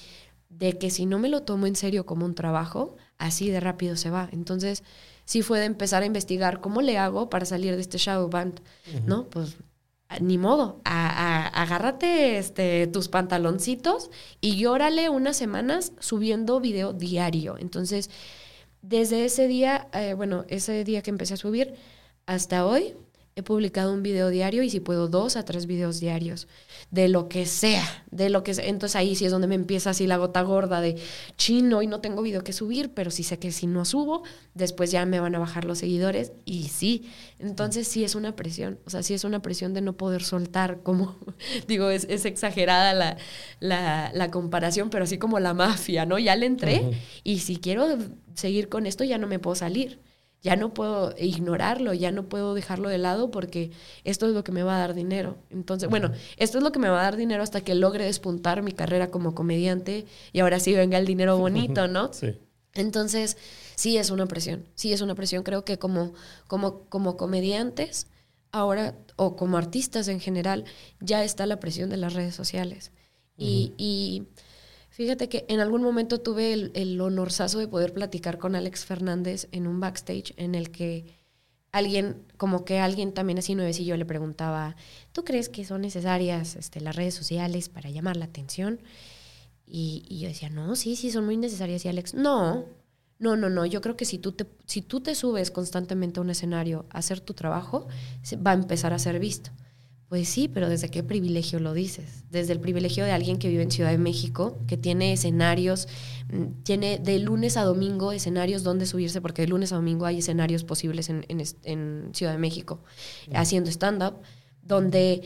[0.49, 3.97] de que si no me lo tomo en serio como un trabajo, así de rápido
[3.97, 4.29] se va.
[4.31, 4.85] Entonces,
[5.27, 8.63] sí fue de empezar a investigar cómo le hago para salir de este shadow band,
[9.05, 9.29] ¿no?
[9.29, 9.59] Pues
[10.21, 17.57] ni modo, agárrate este, tus pantaloncitos y llórale unas semanas subiendo video diario.
[17.59, 18.09] Entonces,
[18.83, 21.75] desde ese día, eh, bueno, ese día que empecé a subir
[22.27, 22.95] hasta hoy,
[23.39, 26.49] he publicado un video diario y si puedo dos a tres videos diarios
[26.91, 28.65] de lo que sea, de lo que sea.
[28.65, 30.97] Entonces ahí sí es donde me empieza así la gota gorda de
[31.37, 34.23] chino y no tengo video que subir, pero sí sé que si no subo,
[34.55, 37.11] después ya me van a bajar los seguidores y sí.
[37.39, 40.83] Entonces sí es una presión, o sea, sí es una presión de no poder soltar,
[40.83, 41.19] como
[41.69, 43.19] digo, es, exagerada la,
[43.61, 46.19] la, la, comparación, pero así como la mafia, ¿no?
[46.19, 46.91] Ya le entré
[47.23, 47.99] y si quiero
[48.33, 50.06] seguir con esto ya no me puedo salir
[50.43, 53.71] ya no puedo ignorarlo, ya no puedo dejarlo de lado porque
[54.05, 55.37] esto es lo que me va a dar dinero.
[55.51, 58.63] Entonces, bueno, esto es lo que me va a dar dinero hasta que logre despuntar
[58.63, 62.11] mi carrera como comediante y ahora sí venga el dinero bonito, ¿no?
[62.17, 62.39] Sí.
[62.75, 63.39] Entonces,
[63.75, 65.43] sí es una presión, sí es una presión.
[65.43, 66.13] Creo que como,
[66.47, 68.07] como, como comediantes,
[68.53, 70.65] ahora, o como artistas en general,
[71.01, 72.93] ya está la presión de las redes sociales.
[73.39, 74.27] y, y
[74.97, 79.47] Fíjate que en algún momento tuve el, el honorazo de poder platicar con Alex Fernández
[79.53, 81.05] en un backstage en el que
[81.71, 84.75] alguien, como que alguien también así nuevecillo le preguntaba,
[85.13, 88.81] ¿tú crees que son necesarias este, las redes sociales para llamar la atención?
[89.67, 91.85] Y, y, yo decía, no, sí, sí, son muy necesarias.
[91.85, 92.65] Y Alex, no,
[93.19, 96.23] no, no, no, yo creo que si tú te, si tú te subes constantemente a
[96.23, 97.87] un escenario a hacer tu trabajo,
[98.35, 99.51] va a empezar a ser visto.
[100.09, 102.23] Pues sí, pero ¿desde qué privilegio lo dices?
[102.31, 105.89] Desde el privilegio de alguien que vive en Ciudad de México, que tiene escenarios,
[106.33, 110.19] mm, tiene de lunes a domingo escenarios donde subirse, porque de lunes a domingo hay
[110.19, 112.85] escenarios posibles en, en, Ciudad de México,
[113.35, 114.21] haciendo stand-up,
[114.63, 115.23] donde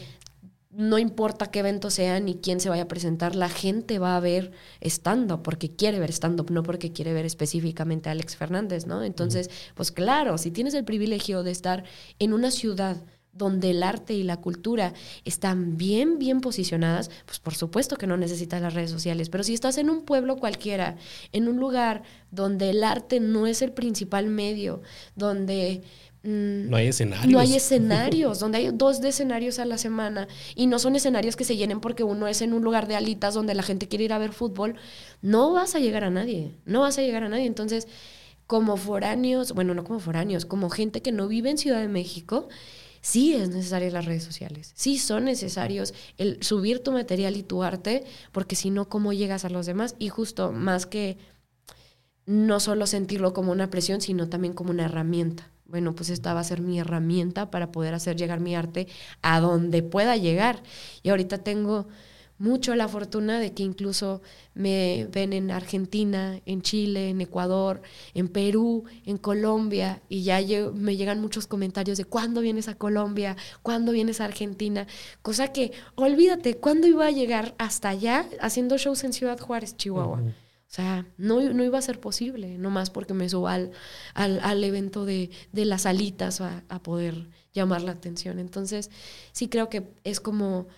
[0.70, 4.20] no importa qué evento sea ni quién se vaya a presentar, la gente va a
[4.20, 9.02] ver stand-up porque quiere ver stand-up, no porque quiere ver específicamente a Alex Fernández, ¿no?
[9.02, 11.84] Entonces, pues claro, si tienes el privilegio de estar
[12.18, 14.92] en una ciudad donde el arte y la cultura
[15.24, 19.28] están bien, bien posicionadas, pues por supuesto que no necesitas las redes sociales.
[19.28, 20.96] Pero si estás en un pueblo cualquiera,
[21.32, 24.82] en un lugar donde el arte no es el principal medio,
[25.14, 25.82] donde
[26.22, 27.32] mm, no hay escenarios.
[27.32, 30.26] No hay escenarios, donde hay dos de escenarios a la semana
[30.56, 33.34] y no son escenarios que se llenen porque uno es en un lugar de alitas
[33.34, 34.74] donde la gente quiere ir a ver fútbol,
[35.22, 37.46] no vas a llegar a nadie, no vas a llegar a nadie.
[37.46, 37.86] Entonces,
[38.50, 42.48] como foráneos, bueno, no como foráneos, como gente que no vive en Ciudad de México,
[43.00, 47.62] sí es necesario las redes sociales, sí son necesarios el subir tu material y tu
[47.62, 49.96] arte, porque si no, ¿cómo llegas a los demás?
[49.98, 51.18] Y justo más que
[52.26, 55.50] no solo sentirlo como una presión, sino también como una herramienta.
[55.64, 58.88] Bueno, pues esta va a ser mi herramienta para poder hacer llegar mi arte
[59.22, 60.62] a donde pueda llegar.
[61.02, 61.86] Y ahorita tengo
[62.40, 64.22] mucho la fortuna de que incluso
[64.54, 67.82] me ven en Argentina, en Chile, en Ecuador,
[68.14, 70.40] en Perú, en Colombia, y ya
[70.72, 74.86] me llegan muchos comentarios de cuándo vienes a Colombia, cuándo vienes a Argentina,
[75.20, 80.22] cosa que, olvídate, ¿cuándo iba a llegar hasta allá haciendo shows en Ciudad Juárez, Chihuahua?
[80.22, 83.70] O sea, no, no, iba a ser posible, nomás porque me suba al,
[84.14, 88.38] al, evento de, de, las alitas a, a poder llamar la atención.
[88.38, 88.90] Entonces,
[89.32, 90.68] sí creo que es como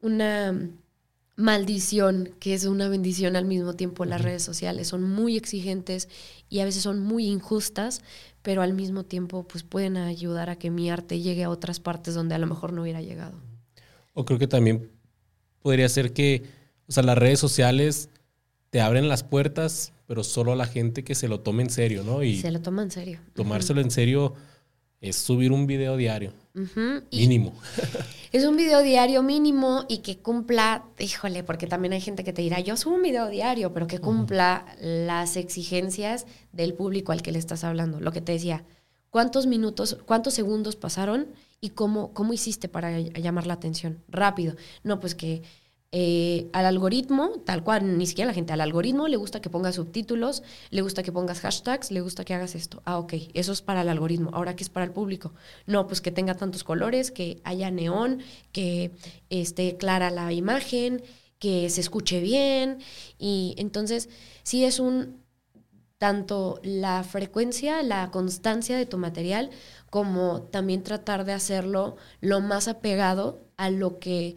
[0.00, 0.52] una
[1.36, 4.88] maldición, que es una bendición al mismo tiempo las redes sociales.
[4.88, 6.08] Son muy exigentes
[6.48, 8.02] y a veces son muy injustas,
[8.42, 12.14] pero al mismo tiempo pues pueden ayudar a que mi arte llegue a otras partes
[12.14, 13.38] donde a lo mejor no hubiera llegado.
[14.14, 14.90] O creo que también
[15.60, 16.44] podría ser que,
[16.88, 18.08] o sea, las redes sociales
[18.70, 22.02] te abren las puertas, pero solo a la gente que se lo tome en serio,
[22.02, 22.22] ¿no?
[22.22, 23.20] Y se lo toma en serio.
[23.34, 24.34] Tomárselo en serio
[25.00, 26.32] es subir un video diario.
[27.12, 27.52] Mínimo.
[28.32, 32.42] Es un video diario mínimo y que cumpla, híjole, porque también hay gente que te
[32.42, 37.32] dirá, yo subo un video diario, pero que cumpla las exigencias del público al que
[37.32, 37.98] le estás hablando.
[37.98, 38.64] Lo que te decía,
[39.08, 41.28] ¿cuántos minutos, cuántos segundos pasaron
[41.62, 44.02] y cómo, cómo hiciste para llamar la atención?
[44.08, 44.56] Rápido.
[44.82, 45.42] No, pues que
[45.98, 49.76] eh, al algoritmo, tal cual, ni siquiera la gente, al algoritmo le gusta que pongas
[49.76, 52.82] subtítulos, le gusta que pongas hashtags, le gusta que hagas esto.
[52.84, 54.28] Ah, ok, eso es para el algoritmo.
[54.34, 55.32] Ahora, ¿qué es para el público?
[55.64, 58.18] No, pues que tenga tantos colores, que haya neón,
[58.52, 58.90] que
[59.30, 61.02] esté clara la imagen,
[61.38, 62.76] que se escuche bien.
[63.18, 64.10] Y entonces,
[64.42, 65.24] sí es un
[65.96, 69.48] tanto la frecuencia, la constancia de tu material,
[69.88, 74.36] como también tratar de hacerlo lo más apegado a lo que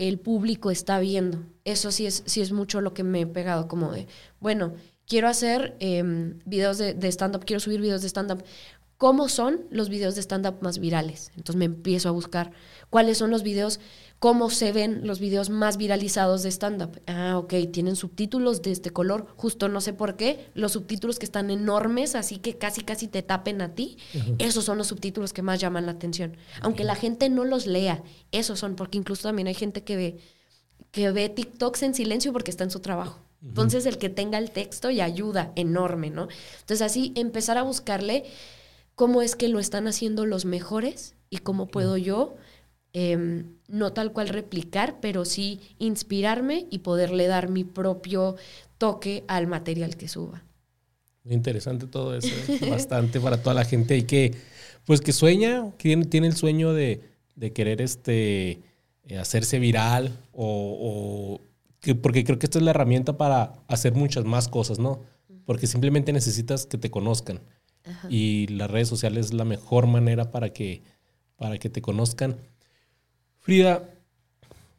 [0.00, 1.44] el público está viendo.
[1.64, 4.06] Eso sí es, sí es mucho lo que me he pegado, como de,
[4.40, 4.72] bueno,
[5.06, 8.42] quiero hacer em, videos de, de stand-up, quiero subir videos de stand-up.
[8.96, 11.32] ¿Cómo son los videos de stand-up más virales?
[11.36, 12.50] Entonces me empiezo a buscar
[12.88, 13.78] cuáles son los videos
[14.20, 17.00] cómo se ven los videos más viralizados de stand-up.
[17.06, 21.24] Ah, ok, tienen subtítulos de este color, justo no sé por qué, los subtítulos que
[21.24, 23.96] están enormes, así que casi casi te tapen a ti,
[24.38, 26.36] esos son los subtítulos que más llaman la atención.
[26.60, 30.18] Aunque la gente no los lea, esos son, porque incluso también hay gente que ve,
[30.90, 33.20] que ve TikToks en silencio porque está en su trabajo.
[33.42, 36.28] Entonces el que tenga el texto y ayuda enorme, ¿no?
[36.60, 38.24] Entonces así empezar a buscarle
[38.94, 42.36] cómo es que lo están haciendo los mejores y cómo puedo yo
[42.92, 48.34] Em, no tal cual replicar, pero sí inspirarme y poderle dar mi propio
[48.78, 50.42] toque al material que suba.
[51.22, 52.58] Muy interesante todo eso, ¿eh?
[52.70, 54.34] bastante para toda la gente y que,
[54.86, 57.00] pues que sueña, que tiene el sueño de,
[57.54, 58.60] querer este,
[59.04, 61.40] eh, hacerse viral o,
[61.78, 65.00] que, porque creo que esta es la herramienta para hacer muchas más cosas, ¿no?
[65.46, 67.40] Porque simplemente necesitas que te conozcan
[68.08, 70.82] y las redes sociales es la mejor manera para que,
[71.36, 72.36] para que te conozcan.
[73.50, 73.82] Frida,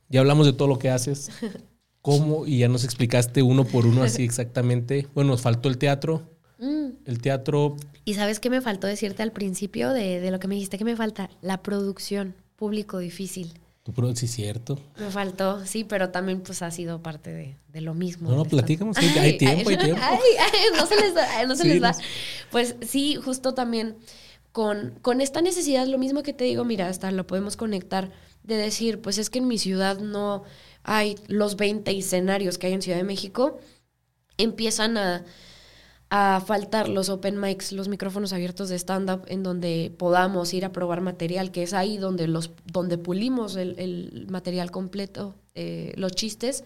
[0.08, 1.30] ya hablamos de todo lo que haces.
[2.02, 2.48] ¿Cómo?
[2.48, 5.10] Y ya nos explicaste uno por uno así exactamente.
[5.14, 6.22] Bueno, nos faltó el teatro.
[6.58, 6.92] Mm.
[7.06, 7.76] El teatro.
[8.06, 10.96] ¿Y sabes qué me faltó decirte al principio de, lo que me dijiste que me
[10.96, 11.30] falta?
[11.42, 13.60] La producción, público difícil.
[13.84, 14.80] Tu sí, cierto.
[14.98, 18.30] Me faltó, sí, pero también pues ha sido parte de, lo mismo.
[18.30, 20.02] No, no, platícamos, hay tiempo, hay tiempo.
[20.78, 21.94] no se les da, no se les da.
[22.52, 23.98] Pues sí, justo también
[24.54, 28.12] con, con esta necesidad, lo mismo que te digo, mira, hasta lo podemos conectar
[28.52, 30.44] de decir, pues es que en mi ciudad no
[30.84, 33.60] hay los 20 escenarios que hay en Ciudad de México,
[34.38, 35.26] empiezan a,
[36.46, 41.00] faltar los open mics, los micrófonos abiertos de stand-up, en donde podamos ir a probar
[41.00, 46.66] material, que es ahí donde, los, donde pulimos el, material completo, eh, los chistes.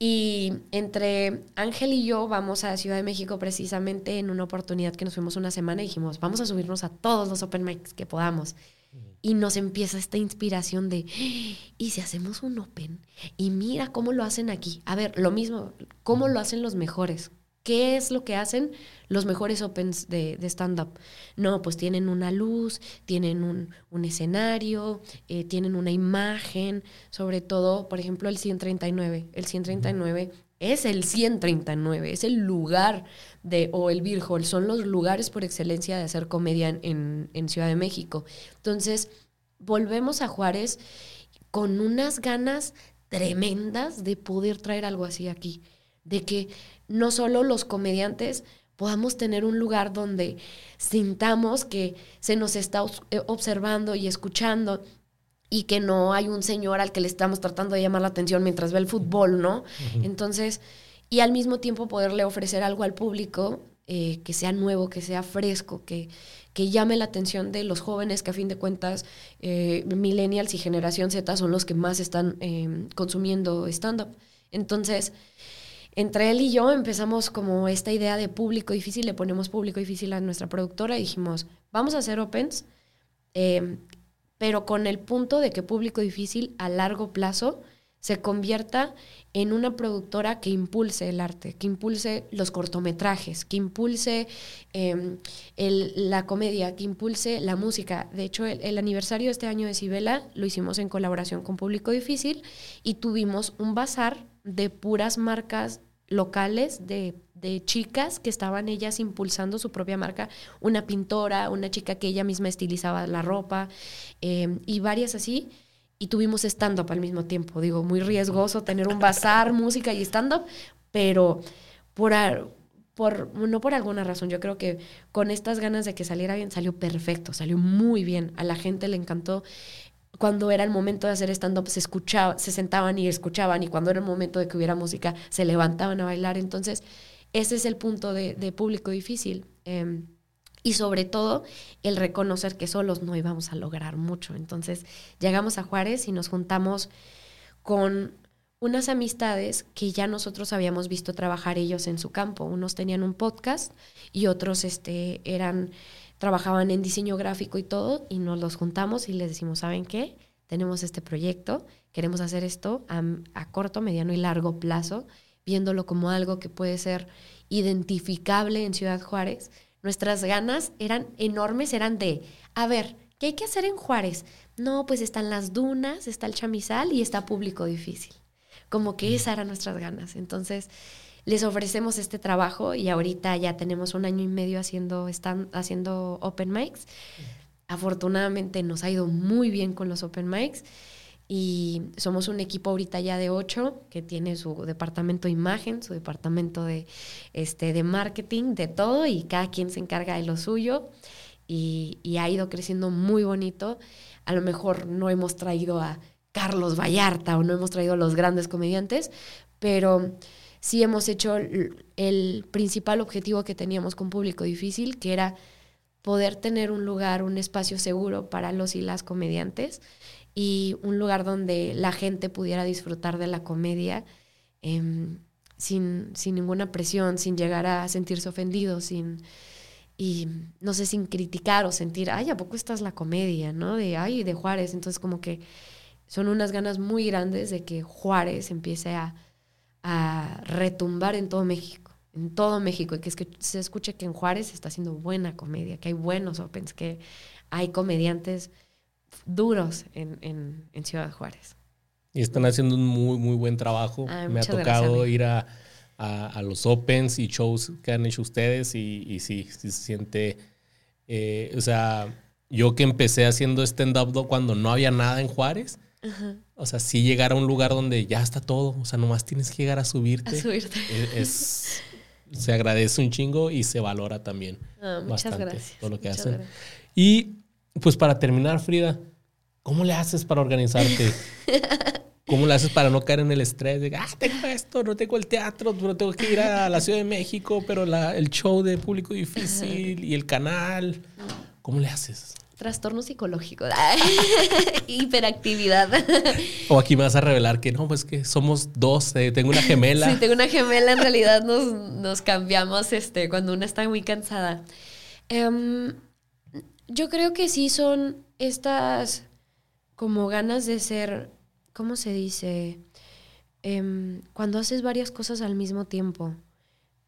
[0.00, 5.04] Y entre Ángel y yo vamos a Ciudad de México precisamente en una oportunidad que
[5.04, 8.06] nos fuimos una semana y dijimos, vamos a subirnos a todos los open mics que
[8.06, 8.56] podamos
[9.22, 11.06] y nos empieza esta inspiración de,
[11.78, 13.06] ¿y si hacemos un open?
[13.36, 14.82] Y mira cómo lo hacen aquí.
[14.84, 15.72] A ver, lo mismo,
[16.02, 17.30] ¿cómo lo hacen los mejores?
[17.62, 18.72] ¿Qué es lo que hacen
[19.06, 20.98] los mejores opens de, stand-up?
[21.36, 28.00] No, pues tienen una luz, tienen un, escenario, eh, tienen una imagen, sobre todo, por
[28.00, 29.28] ejemplo, el 139.
[29.32, 30.32] El 139
[30.62, 33.04] es el 139, es el lugar
[33.42, 37.66] de, o el Virgol, son los lugares por excelencia de hacer comedia en, en Ciudad
[37.66, 38.24] de México.
[38.56, 39.10] Entonces,
[39.58, 40.78] volvemos a Juárez
[41.50, 42.74] con unas ganas
[43.08, 45.62] tremendas de poder traer algo así aquí,
[46.04, 46.48] de que
[46.86, 48.44] no solo los comediantes
[48.76, 50.36] podamos tener un lugar donde
[50.78, 54.84] sintamos que se nos está eh, observando y escuchando
[55.52, 58.42] y que no hay un señor al que le estamos tratando de llamar la atención
[58.42, 59.64] mientras ve el fútbol, ¿no?
[60.02, 60.62] Entonces,
[61.10, 65.22] y al mismo tiempo poderle ofrecer algo al público eh, que sea nuevo, que sea
[65.22, 66.08] fresco, que,
[66.54, 69.04] que llame la atención de los jóvenes que a fin de cuentas
[69.40, 72.38] eh, millennials y generación Z son los que más están
[72.94, 74.16] consumiendo stand-up.
[74.52, 75.12] Entonces,
[75.94, 80.14] entre él y yo empezamos como esta idea de público difícil, le ponemos público difícil
[80.14, 82.64] a nuestra productora y dijimos, vamos a hacer opens,
[83.34, 83.76] em,
[84.42, 87.62] pero con el punto de que público difícil a largo plazo
[88.00, 88.92] se convierta
[89.34, 94.26] en una productora que impulse el arte, que impulse los cortometrajes, que impulse
[94.72, 95.18] em,
[95.56, 98.10] la comedia, que impulse la música.
[98.12, 101.92] De hecho, el, aniversario de este año de Cibela lo hicimos en colaboración con Público
[101.92, 102.42] Difícil
[102.82, 107.14] y tuvimos un bazar de puras marcas locales de,
[107.64, 110.28] chicas que estaban ellas impulsando su propia marca,
[110.60, 113.68] una pintora, una chica que ella misma estilizaba la ropa
[114.20, 115.50] eh, y varias así.
[115.98, 117.60] Y tuvimos stand-up al mismo tiempo.
[117.60, 120.42] Digo, muy riesgoso tener un bazar, música y stand-up,
[120.90, 121.40] pero
[121.94, 122.54] por,
[122.94, 124.78] por, no por alguna razón, yo creo que
[125.12, 128.32] con estas ganas de que saliera bien, salió perfecto, salió muy bien.
[128.36, 129.42] A la gente le encantó
[130.18, 133.90] cuando era el momento de hacer stand-up se escuchaba, se sentaban y escuchaban y cuando
[133.90, 136.36] era el momento de que hubiera música se levantaban a bailar.
[136.38, 136.82] Entonces,
[137.32, 139.46] ese es el punto de, público difícil.
[139.64, 140.06] Em,
[140.64, 141.42] y sobre todo
[141.82, 144.34] el reconocer que solos no íbamos a lograr mucho.
[144.34, 144.86] Entonces,
[145.18, 146.88] llegamos a Juárez y nos juntamos
[147.62, 148.12] con
[148.60, 152.44] unas amistades que ya nosotros habíamos visto trabajar ellos en su campo.
[152.44, 153.72] Unos tenían un podcast
[154.12, 155.70] y otros este, eran
[156.22, 160.16] trabajaban en diseño gráfico y todo, y nos los juntamos y les decimos, ¿saben qué?
[160.46, 165.08] Tenemos este proyecto, queremos hacer esto a, corto, mediano y largo plazo,
[165.44, 167.08] viéndolo como algo que puede ser
[167.48, 169.50] identificable en Ciudad Juárez.
[169.82, 172.22] Nuestras ganas eran enormes, eran de,
[172.54, 174.24] a ver, ¿qué hay que hacer en Juárez?
[174.56, 178.14] No, pues están las dunas, está el chamizal y está público difícil.
[178.68, 180.16] Como que esas eran nuestras ganas.
[180.16, 180.70] Entonces,
[181.24, 186.18] les ofrecemos este trabajo y ahorita ya tenemos un año y medio haciendo, están haciendo
[186.20, 186.86] open mics.
[187.68, 190.64] Afortunadamente nos ha ido muy bien con los open mics
[191.28, 195.94] y somos un equipo ahorita ya de ocho que tiene su departamento de imagen, su
[195.94, 196.86] departamento de,
[197.32, 200.88] este, de marketing, de todo y cada quien se encarga de lo suyo
[201.46, 203.78] y, y ha ido creciendo muy bonito.
[204.24, 205.98] A lo mejor no hemos traído a
[206.32, 209.10] Carlos Vallarta o no hemos traído a los grandes comediantes,
[209.58, 210.16] pero
[210.62, 215.34] sí hemos hecho el, principal objetivo que teníamos con público difícil, que era
[216.00, 219.82] poder tener un lugar, un espacio seguro para los y las comediantes
[220.34, 224.04] y un lugar donde la gente pudiera disfrutar de la comedia
[224.62, 225.18] em,
[225.56, 229.22] sin, sin, ninguna presión, sin llegar a sentirse ofendido, sin,
[229.96, 230.28] y
[230.60, 233.76] no sé, sin criticar o sentir, ay, ¿a poco esta es la comedia, no?
[233.76, 234.74] De, ay, de Juárez.
[234.74, 235.40] Entonces como que
[236.06, 239.14] son unas ganas muy grandes de que Juárez empiece a
[239.82, 244.06] a retumbar en todo México, en todo México, y que, es que se escuche que
[244.06, 247.00] en Juárez está haciendo buena comedia, que hay buenos opens, que
[247.50, 248.50] hay comediantes
[249.26, 250.18] duros en,
[250.72, 251.56] en, Ciudad Juárez.
[252.12, 254.06] Y están haciendo un muy, muy buen trabajo.
[254.28, 255.46] Me ha tocado ir a,
[255.96, 260.38] a, los opens y shows que han hecho ustedes y, y sí, sí se siente,
[261.06, 262.14] eh, o sea,
[262.50, 265.78] yo que empecé haciendo stand-up cuando no había nada en Juárez,
[266.56, 268.76] o sea, sí llegar a un lugar donde ya está todo.
[268.80, 270.36] O sea, nomás tienes que llegar a subirte.
[270.36, 270.80] A subirte.
[271.14, 271.80] Es,
[272.32, 274.58] se agradece un chingo y se valora también.
[274.80, 275.78] Ah, muchas gracias.
[275.78, 276.40] Todo lo que hacen.
[276.94, 277.41] Y
[277.80, 278.98] pues para terminar, Frida,
[279.62, 281.12] ¿cómo le haces para organizarte?
[282.26, 285.16] ¿Cómo le haces para no caer en el estrés de, ah, tengo esto, no tengo
[285.16, 288.62] el teatro, pero tengo que ir a la Ciudad de México, pero la, el show
[288.62, 291.02] de público difícil y el canal?
[291.62, 292.34] ¿Cómo le haces?
[292.62, 293.64] trastorno psicológico,
[294.86, 295.88] hiperactividad.
[296.68, 299.62] O aquí me vas a revelar que no, pues que somos dos, eh, tengo una
[299.62, 300.08] gemela.
[300.08, 304.64] Sí, tengo una gemela, en realidad nos, cambiamos este, cuando una está muy cansada.
[305.28, 305.94] Em,
[306.92, 309.26] yo creo que sí son estas
[309.96, 311.30] como ganas de ser,
[311.72, 312.80] ¿cómo se dice?
[313.62, 316.34] Em, cuando haces varias cosas al mismo tiempo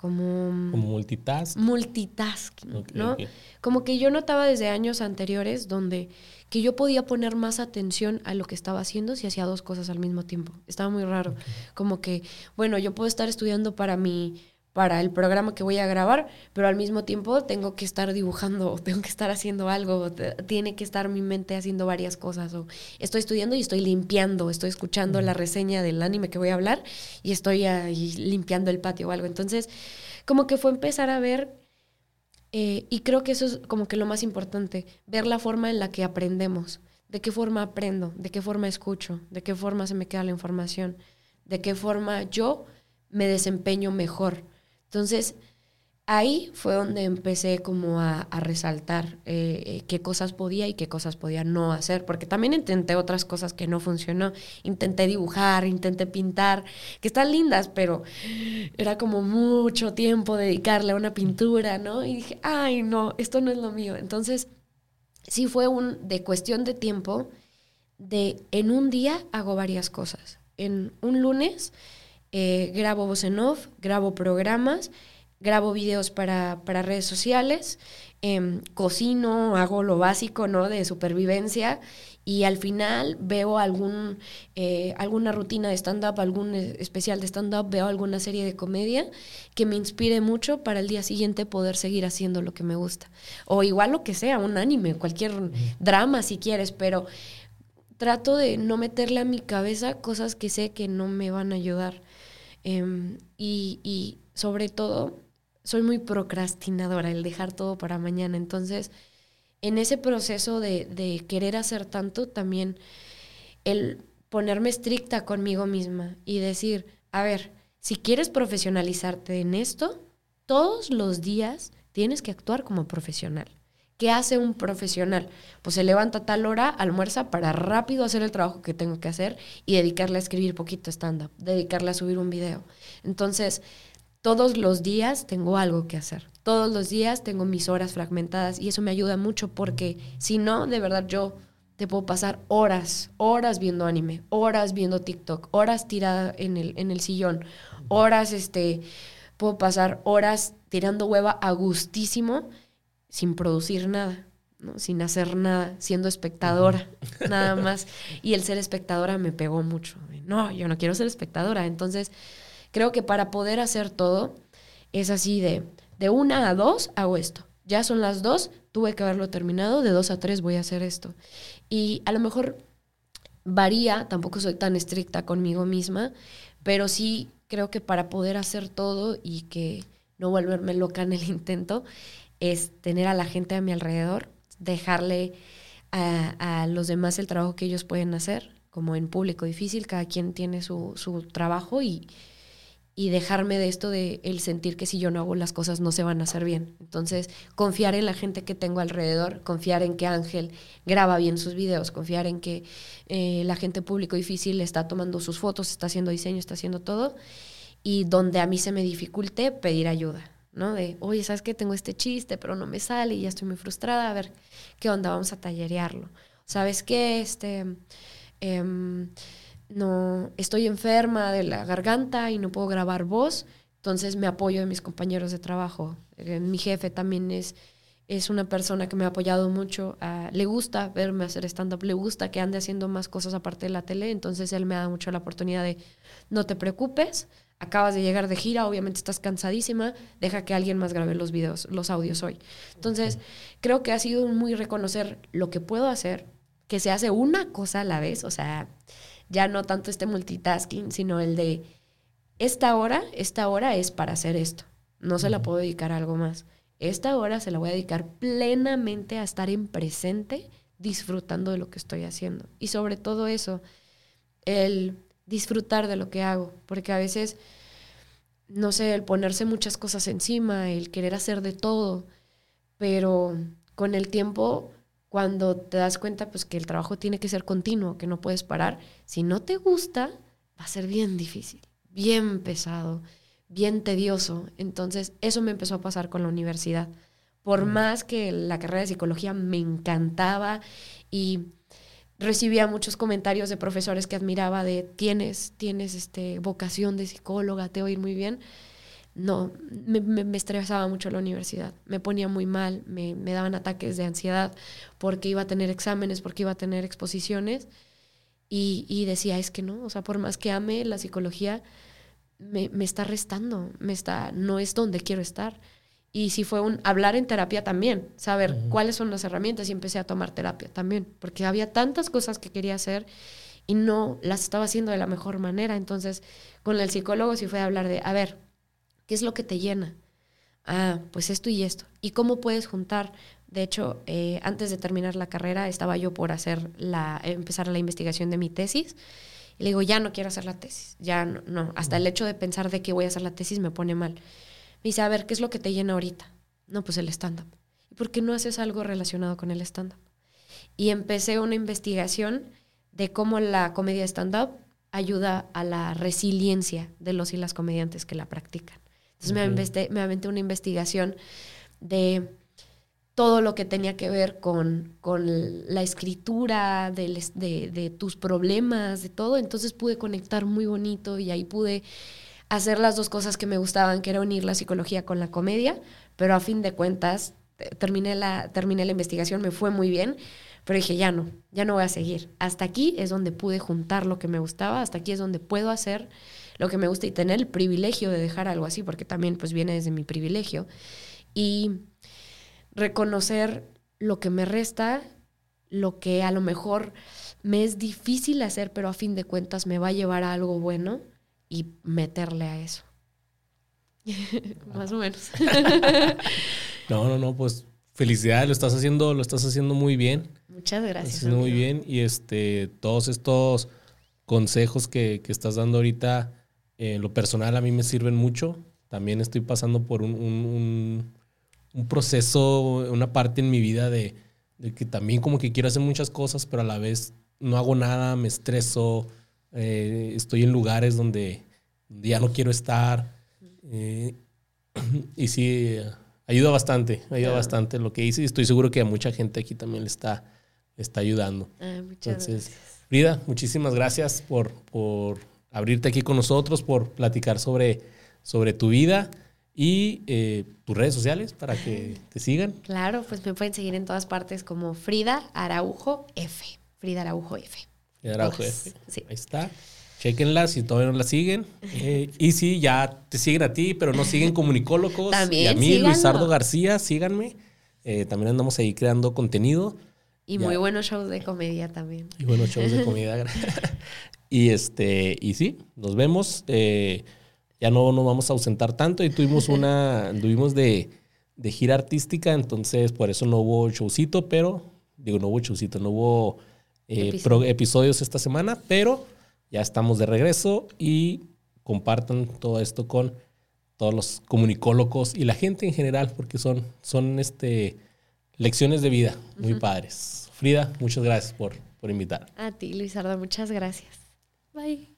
[0.05, 0.70] como...
[0.70, 1.56] Como multitask.
[1.56, 3.16] Multitasking, ¿no?
[3.62, 6.11] Como que yo notaba desde años anteriores donde
[6.51, 9.89] que yo podía poner más atención a lo que estaba haciendo si hacía dos cosas
[9.89, 10.52] al mismo tiempo.
[10.66, 11.35] Estaba muy raro.
[11.73, 12.23] Como que,
[12.55, 14.43] bueno, yo puedo estar estudiando para mi
[14.74, 18.74] para el programa que voy a grabar, pero al mismo tiempo tengo que estar dibujando
[18.84, 22.66] tengo que estar haciendo algo, tiene que estar mi mente haciendo varias cosas o
[22.98, 26.82] estoy estudiando y estoy limpiando, estoy escuchando la reseña del anime que voy a hablar
[27.22, 29.26] y estoy ahí limpiando el patio o algo.
[29.26, 29.70] Entonces,
[30.26, 31.56] como que fue empezar a ver
[32.51, 35.78] eh, y creo que eso es como que lo más importante, ver la forma en
[35.78, 39.94] la que aprendemos, de qué forma aprendo, de qué forma escucho, de qué forma se
[39.94, 40.96] me queda la información,
[41.44, 42.66] de qué forma yo
[43.09, 44.42] me desempeño mejor.
[44.95, 45.35] Entonces,
[46.07, 50.89] ahí fue donde empecé como a, a resaltar eh, eh, qué cosas podía y qué
[50.89, 54.33] cosas podía no hacer, porque también intenté otras cosas que no funcionó.
[54.62, 56.62] Intenté dibujar, intenté pintar,
[57.01, 58.05] que están lindas, pero
[58.77, 62.05] era como mucho tiempo dedicarle a una pintura, ¿no?
[62.05, 63.97] Y dije, ay, no, esto no es lo mío.
[63.97, 64.47] Entonces,
[65.27, 67.31] sí fue un de cuestión de tiempo,
[67.99, 70.39] de en un día hago varias cosas.
[70.57, 71.73] En un lunes
[72.36, 74.90] eh, grabo voz en off, grabo programas,
[75.39, 77.78] grabo videos para, para redes sociales,
[78.23, 80.69] em, cocino, hago lo básico, ¿no?
[80.69, 81.78] De supervivencia
[82.24, 84.19] y al final veo algún,
[84.56, 89.09] eh, alguna rutina de stand-up, algún especial de stand-up, veo alguna serie de comedia
[89.55, 93.12] que me inspire mucho para el día siguiente poder seguir haciendo lo que me gusta.
[93.47, 97.06] O igual lo que sea, un anime, cualquier drama si quieres, pero
[97.97, 101.55] trato de no meterle a mi cabeza cosas que sé que no me van a
[101.55, 102.02] ayudar.
[102.65, 105.20] Em, y, y sobre todo,
[105.62, 108.36] soy muy procrastinadora, el dejar todo para mañana.
[108.36, 108.91] Entonces,
[109.62, 112.78] en ese proceso de, de querer hacer tanto, también
[113.65, 120.03] el ponerme estricta conmigo misma y decir, a ver, si quieres profesionalizarte en esto,
[120.47, 123.49] todos los días tienes que actuar como profesional.
[123.97, 125.29] ¿Qué hace un profesional?
[125.62, 129.09] Pues se levanta a tal hora, almuerza para rápido hacer el trabajo que tengo que
[129.09, 132.65] hacer y dedicarle a escribir poquito stand-up, dedicarle a subir un video.
[133.05, 133.62] Entonces,
[134.21, 136.27] todos los días tengo algo que hacer.
[136.43, 140.66] Todos los días tengo mis horas fragmentadas y eso me ayuda mucho porque si no,
[140.66, 141.37] de verdad yo
[141.77, 146.91] te puedo pasar horas, horas viendo anime, horas viendo TikTok, horas tirada en el, en
[146.91, 147.45] el sillón,
[147.89, 148.81] horas, este,
[149.37, 152.49] puedo pasar horas tirando hueva a gustísimo
[153.15, 154.27] sin producir nada,
[154.59, 154.77] ¿no?
[154.77, 156.91] sin hacer nada, siendo espectadora,
[157.31, 157.86] nada más.
[158.23, 159.99] Y el ser espectadora me pegó mucho.
[160.27, 161.65] No, yo no quiero ser espectadora.
[161.66, 162.11] Entonces,
[162.73, 164.35] creo que para poder hacer todo
[164.93, 165.62] es así de,
[166.01, 167.47] de una a dos hago esto.
[167.65, 170.82] Ya son las dos, tuve que haberlo terminado, de dos a tres voy a hacer
[170.82, 171.15] esto.
[171.69, 172.59] Y a lo mejor
[173.45, 176.12] varía, tampoco soy tan estricta conmigo misma,
[176.65, 179.85] pero sí creo que para poder hacer todo y que
[180.19, 181.85] no volverme loca en el intento,
[182.53, 185.35] es tener a la gente a mi alrededor, dejarle
[185.91, 190.05] a, a los demás el trabajo que ellos pueden hacer, como en público difícil, cada
[190.07, 192.09] quien tiene su, su trabajo y,
[192.97, 195.91] y dejarme de esto de el sentir que si yo no hago las cosas no
[195.91, 196.77] se van a hacer bien.
[196.81, 200.53] Entonces, confiar en la gente que tengo alrededor, confiar en que Ángel
[200.87, 202.62] graba bien sus videos, confiar en que
[203.07, 207.16] eh, la gente público difícil está tomando sus fotos, está haciendo diseño, está haciendo todo.
[207.83, 210.72] Y donde a mí se me dificulte, pedir ayuda, ¿no?
[210.74, 211.55] De, oye, ¿sabes qué?
[211.55, 214.10] Tengo este chiste, pero no me sale y ya estoy muy frustrada.
[214.10, 214.32] A ver,
[214.81, 215.10] ¿qué onda?
[215.10, 216.10] Vamos a tallerearlo.
[216.47, 217.20] ¿Sabes qué?
[217.20, 217.64] Este...
[218.40, 219.10] em,
[219.68, 224.66] no estoy enferma de la garganta y no puedo grabar voz, entonces me apoyo de
[224.66, 225.97] mis compañeros de trabajo.
[226.16, 227.55] Eh, Mi jefe también es,
[228.09, 229.97] es una persona que me ha apoyado mucho.
[230.01, 233.70] ah, le gusta verme hacer stand-up, le gusta que ande haciendo más cosas aparte de
[233.70, 235.78] la tele, entonces él me da mucho la oportunidad de
[236.31, 237.28] no te preocupes,
[237.59, 241.66] acabas de llegar de gira, obviamente estás cansadísima, deja que alguien más grabe los videos,
[241.70, 242.39] los audios hoy.
[242.74, 243.18] Entonces,
[243.60, 246.26] creo que ha sido muy reconocer lo que puedo hacer,
[246.66, 248.68] que se hace una cosa a la vez, o sea,
[249.28, 251.64] ya no tanto este multitasking, sino el de
[252.39, 254.64] esta hora, esta hora es para hacer esto.
[255.01, 256.47] No se la puedo dedicar a algo más.
[256.78, 261.70] Esta hora se la voy a dedicar plenamente a estar en presente, disfrutando de lo
[261.70, 262.48] que estoy haciendo.
[262.59, 263.62] Y sobre todo eso,
[264.44, 267.36] el disfrutar de lo que hago, porque a veces,
[268.48, 272.06] no sé, el ponerse muchas cosas encima, el querer hacer de todo,
[272.78, 273.36] pero
[273.74, 274.70] con el tiempo
[275.09, 278.42] cuando te das cuenta pues que el trabajo tiene que ser continuo, que no puedes
[278.42, 280.09] parar, si no te gusta,
[280.59, 283.02] va a ser bien difícil, bien pesado,
[283.48, 284.46] bien tedioso.
[284.59, 286.88] Entonces, eso me empezó a pasar con la universidad.
[287.42, 290.60] Por más que la carrera de psicología me encantaba
[291.10, 291.52] y
[292.19, 297.89] recibía muchos comentarios de profesores que admiraba de tienes, tienes este vocación de psicóloga, te
[297.91, 298.41] ir muy bien.
[299.15, 303.97] no, me, me, estresaba mucho la universidad, me ponía muy mal, me, me, daban ataques
[303.97, 304.55] de ansiedad
[304.99, 307.69] porque iba a tener exámenes, porque iba a tener exposiciones
[308.49, 311.62] y, y decía, es que no, o sea, por más que ame la psicología,
[312.39, 315.61] me, me, está restando, me está, no es donde quiero estar.
[316.15, 319.99] Y si fue un hablar en terapia también, saber cuáles son las herramientas y empecé
[319.99, 323.05] a tomar terapia también, porque había tantas cosas que quería hacer
[323.66, 325.77] y no las estaba haciendo de la mejor manera.
[325.77, 326.23] Entonces,
[326.62, 328.39] con el psicólogo sí fue a hablar de, a ver,
[329.07, 329.95] ¿Qué es lo que te llena?
[330.65, 331.85] Ah, pues esto y esto.
[332.01, 333.12] ¿Y cómo puedes juntar?
[333.49, 337.78] De hecho, eh, antes de terminar la carrera estaba yo por hacer la, empezar la
[337.78, 338.97] investigación de mi tesis.
[339.59, 340.97] Y le digo, ya no quiero hacer la tesis.
[341.01, 341.73] Ya no, no.
[341.77, 344.15] Hasta el hecho de pensar de que voy a hacer la tesis me pone mal.
[344.85, 346.31] Me dice, a ver, ¿qué es lo que te llena ahorita?
[346.66, 347.47] No, pues el stand-up.
[347.90, 349.98] ¿Y por qué no haces algo relacionado con el stand-up?
[350.77, 352.44] Y empecé una investigación
[352.93, 354.51] de cómo la comedia stand-up
[354.90, 358.78] ayuda a la resiliencia de los y las comediantes que la practican.
[359.15, 361.16] Entonces me, aventé, una investigación
[361.81, 362.28] de
[363.15, 369.09] todo lo que tenía que ver con, con la escritura, de, de, tus problemas, de
[369.09, 369.39] todo.
[369.39, 371.82] Entonces pude conectar muy bonito y ahí pude
[372.49, 375.81] hacer las dos cosas que me gustaban, que era unir la psicología con la comedia,
[376.16, 377.35] pero a fin de cuentas
[377.79, 380.16] terminé la, terminé la investigación, me fue muy bien,
[380.65, 382.31] pero dije, ya no, ya no voy a seguir.
[382.39, 385.71] Hasta aquí es donde pude juntar lo que me gustaba, hasta aquí es donde puedo
[385.71, 386.09] hacer
[386.59, 389.53] lo que me gusta y tener el privilegio de dejar algo así, porque también pues
[389.53, 390.66] viene desde mi privilegio.
[391.35, 391.73] Y
[392.73, 393.69] reconocer
[393.99, 395.03] lo que me resta,
[395.69, 396.93] lo que a lo mejor
[397.43, 400.61] me es difícil hacer, pero a fin de cuentas me va a llevar a algo
[400.61, 401.01] bueno
[401.49, 402.83] y meterle a eso.
[404.75, 405.31] Más o menos.
[406.89, 410.29] no, no, no, pues felicidades, lo estás haciendo, lo estás haciendo muy bien.
[410.49, 411.25] Muchas gracias.
[411.25, 413.69] muy bien y este todos estos
[414.25, 416.33] consejos que, que estás dando ahorita
[416.79, 418.59] en lo personal a mí me sirven mucho.
[418.89, 421.12] También estoy pasando por un,
[421.89, 424.15] proceso, una parte en mi vida de,
[424.75, 428.15] que también como que quiero hacer muchas cosas, pero a la vez no hago nada,
[428.16, 429.09] me estreso,
[429.55, 431.43] eh, estoy en lugares donde,
[431.89, 433.14] ya no quiero estar.
[433.70, 434.14] Eh,
[435.16, 435.78] y sí,
[436.26, 439.55] ayuda bastante, ayuda bastante lo que hice y estoy seguro que a mucha gente aquí
[439.55, 440.24] también le está,
[440.76, 441.48] está ayudando.
[441.60, 442.51] Ah, muchas gracias.
[442.89, 445.18] Frida, muchísimas gracias por, por
[445.51, 447.81] abrirte aquí con nosotros, por platicar sobre,
[448.22, 449.10] sobre tu vida
[449.55, 452.52] y eh, tus redes sociales para que te sigan.
[452.52, 456.59] Claro, pues me pueden seguir en todas partes como Frida Araujo F.
[456.78, 457.68] Frida Araujo F.
[458.89, 459.02] Sí.
[459.09, 459.51] Ahí está.
[459.98, 461.47] Chequenla si todavía no la siguen.
[461.76, 465.10] Eh, y si ya te siguen a ti, pero no siguen comunicólogos.
[465.10, 467.36] También, y a mí, Luisardo García, síganme.
[467.85, 469.76] Eh, también andamos ahí creando contenido.
[470.26, 472.09] Y muy buenos shows de comedia también.
[472.18, 473.24] Y buenos shows de comedia.
[474.31, 476.43] Y este, y sí, nos vemos.
[476.48, 477.05] Eh,
[477.60, 480.90] ya no nos vamos a ausentar tanto y tuvimos una, tuvimos de,
[481.44, 486.39] gira artística, entonces por eso no hubo showcito, pero, digo, no hubo showcito, no hubo
[486.89, 489.06] eh, episodios esta semana, pero
[489.51, 491.24] ya estamos de regreso y
[491.62, 493.15] compartan todo esto con
[493.77, 497.77] todos los comunicólogos y la gente en general, porque son, son este,
[498.36, 500.28] lecciones de vida muy padres.
[500.32, 502.27] Frida, muchas gracias por, por invitar.
[502.36, 503.94] A ti, Luisardo, muchas gracias.
[504.52, 504.94] Bye.